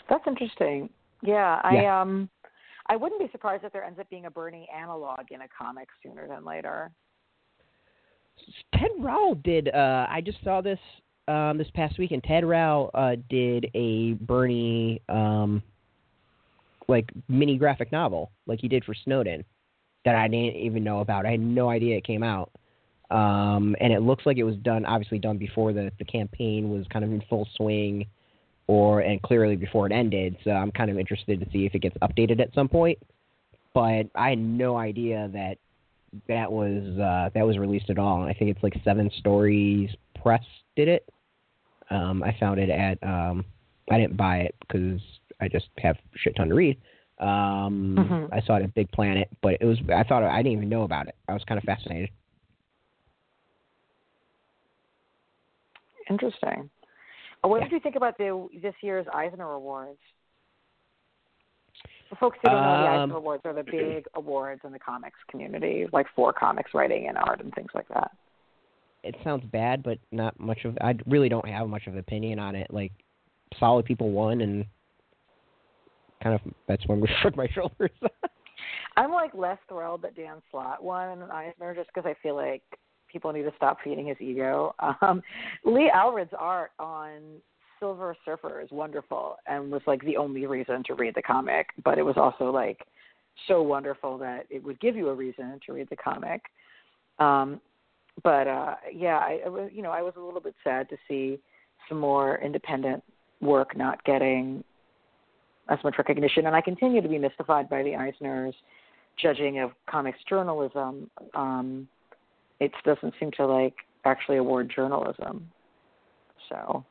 That's 0.09 0.27
interesting. 0.27 0.91
Yeah, 1.23 1.61
I 1.63 1.75
Yeah. 1.75 2.01
um 2.01 2.29
I 2.87 2.97
wouldn't 2.97 3.21
be 3.21 3.29
surprised 3.33 3.65
if 3.65 3.73
there 3.73 3.85
ends 3.85 3.99
up 3.99 4.09
being 4.11 4.27
a 4.27 4.31
Bernie 4.31 4.69
analog 4.75 5.31
in 5.31 5.41
a 5.41 5.49
comic 5.49 5.89
sooner 6.03 6.29
than 6.29 6.45
later. 6.45 6.91
Ted 8.75 8.91
Rall 8.99 9.35
did. 9.37 9.69
Uh, 9.69 10.07
I 10.09 10.21
just 10.21 10.43
saw 10.45 10.61
this 10.61 10.79
um, 11.29 11.57
this 11.57 11.71
past 11.75 11.99
week, 11.99 12.11
and 12.11 12.23
Ted 12.23 12.45
Rall 12.45 12.91
uh, 12.93 13.17
did 13.31 13.71
a 13.75 14.13
Bernie 14.15 15.01
um, 15.09 15.63
like 16.89 17.11
mini 17.29 17.57
graphic 17.57 17.91
novel, 17.91 18.31
like 18.47 18.61
he 18.61 18.69
did 18.69 18.85
for 18.85 18.95
Snowden, 18.95 19.45
that 20.05 20.15
I 20.15 20.29
didn't 20.29 20.57
even 20.57 20.85
know 20.85 21.01
about. 21.01 21.25
I 21.25 21.31
had 21.31 21.41
no 21.41 21.71
idea 21.71 21.97
it 21.97 22.05
came 22.05 22.23
out, 22.23 22.51
um, 23.11 23.77
and 23.81 23.93
it 23.93 24.01
looks 24.01 24.25
like 24.27 24.39
it 24.39 24.45
was 24.45 24.57
done, 24.57 24.85
obviously 24.85 25.19
done 25.19 25.39
before 25.39 25.73
the 25.73 25.91
the 25.99 26.05
campaign 26.05 26.71
was 26.71 26.87
kind 26.89 27.05
of 27.05 27.13
in 27.13 27.23
full 27.29 27.47
swing, 27.57 28.07
or 28.67 29.01
and 29.01 29.21
clearly 29.23 29.57
before 29.57 29.87
it 29.87 29.93
ended. 29.93 30.37
So 30.45 30.51
I'm 30.51 30.73
kind 30.73 30.91
of 30.91 30.99
interested 30.99 31.41
to 31.41 31.47
see 31.51 31.67
if 31.67 31.75
it 31.75 31.81
gets 31.81 31.97
updated 31.99 32.41
at 32.41 32.53
some 32.55 32.69
point. 32.69 32.99
But 33.75 34.07
I 34.15 34.31
had 34.31 34.39
no 34.39 34.77
idea 34.77 35.29
that 35.33 35.59
that 36.29 36.51
was 36.51 36.99
uh, 36.99 37.31
that 37.35 37.47
was 37.47 37.59
released 37.59 37.91
at 37.91 37.99
all. 37.99 38.23
I 38.23 38.33
think 38.33 38.51
it's 38.51 38.63
like 38.63 38.75
Seven 38.85 39.11
Stories 39.19 39.91
Press 40.21 40.45
did 40.77 40.89
it. 40.89 41.09
Um, 41.91 42.23
I 42.23 42.35
found 42.41 42.59
it 42.59 42.71
at 42.71 43.03
um, 43.03 43.45
I 43.91 43.99
didn't 43.99 44.17
buy 44.17 44.39
it 44.39 44.55
because 44.61 45.01
I 45.41 45.49
just 45.49 45.67
have 45.79 45.97
shit 46.17 46.37
ton 46.37 46.49
to 46.49 46.55
read. 46.55 46.79
Um, 47.19 47.97
Mhm. 47.99 48.29
I 48.33 48.41
saw 48.41 48.57
it 48.57 48.65
at 48.65 48.75
Big 48.75 48.91
Planet, 48.93 49.29
but 49.43 49.59
it 49.61 49.65
was 49.65 49.79
I 49.95 50.03
thought 50.05 50.23
I 50.23 50.39
didn't 50.43 50.53
even 50.53 50.69
know 50.69 50.83
about 50.83 51.09
it. 51.09 51.15
I 51.29 51.35
was 51.35 51.45
kind 51.45 51.59
of 51.59 51.65
fascinated. 51.65 52.11
Interesting. 56.11 56.71
Uh, 57.43 57.49
What 57.49 57.59
Yeah. 57.59 57.65
did 57.65 57.73
you 57.73 57.81
think 57.81 57.97
about 57.97 58.17
the 58.19 58.49
this 58.63 58.75
year's 58.83 59.07
Eisner 59.13 59.51
Awards? 59.53 59.99
For 62.09 62.17
folks 62.17 62.39
who 62.43 62.51
don't 62.51 62.63
know, 62.63 62.79
the 62.79 62.87
Um, 62.87 63.03
Eisner 63.03 63.17
Awards 63.17 63.45
are 63.47 63.53
the 63.53 63.65
big 63.65 64.07
awards 64.15 64.63
in 64.65 64.73
the 64.73 64.79
comics 64.79 65.19
community, 65.29 65.87
like 65.93 66.07
for 66.15 66.33
comics 66.33 66.73
writing 66.75 67.09
and 67.09 67.19
art 67.19 67.41
and 67.41 67.53
things 67.55 67.71
like 67.75 67.89
that. 67.89 68.11
It 69.03 69.17
sounds 69.23 69.45
bad, 69.47 69.83
but 69.83 69.99
not 70.13 70.39
much 70.39 70.65
of. 70.65 70.79
I 70.81 70.97
really 71.07 71.29
don't 71.29 71.47
have 71.49 71.69
much 71.69 71.87
of 71.87 71.95
an 71.95 71.99
opinion 71.99 72.39
on 72.39 72.55
it. 72.55 72.73
Like, 72.73 72.93
solid 73.59 73.85
people 73.85 74.11
won, 74.11 74.41
and 74.41 74.65
kind 76.23 76.35
of 76.35 76.55
that's 76.67 76.87
when 76.87 77.01
we 77.01 77.09
shrugged 77.21 77.37
my 77.37 77.49
shoulders. 77.49 77.91
I'm 78.97 79.13
like 79.13 79.35
less 79.35 79.59
thrilled 79.69 80.03
that 80.03 80.15
Dan 80.15 80.41
Slott 80.51 80.83
won 80.83 81.23
an 81.23 81.31
Eisner 81.31 81.75
just 81.75 81.91
because 81.93 82.09
I 82.09 82.15
feel 82.23 82.37
like 82.37 82.63
people 83.15 83.33
need 83.33 83.45
to 83.45 83.53
stop 83.57 83.79
feeding 83.83 84.09
his 84.09 84.19
ego. 84.21 84.75
Um, 85.01 85.23
Lee 85.65 85.91
Allred's 85.95 86.35
art 86.39 86.73
on 86.79 87.41
Silver 87.81 88.17
Surfer 88.25 88.61
is 88.61 88.69
wonderful 88.71 89.37
and 89.47 89.71
was 89.71 89.83
like 89.87 90.05
the 90.05 90.17
only 90.17 90.47
reason 90.47 90.83
to 90.87 90.95
read 90.95 91.15
the 91.15 91.23
comic, 91.23 91.69
but 91.85 91.97
it 91.97 92.03
was 92.03 92.17
also 92.17 92.51
like 92.51 92.87
so 93.49 93.63
wonderful 93.63 94.19
that 94.19 94.47
it 94.51 94.63
would 94.63 94.79
give 94.81 94.97
you 94.97 95.09
a 95.09 95.15
reason 95.15 95.59
to 95.65 95.73
read 95.73 95.89
the 95.91 95.97
comic. 95.97 96.43
Um, 97.19 97.61
but 98.23 98.47
uh, 98.47 98.75
yeah, 98.93 99.19
I, 99.19 99.41
I 99.47 99.49
was 99.49 99.71
you 99.73 99.83
know 99.83 99.91
I 99.91 100.03
was 100.03 100.15
a 100.17 100.21
little 100.21 100.41
bit 100.41 100.55
sad 100.63 100.89
to 100.91 100.97
see 101.09 101.39
some 101.89 101.99
more 101.99 102.39
independent 102.39 103.03
work 103.41 103.77
not 103.77 104.03
getting 104.05 104.65
as 105.69 105.79
much 105.85 105.95
recognition, 105.99 106.47
and 106.47 106.55
I 106.55 106.61
continue 106.61 107.01
to 107.01 107.09
be 107.09 107.19
mystified 107.19 107.69
by 107.69 107.83
the 107.83 107.95
Eisner's 107.95 108.55
judging 109.21 109.61
of 109.61 109.71
comics 109.89 110.19
journalism. 110.29 111.11
Um, 111.35 111.89
it 112.61 112.73
doesn't 112.85 113.15
seem 113.19 113.31
to 113.33 113.47
like 113.47 113.75
actually 114.05 114.37
award 114.37 114.73
journalism. 114.75 115.51
So, 116.49 116.85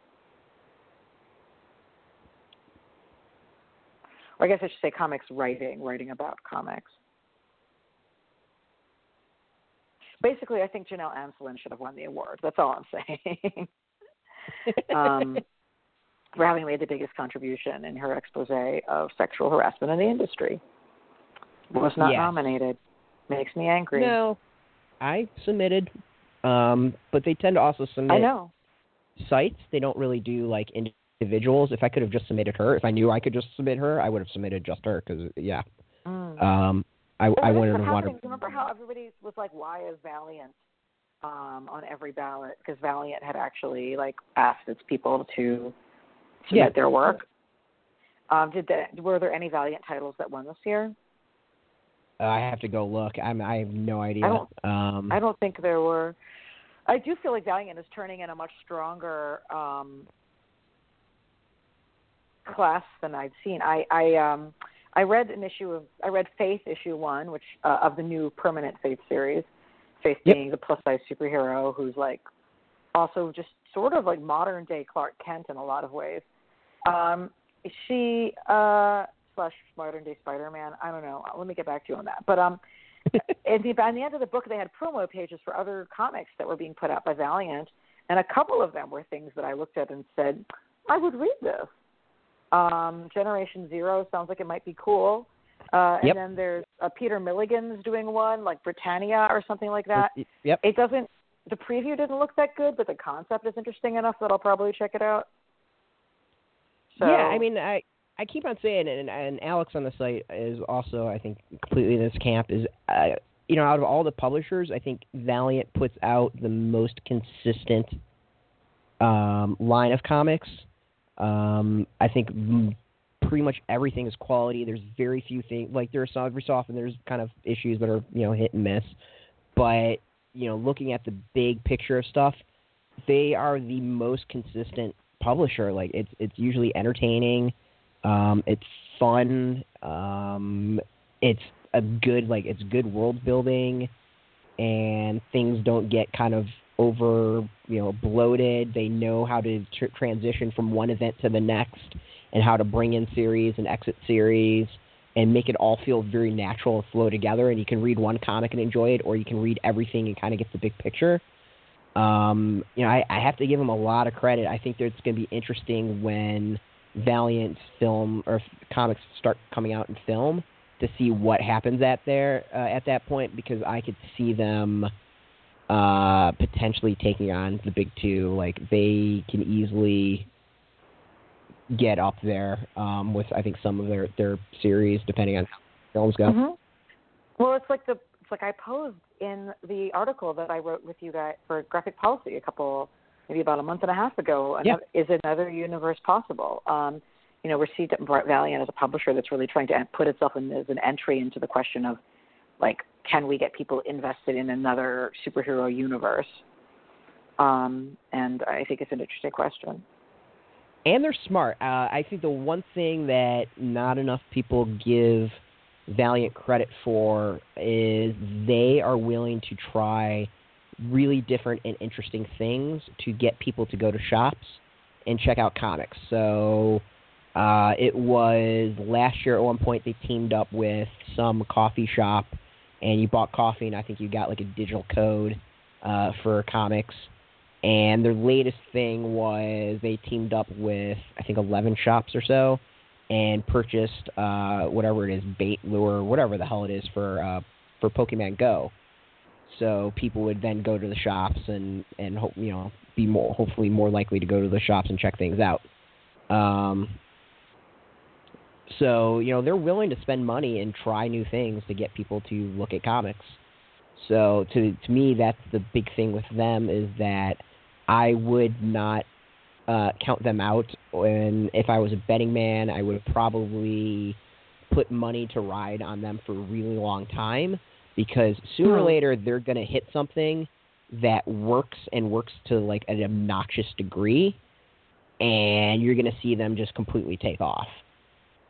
or 4.40 4.46
I 4.46 4.48
guess 4.48 4.60
I 4.62 4.68
should 4.68 4.78
say 4.82 4.92
comics 4.92 5.26
writing, 5.30 5.82
writing 5.82 6.12
about 6.12 6.38
comics. 6.48 6.92
Basically, 10.22 10.62
I 10.62 10.68
think 10.68 10.88
Janelle 10.88 11.14
Asselin 11.16 11.60
should 11.62 11.72
have 11.72 11.82
won 11.82 11.96
the 11.96 12.06
award. 12.06 12.40
That's 12.42 12.56
all 12.58 12.78
I'm 12.78 13.06
saying. 13.08 13.68
um, 14.96 15.38
for 16.36 16.46
having 16.46 16.66
made 16.66 16.80
the 16.80 16.88
biggest 16.88 17.14
contribution 17.16 17.86
in 17.86 17.96
her 17.98 18.16
expose 18.16 18.48
of 18.88 19.10
sexual 19.18 19.50
harassment 19.50 19.92
in 19.92 20.00
the 20.00 20.06
industry. 20.06 20.60
Was 21.74 21.92
not 21.98 22.12
yes. 22.12 22.18
nominated. 22.18 22.78
Makes 23.30 23.56
me 23.56 23.68
angry. 23.68 24.02
No, 24.02 24.38
I 25.02 25.28
submitted, 25.46 25.90
um, 26.44 26.94
but 27.12 27.24
they 27.26 27.34
tend 27.34 27.56
to 27.56 27.62
also 27.62 27.86
submit 27.94 28.12
I 28.12 28.20
know. 28.20 28.52
sites. 29.30 29.60
They 29.72 29.80
don't 29.80 29.98
really 29.98 30.20
do 30.20 30.48
like 30.48 30.70
individuals. 31.22 31.72
If 31.72 31.84
I 31.84 31.90
could 31.90 32.02
have 32.02 32.12
just 32.12 32.28
submitted 32.28 32.56
her, 32.58 32.76
if 32.76 32.86
I 32.86 32.92
knew 32.92 33.12
I 33.12 33.20
could 33.20 33.34
just 33.34 33.48
submit 33.56 33.78
her, 33.78 34.02
I 34.02 34.10
would 34.10 34.20
have 34.20 34.30
submitted 34.32 34.66
just 34.66 34.82
her 34.86 35.04
because 35.06 35.32
yeah. 35.36 35.62
Mm. 36.06 36.42
Um, 36.42 36.86
I, 37.20 37.28
I 37.42 37.52
wouldn't 37.52 37.78
have 37.78 37.94
wanted. 37.94 38.08
wanted. 38.08 38.24
Remember 38.24 38.50
how 38.50 38.68
everybody 38.70 39.12
was 39.22 39.34
like, 39.38 39.54
"Why 39.54 39.88
is 39.88 39.96
Valiant 40.04 40.52
um, 41.24 41.70
on 41.72 41.84
every 41.90 42.12
ballot?" 42.12 42.58
Because 42.58 42.80
Valiant 42.82 43.24
had 43.24 43.36
actually 43.36 43.96
like 43.96 44.16
asked 44.36 44.68
its 44.68 44.82
people 44.88 45.26
to 45.36 45.74
submit 46.48 46.66
Yeah. 46.66 46.70
their 46.70 46.90
work. 46.90 47.28
Um, 48.30 48.52
did 48.52 48.68
that? 48.68 49.00
Were 49.02 49.20
there 49.20 49.32
any 49.32 49.48
Valiant 49.48 49.84
titles 49.88 50.16
that 50.18 50.30
won 50.30 50.46
this 50.46 50.58
year? 50.66 50.94
Uh, 52.20 52.26
I 52.26 52.40
have 52.40 52.60
to 52.62 52.68
go 52.68 52.86
look. 52.86 53.14
I'm. 53.22 53.42
I 53.42 53.58
have 53.58 53.70
no 53.70 54.02
idea. 54.02 54.26
I 54.26 54.30
don't- 54.30 54.50
um, 54.64 55.12
I 55.12 55.20
don't 55.20 55.38
think 55.40 55.62
there 55.62 55.82
were. 55.82 56.16
I 56.86 56.98
do 56.98 57.16
feel 57.24 57.32
like 57.32 57.46
Valiant 57.46 57.80
is 57.80 57.86
turning 57.96 58.20
in 58.22 58.30
a 58.30 58.36
much 58.36 58.52
stronger 58.64 59.42
um, 59.50 60.06
class 62.46 62.84
than 63.02 63.16
I've 63.16 63.32
seen. 63.44 63.62
I 63.62 63.86
I 63.90 64.16
um 64.16 64.54
I 64.96 65.04
read 65.04 65.30
an 65.30 65.44
issue 65.44 65.72
of 65.72 65.84
I 66.04 66.10
read 66.10 66.28
Faith 66.38 66.62
issue 66.66 66.96
one, 66.96 67.32
which 67.32 67.44
uh, 67.64 67.80
of 67.82 67.96
the 67.96 68.04
new 68.04 68.30
permanent 68.32 68.76
Faith 68.82 69.00
series. 69.10 69.44
Faith 70.04 70.18
Yep. 70.26 70.36
being 70.36 70.52
the 70.52 70.58
plus 70.58 70.80
size 70.86 71.00
superhero 71.10 71.74
who's 71.74 71.96
like 71.96 72.20
also 72.94 73.32
just 73.34 73.48
sort 73.74 73.94
of 73.94 74.06
like 74.06 74.22
modern 74.22 74.66
day 74.66 74.86
Clark 74.92 75.14
Kent 75.26 75.46
in 75.50 75.56
a 75.56 75.64
lot 75.64 75.84
of 75.84 75.92
ways. 75.92 76.22
Um, 76.86 77.30
she 77.88 78.34
uh 78.48 79.06
slash 79.36 79.54
modern 79.78 80.04
day 80.04 80.18
Spider 80.22 80.50
Man. 80.52 80.74
I 80.82 80.92
don't 80.92 81.04
know. 81.04 81.24
Let 81.38 81.48
me 81.48 81.54
get 81.54 81.66
back 81.66 81.86
to 81.88 81.94
you 81.94 82.00
on 82.00 82.06
that. 82.06 82.26
But 82.26 82.40
um 82.40 82.60
at 83.14 83.62
the, 83.64 83.74
by 83.74 83.92
the 83.92 84.02
end 84.02 84.14
of 84.14 84.22
the 84.22 84.26
book, 84.26 84.46
they 84.48 84.56
had 84.56 84.70
promo 84.80 85.10
pages 85.10 85.40
for 85.44 85.56
other 85.58 85.88
comics 85.96 86.30
that 86.38 86.48
were 86.48 86.56
being 86.56 86.74
put 86.74 86.90
out 86.90 87.04
by 87.04 87.14
Valiant, 87.14 87.68
and 88.10 88.18
a 88.18 88.24
couple 88.34 88.62
of 88.62 88.72
them 88.72 88.90
were 88.90 89.04
things 89.10 89.32
that 89.36 89.44
I 89.44 89.52
looked 89.54 89.78
at 89.78 89.90
and 89.90 90.06
said, 90.16 90.44
I 90.90 90.98
would 90.98 91.14
read 91.14 91.36
this. 91.42 91.68
Um, 92.54 93.10
Generation 93.14 93.68
Zero 93.70 94.08
sounds 94.12 94.30
like 94.30 94.40
it 94.40 94.48
might 94.48 94.64
be 94.64 94.76
cool. 94.80 95.28
Uh, 95.74 95.98
and 96.02 96.08
Yep. 96.08 96.16
then 96.16 96.36
there's 96.36 96.66
uh, 96.82 96.90
Peter 96.90 97.20
Milligan's 97.20 97.84
doing 97.84 98.06
one, 98.06 98.44
like 98.44 98.62
Britannia 98.64 99.28
or 99.30 99.44
something 99.48 99.70
like 99.70 99.86
that. 99.88 100.12
Yep. 100.44 100.60
It 100.64 100.76
doesn't. 100.76 101.10
The 101.50 101.58
preview 101.58 101.98
didn't 101.98 102.18
look 102.20 102.36
that 102.38 102.56
good, 102.56 102.78
but 102.78 102.88
the 102.88 102.96
concept 102.96 103.46
is 103.46 103.54
interesting 103.58 103.96
enough 103.96 104.16
that 104.22 104.32
I'll 104.32 104.40
probably 104.40 104.72
check 104.72 104.92
it 104.94 105.02
out. 105.02 105.28
So, 107.00 107.06
Yeah, 107.06 107.28
I 107.28 107.38
mean, 107.38 107.58
I 107.58 107.84
I 108.18 108.26
keep 108.26 108.46
on 108.46 108.56
saying, 108.62 108.88
and, 108.88 109.10
and 109.10 109.44
Alex 109.44 109.72
on 109.76 109.84
the 109.84 109.94
site 109.98 110.26
is 110.30 110.60
also, 110.70 111.08
I 111.08 111.18
think, 111.18 111.40
completely 111.62 111.96
in 111.96 112.02
this 112.02 112.14
camp. 112.22 112.48
Is 112.50 112.66
uh, 112.90 113.16
you 113.48 113.56
know, 113.56 113.64
out 113.64 113.80
of 113.80 113.84
all 113.84 114.04
the 114.04 114.12
publishers, 114.12 114.72
I 114.72 114.80
think 114.80 115.02
Valiant 115.14 115.72
puts 115.74 115.96
out 116.04 116.32
the 116.42 116.50
most 116.50 117.00
consistent 117.06 117.88
um, 119.02 119.58
line 119.60 119.92
of 119.92 120.02
comics. 120.04 120.48
Um, 121.18 121.88
I 122.00 122.08
think 122.08 122.30
pretty 123.28 123.44
much 123.44 123.62
everything 123.70 124.08
is 124.08 124.16
quality. 124.18 124.64
There's 124.64 124.80
very 124.98 125.24
few 125.28 125.42
things 125.50 125.70
like 125.74 125.92
there's 125.92 126.12
some 126.14 126.26
every 126.26 126.44
so 126.46 126.54
often 126.54 126.76
there's 126.76 126.94
kind 127.08 127.22
of 127.22 127.30
issues 127.44 127.80
that 127.80 127.90
are 127.90 128.04
you 128.14 128.22
know 128.22 128.32
hit 128.32 128.54
and 128.54 128.64
miss, 128.64 128.84
but 129.56 129.98
you 130.34 130.48
know, 130.48 130.56
looking 130.56 130.94
at 130.94 131.04
the 131.06 131.14
big 131.34 131.64
picture 131.64 131.98
of 131.98 132.06
stuff, 132.06 132.34
they 133.08 133.34
are 133.36 133.60
the 133.60 133.80
most 133.82 134.28
consistent 134.30 134.96
publisher. 135.22 135.72
Like 135.72 135.92
it's 135.94 136.10
it's 136.20 136.34
usually 136.36 136.76
entertaining, 136.76 137.54
um, 138.04 138.44
it's 138.46 138.64
fun, 139.00 139.64
um, 139.82 140.80
it's 141.22 141.42
a 141.74 141.82
good 141.82 142.28
like 142.28 142.46
it's 142.46 142.62
good 142.64 142.86
world 142.86 143.24
building, 143.24 143.90
and 144.60 145.22
things 145.32 145.64
don't 145.66 145.90
get 145.90 146.12
kind 146.14 146.34
of 146.34 146.46
over 146.78 147.48
you 147.68 147.80
know 147.80 147.94
bloated. 148.02 148.74
They 148.74 148.88
know 148.88 149.26
how 149.26 149.42
to 149.42 149.66
tr- 149.78 149.86
transition 149.98 150.52
from 150.56 150.72
one 150.72 150.90
event 150.90 151.16
to 151.22 151.30
the 151.30 151.40
next, 151.40 151.96
and 152.34 152.44
how 152.44 152.58
to 152.58 152.64
bring 152.64 152.94
in 152.94 153.08
series 153.16 153.56
and 153.58 153.68
exit 153.68 153.96
series. 154.08 154.68
And 155.16 155.32
make 155.32 155.48
it 155.48 155.56
all 155.58 155.78
feel 155.86 156.02
very 156.02 156.32
natural 156.32 156.78
and 156.78 156.86
flow 156.92 157.08
together, 157.08 157.52
and 157.52 157.60
you 157.60 157.68
can 157.68 157.84
read 157.84 158.00
one 158.00 158.18
comic 158.18 158.54
and 158.54 158.60
enjoy 158.60 158.96
it, 158.96 159.02
or 159.06 159.16
you 159.16 159.24
can 159.24 159.40
read 159.40 159.60
everything 159.64 160.08
and 160.08 160.20
kind 160.20 160.34
of 160.34 160.40
get 160.40 160.52
the 160.52 160.58
big 160.58 160.76
picture. 160.80 161.22
Um, 161.96 162.64
you 162.74 162.84
know, 162.84 162.90
I, 162.90 163.06
I 163.12 163.20
have 163.20 163.38
to 163.38 163.46
give 163.46 163.60
them 163.60 163.70
a 163.70 163.76
lot 163.76 164.08
of 164.08 164.16
credit. 164.16 164.48
I 164.48 164.58
think 164.58 164.80
that 164.80 164.86
it's 164.86 165.00
going 165.02 165.16
to 165.16 165.22
be 165.22 165.28
interesting 165.30 166.02
when 166.02 166.60
Valiant 166.96 167.58
film 167.80 168.24
or 168.26 168.42
comics 168.74 169.02
start 169.20 169.38
coming 169.54 169.74
out 169.74 169.90
in 169.90 169.98
film 170.06 170.44
to 170.80 170.88
see 170.98 171.12
what 171.12 171.42
happens 171.42 171.82
at 171.82 172.00
there 172.06 172.44
uh, 172.54 172.58
at 172.58 172.86
that 172.86 173.06
point 173.08 173.36
because 173.36 173.62
I 173.66 173.82
could 173.82 173.96
see 174.18 174.34
them 174.34 174.86
uh, 175.70 176.32
potentially 176.34 176.96
taking 177.02 177.32
on 177.32 177.60
the 177.66 177.72
big 177.72 177.90
two. 178.02 178.36
Like 178.36 178.60
they 178.70 179.24
can 179.30 179.42
easily 179.44 180.28
get 181.78 182.00
up 182.00 182.16
there 182.22 182.68
um, 182.76 183.14
with 183.14 183.28
I 183.36 183.42
think 183.42 183.56
some 183.64 183.80
of 183.80 183.88
their 183.88 184.08
their 184.18 184.38
series 184.62 185.00
depending 185.08 185.38
on 185.38 185.46
how 185.46 185.58
films 185.94 186.16
go. 186.18 186.32
hmm 186.32 186.50
Well, 187.40 187.56
it's 187.56 187.66
like 187.70 187.86
the 187.86 187.94
it's 187.94 188.32
like 188.32 188.44
I 188.44 188.52
posed 188.64 188.98
in 189.22 189.52
the 189.68 189.90
article 189.94 190.34
that 190.34 190.50
I 190.52 190.60
wrote 190.60 190.84
with 190.84 190.98
you 191.00 191.12
guys 191.12 191.36
for 191.48 191.64
Graphic 191.64 191.98
Policy 191.98 192.36
a 192.36 192.42
couple 192.42 192.90
maybe 193.30 193.42
about 193.42 193.60
a 193.60 193.64
month 193.64 193.82
and 193.82 193.92
a 193.92 193.94
half 193.94 194.18
ago. 194.18 194.60
Yeah. 194.64 194.76
Is 194.94 195.08
another 195.24 195.50
universe 195.50 195.98
possible? 196.06 196.62
Um, 196.68 197.02
you 197.44 197.50
know, 197.50 197.58
we're 197.58 197.68
seeing 197.76 197.90
Valiant 198.00 198.62
as 198.62 198.70
a 198.70 198.74
publisher 198.74 199.14
that's 199.14 199.32
really 199.32 199.48
trying 199.48 199.68
to 199.68 199.88
put 199.94 200.08
itself 200.08 200.34
in 200.36 200.52
as 200.52 200.66
an 200.70 200.80
entry 200.80 201.20
into 201.20 201.40
the 201.40 201.48
question 201.48 201.86
of 201.86 201.98
like, 202.62 202.78
can 203.10 203.28
we 203.28 203.38
get 203.38 203.54
people 203.54 203.82
invested 203.86 204.36
in 204.36 204.50
another 204.50 205.12
superhero 205.28 205.74
universe? 205.76 206.28
Um, 207.40 207.98
and 208.14 208.44
I 208.44 208.64
think 208.64 208.80
it's 208.80 208.92
an 208.92 209.02
interesting 209.02 209.32
question. 209.32 209.84
and 210.86 211.04
they're 211.04 211.16
smart. 211.28 211.58
Uh, 211.62 211.88
I 211.92 212.06
think 212.10 212.22
the 212.22 212.30
one 212.30 212.64
thing 212.74 213.08
that 213.08 213.46
not 213.58 213.98
enough 213.98 214.22
people 214.32 214.66
give 214.86 215.30
Valiant 215.98 216.34
credit 216.34 216.70
for 216.84 217.42
is 217.58 218.16
they 218.48 218.80
are 218.82 218.98
willing 218.98 219.42
to 219.50 219.56
try 219.72 220.28
really 220.90 221.22
different 221.22 221.62
and 221.66 221.76
interesting 221.80 222.26
things 222.38 222.82
to 223.06 223.12
get 223.12 223.38
people 223.40 223.66
to 223.68 223.78
go 223.78 223.92
to 223.92 224.00
shops 224.10 224.46
and 225.08 225.20
check 225.20 225.38
out 225.38 225.56
comics. 225.56 225.98
So 226.10 226.82
uh, 227.36 227.74
it 227.78 227.96
was 227.96 228.76
last 228.80 229.18
year 229.26 229.38
at 229.38 229.44
one 229.44 229.58
point 229.58 229.84
they 229.86 229.96
teamed 230.08 230.34
up 230.34 230.52
with 230.52 230.88
some 231.16 231.44
coffee 231.50 231.90
shop 231.96 232.26
and 232.82 233.02
you 233.02 233.08
bought 233.08 233.32
coffee 233.32 233.68
and 233.68 233.76
I 233.76 233.82
think 233.82 234.00
you 234.00 234.10
got 234.10 234.30
like 234.30 234.42
a 234.42 234.46
digital 234.46 234.86
code 234.94 235.40
uh, 235.84 236.12
for 236.22 236.44
comics. 236.44 236.96
And 237.64 238.04
their 238.04 238.14
latest 238.14 238.58
thing 238.74 239.14
was 239.14 239.80
they 239.82 239.98
teamed 240.08 240.34
up 240.34 240.48
with 240.58 240.98
I 241.18 241.24
think 241.24 241.38
11 241.38 241.78
shops 241.84 242.14
or 242.14 242.22
so 242.22 242.60
and 243.10 243.46
purchased 243.48 244.10
uh, 244.18 244.64
whatever 244.66 245.08
it 245.08 245.18
is, 245.18 245.24
bait 245.38 245.60
lure, 245.64 246.04
whatever 246.04 246.38
the 246.38 246.46
hell 246.46 246.64
it 246.66 246.72
is 246.72 246.84
for 246.94 247.22
uh, 247.22 247.42
for 247.80 247.90
Pokemon 247.90 248.38
Go. 248.38 248.72
So 249.60 249.94
people 249.96 250.24
would 250.24 250.42
then 250.42 250.64
go 250.64 250.78
to 250.78 250.88
the 250.88 250.96
shops 250.96 251.40
and 251.48 251.86
and 252.00 252.18
hope 252.18 252.34
you 252.36 252.52
know 252.52 252.72
be 252.96 253.06
more 253.06 253.34
hopefully 253.34 253.70
more 253.70 253.90
likely 253.90 254.20
to 254.20 254.26
go 254.26 254.42
to 254.42 254.50
the 254.50 254.60
shops 254.60 254.90
and 254.90 254.98
check 254.98 255.18
things 255.18 255.40
out. 255.40 255.62
Um, 256.34 256.90
so 258.80 259.20
you 259.20 259.32
know 259.32 259.42
they're 259.42 259.56
willing 259.56 259.90
to 259.90 260.02
spend 260.02 260.26
money 260.26 260.62
and 260.62 260.74
try 260.84 261.08
new 261.08 261.26
things 261.30 261.64
to 261.68 261.74
get 261.74 261.94
people 261.94 262.22
to 262.30 262.36
look 262.36 262.74
at 262.74 262.84
comics. 262.84 263.26
So 264.08 264.46
to 264.54 264.76
to 264.86 264.92
me, 264.92 265.16
that's 265.18 265.38
the 265.52 265.64
big 265.74 265.94
thing 265.96 266.12
with 266.12 266.26
them 266.36 266.70
is 266.70 266.90
that 266.98 267.36
I 267.88 268.14
would 268.14 268.62
not 268.62 269.06
uh, 269.68 269.92
count 270.04 270.24
them 270.24 270.42
out. 270.42 270.66
And 270.94 271.50
if 271.54 271.70
I 271.70 271.80
was 271.80 271.94
a 271.94 272.02
betting 272.08 272.34
man, 272.34 272.70
I 272.70 272.82
would 272.82 273.04
probably 273.06 274.16
put 274.74 274.90
money 274.90 275.28
to 275.34 275.42
ride 275.42 275.82
on 275.82 276.02
them 276.02 276.20
for 276.26 276.32
a 276.32 276.42
really 276.42 276.76
long 276.76 277.06
time 277.08 277.60
because 277.96 278.36
sooner 278.58 278.74
or 278.74 278.80
Hmm. 278.80 278.86
later 278.86 279.16
they're 279.16 279.40
going 279.40 279.58
to 279.58 279.66
hit 279.66 279.86
something 279.94 280.48
that 281.02 281.28
works 281.28 281.78
and 281.92 282.10
works 282.10 282.34
to 282.46 282.60
like 282.60 282.84
an 282.88 283.04
obnoxious 283.04 283.66
degree 283.78 284.36
and 285.20 285.82
you're 285.82 285.96
going 285.96 286.06
to 286.06 286.18
see 286.22 286.36
them 286.36 286.56
just 286.56 286.74
completely 286.74 287.18
take 287.18 287.42
off. 287.42 287.68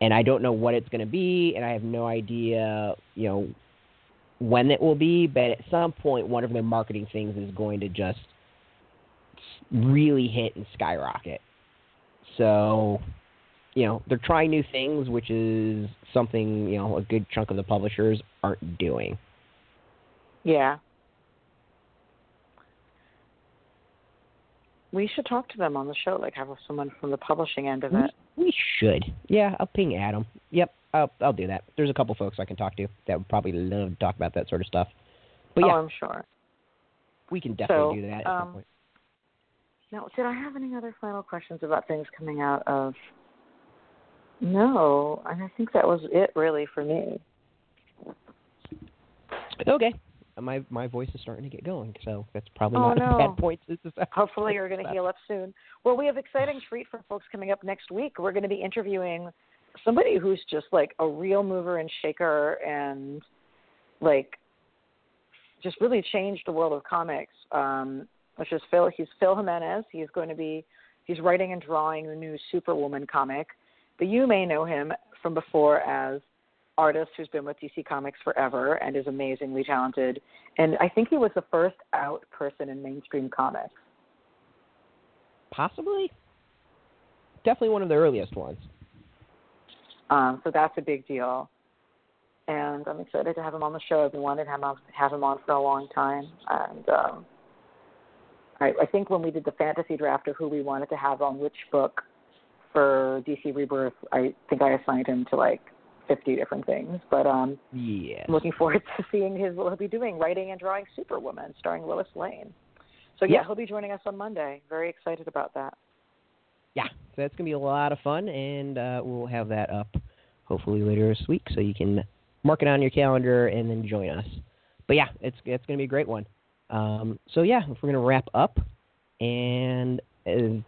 And 0.01 0.13
I 0.13 0.23
don't 0.23 0.41
know 0.41 0.51
what 0.51 0.73
it's 0.73 0.89
going 0.89 1.01
to 1.01 1.07
be 1.07 1.53
and 1.55 1.63
I 1.63 1.71
have 1.71 1.83
no 1.83 2.07
idea, 2.07 2.95
you 3.15 3.27
know, 3.29 3.47
when 4.39 4.71
it 4.71 4.81
will 4.81 4.95
be, 4.95 5.27
but 5.27 5.51
at 5.51 5.59
some 5.71 5.91
point 5.91 6.27
one 6.27 6.43
of 6.43 6.51
their 6.51 6.63
marketing 6.63 7.07
things 7.13 7.37
is 7.37 7.53
going 7.55 7.79
to 7.79 7.89
just 7.89 8.19
really 9.71 10.27
hit 10.27 10.55
and 10.55 10.65
skyrocket. 10.73 11.39
So, 12.37 12.99
you 13.73 13.85
know, 13.85 14.01
they're 14.07 14.19
trying 14.23 14.49
new 14.49 14.63
things, 14.71 15.09
which 15.09 15.29
is 15.29 15.89
something, 16.13 16.67
you 16.67 16.77
know, 16.77 16.97
a 16.97 17.01
good 17.03 17.25
chunk 17.29 17.51
of 17.51 17.57
the 17.57 17.63
publishers 17.63 18.21
aren't 18.43 18.77
doing. 18.77 19.17
Yeah. 20.43 20.77
We 24.91 25.09
should 25.15 25.25
talk 25.25 25.49
to 25.49 25.57
them 25.57 25.75
on 25.75 25.87
the 25.87 25.95
show, 26.05 26.17
like 26.21 26.35
have 26.35 26.47
someone 26.67 26.91
from 27.01 27.09
the 27.09 27.17
publishing 27.17 27.67
end 27.67 27.83
of 27.83 27.93
it. 27.95 28.11
We 28.35 28.53
should. 28.79 29.03
Yeah, 29.27 29.55
I'll 29.59 29.65
ping 29.65 29.97
Adam. 29.97 30.25
Yep, 30.51 30.71
I'll 30.93 31.11
I'll 31.19 31.33
do 31.33 31.47
that. 31.47 31.63
There's 31.75 31.89
a 31.89 31.93
couple 31.93 32.13
folks 32.13 32.37
I 32.39 32.45
can 32.45 32.55
talk 32.55 32.75
to 32.77 32.87
that 33.07 33.17
would 33.17 33.27
probably 33.27 33.53
love 33.53 33.89
to 33.89 33.95
talk 33.95 34.15
about 34.15 34.35
that 34.35 34.49
sort 34.49 34.61
of 34.61 34.67
stuff. 34.67 34.87
But 35.55 35.65
yeah, 35.65 35.73
Oh, 35.73 35.79
I'm 35.79 35.89
sure. 35.99 36.25
we 37.31 37.41
can 37.41 37.55
definitely 37.55 37.97
so, 37.97 38.01
do 38.01 38.07
that 38.09 38.21
at 38.21 38.27
um, 38.27 38.39
some 38.39 38.53
point. 38.53 38.65
Now, 39.91 40.07
did 40.15 40.25
I 40.25 40.33
have 40.33 40.55
any 40.55 40.75
other 40.75 40.95
final 40.99 41.23
questions 41.23 41.59
about 41.63 41.87
things 41.87 42.05
coming 42.17 42.41
out 42.41 42.63
of? 42.67 42.93
No, 44.41 45.21
and 45.27 45.43
I 45.43 45.51
think 45.55 45.71
that 45.73 45.87
was 45.87 46.01
it 46.11 46.31
really 46.35 46.67
for 46.73 46.83
me. 46.83 47.19
Okay. 49.67 49.93
My 50.39 50.63
my 50.69 50.87
voice 50.87 51.09
is 51.13 51.21
starting 51.21 51.43
to 51.43 51.49
get 51.49 51.63
going, 51.63 51.95
so 52.03 52.25
that's 52.33 52.47
probably 52.55 52.79
Oh, 52.79 52.93
not 52.93 52.97
no. 52.97 53.15
a 53.15 53.27
bad 53.27 53.37
point. 53.37 53.59
Hopefully, 54.11 54.53
you're 54.55 54.69
going 54.69 54.83
to 54.83 54.91
heal 54.91 55.05
up 55.05 55.15
soon. 55.27 55.53
Well, 55.83 55.95
we 55.95 56.05
have 56.07 56.17
exciting 56.17 56.59
treat 56.69 56.87
for 56.89 57.01
folks 57.07 57.25
coming 57.31 57.51
up 57.51 57.63
next 57.63 57.91
week. 57.91 58.17
We're 58.19 58.31
going 58.31 58.43
to 58.43 58.49
be 58.49 58.55
interviewing 58.61 59.29
somebody 59.85 60.17
who's 60.17 60.41
just 60.49 60.67
like 60.71 60.93
a 60.99 61.07
real 61.07 61.43
mover 61.43 61.77
and 61.77 61.89
shaker, 62.01 62.53
and 62.65 63.21
like 64.01 64.37
just 65.61 65.79
really 65.79 66.03
changed 66.11 66.43
the 66.45 66.51
world 66.51 66.73
of 66.73 66.83
comics. 66.83 67.33
Um, 67.51 68.07
which 68.37 68.51
is 68.51 68.61
Phil. 68.71 68.89
He's 68.95 69.07
Phil 69.19 69.35
Jimenez. 69.35 69.85
He's 69.91 70.07
going 70.13 70.29
to 70.29 70.35
be 70.35 70.65
he's 71.05 71.19
writing 71.19 71.53
and 71.53 71.61
drawing 71.61 72.07
the 72.07 72.15
new 72.15 72.37
Superwoman 72.51 73.05
comic, 73.07 73.47
but 73.99 74.07
you 74.07 74.25
may 74.27 74.45
know 74.45 74.65
him 74.65 74.91
from 75.21 75.33
before 75.33 75.81
as 75.81 76.21
artist 76.77 77.11
who's 77.17 77.27
been 77.29 77.45
with 77.45 77.57
DC 77.59 77.85
Comics 77.85 78.19
forever 78.23 78.75
and 78.75 78.95
is 78.95 79.07
amazingly 79.07 79.63
talented. 79.63 80.21
And 80.57 80.77
I 80.79 80.89
think 80.89 81.09
he 81.09 81.17
was 81.17 81.31
the 81.35 81.43
first 81.51 81.75
out 81.93 82.23
person 82.31 82.69
in 82.69 82.81
mainstream 82.81 83.29
comics. 83.29 83.73
Possibly. 85.51 86.11
Definitely 87.45 87.69
one 87.69 87.83
of 87.83 87.89
the 87.89 87.95
earliest 87.95 88.35
ones. 88.35 88.57
Um, 90.09 90.41
so 90.43 90.51
that's 90.51 90.73
a 90.77 90.81
big 90.81 91.07
deal. 91.07 91.49
And 92.47 92.85
I'm 92.87 92.99
excited 92.99 93.35
to 93.35 93.43
have 93.43 93.53
him 93.53 93.63
on 93.63 93.73
the 93.73 93.79
show. 93.87 94.05
I've 94.05 94.11
been 94.11 94.21
wanting 94.21 94.45
to 94.45 94.51
have 94.51 94.61
him, 94.61 94.75
have 94.93 95.13
him 95.13 95.23
on 95.23 95.39
for 95.45 95.53
a 95.53 95.61
long 95.61 95.87
time. 95.93 96.27
And 96.49 96.89
um, 96.89 97.25
I, 98.59 98.73
I 98.81 98.85
think 98.85 99.09
when 99.09 99.21
we 99.21 99.31
did 99.31 99.45
the 99.45 99.53
fantasy 99.53 99.95
draft 99.95 100.27
of 100.27 100.35
who 100.35 100.47
we 100.47 100.61
wanted 100.61 100.89
to 100.89 100.97
have 100.97 101.21
on 101.21 101.39
which 101.39 101.55
book 101.71 102.01
for 102.71 103.23
DC 103.27 103.55
Rebirth, 103.55 103.93
I 104.11 104.33
think 104.49 104.61
I 104.61 104.73
assigned 104.73 105.07
him 105.07 105.25
to 105.29 105.35
like 105.35 105.61
50 106.07 106.35
different 106.35 106.65
things. 106.65 106.99
But 107.09 107.25
um, 107.27 107.57
Yeah. 107.71 108.23
I'm 108.27 108.33
looking 108.33 108.51
forward 108.51 108.81
to 108.97 109.05
seeing 109.11 109.37
his 109.37 109.55
what 109.55 109.67
he'll 109.69 109.77
be 109.77 109.87
doing, 109.87 110.17
writing 110.17 110.51
and 110.51 110.59
drawing 110.59 110.85
Superwoman, 110.95 111.53
starring 111.59 111.83
Lois 111.83 112.07
Lane. 112.15 112.53
So 113.19 113.25
yeah, 113.25 113.35
Yeah. 113.35 113.45
he'll 113.45 113.55
be 113.55 113.65
joining 113.65 113.91
us 113.91 114.01
on 114.05 114.17
Monday. 114.17 114.61
Very 114.69 114.89
excited 114.89 115.27
about 115.27 115.53
that. 115.53 115.77
Yeah. 116.75 116.87
So 116.87 117.21
that's 117.21 117.35
gonna 117.35 117.45
be 117.45 117.51
a 117.51 117.59
lot 117.59 117.91
of 117.91 117.99
fun, 117.99 118.27
and 118.27 118.77
uh, 118.77 119.01
we'll 119.03 119.27
have 119.27 119.47
that 119.49 119.69
up 119.69 119.87
hopefully 120.45 120.81
later 120.81 121.07
this 121.09 121.27
week, 121.27 121.43
so 121.53 121.61
you 121.61 121.73
can 121.73 122.03
mark 122.43 122.61
it 122.61 122.67
on 122.67 122.81
your 122.81 122.91
calendar 122.91 123.47
and 123.47 123.69
then 123.69 123.87
join 123.87 124.09
us. 124.09 124.25
But 124.87 124.95
yeah, 124.95 125.07
it's 125.21 125.37
it's 125.45 125.65
gonna 125.65 125.77
be 125.77 125.83
a 125.83 125.87
great 125.87 126.07
one. 126.07 126.25
Um, 126.69 127.19
so 127.33 127.43
yeah, 127.43 127.61
we're 127.67 127.89
gonna 127.89 127.99
wrap 127.99 128.27
up, 128.33 128.59
and 129.21 130.01
uh, 130.27 130.59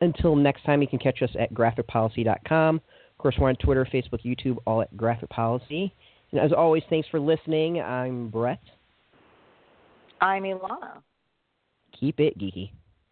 until 0.00 0.36
next 0.36 0.64
time, 0.64 0.80
you 0.80 0.88
can 0.88 0.98
catch 0.98 1.22
us 1.22 1.30
at 1.38 1.52
graphicpolicy.com. 1.52 2.80
Of 3.24 3.32
course, 3.32 3.40
we're 3.40 3.48
on 3.48 3.56
Twitter, 3.56 3.88
Facebook, 3.90 4.20
YouTube, 4.22 4.58
all 4.66 4.82
at 4.82 4.94
Graphic 4.98 5.30
Policy. 5.30 5.94
And 6.30 6.38
as 6.38 6.52
always, 6.52 6.82
thanks 6.90 7.08
for 7.08 7.18
listening. 7.18 7.80
I'm 7.80 8.28
Brett. 8.28 8.60
I'm 10.20 10.42
Ilana. 10.42 10.98
Keep 11.98 12.20
it 12.20 12.38
geeky. 12.38 12.70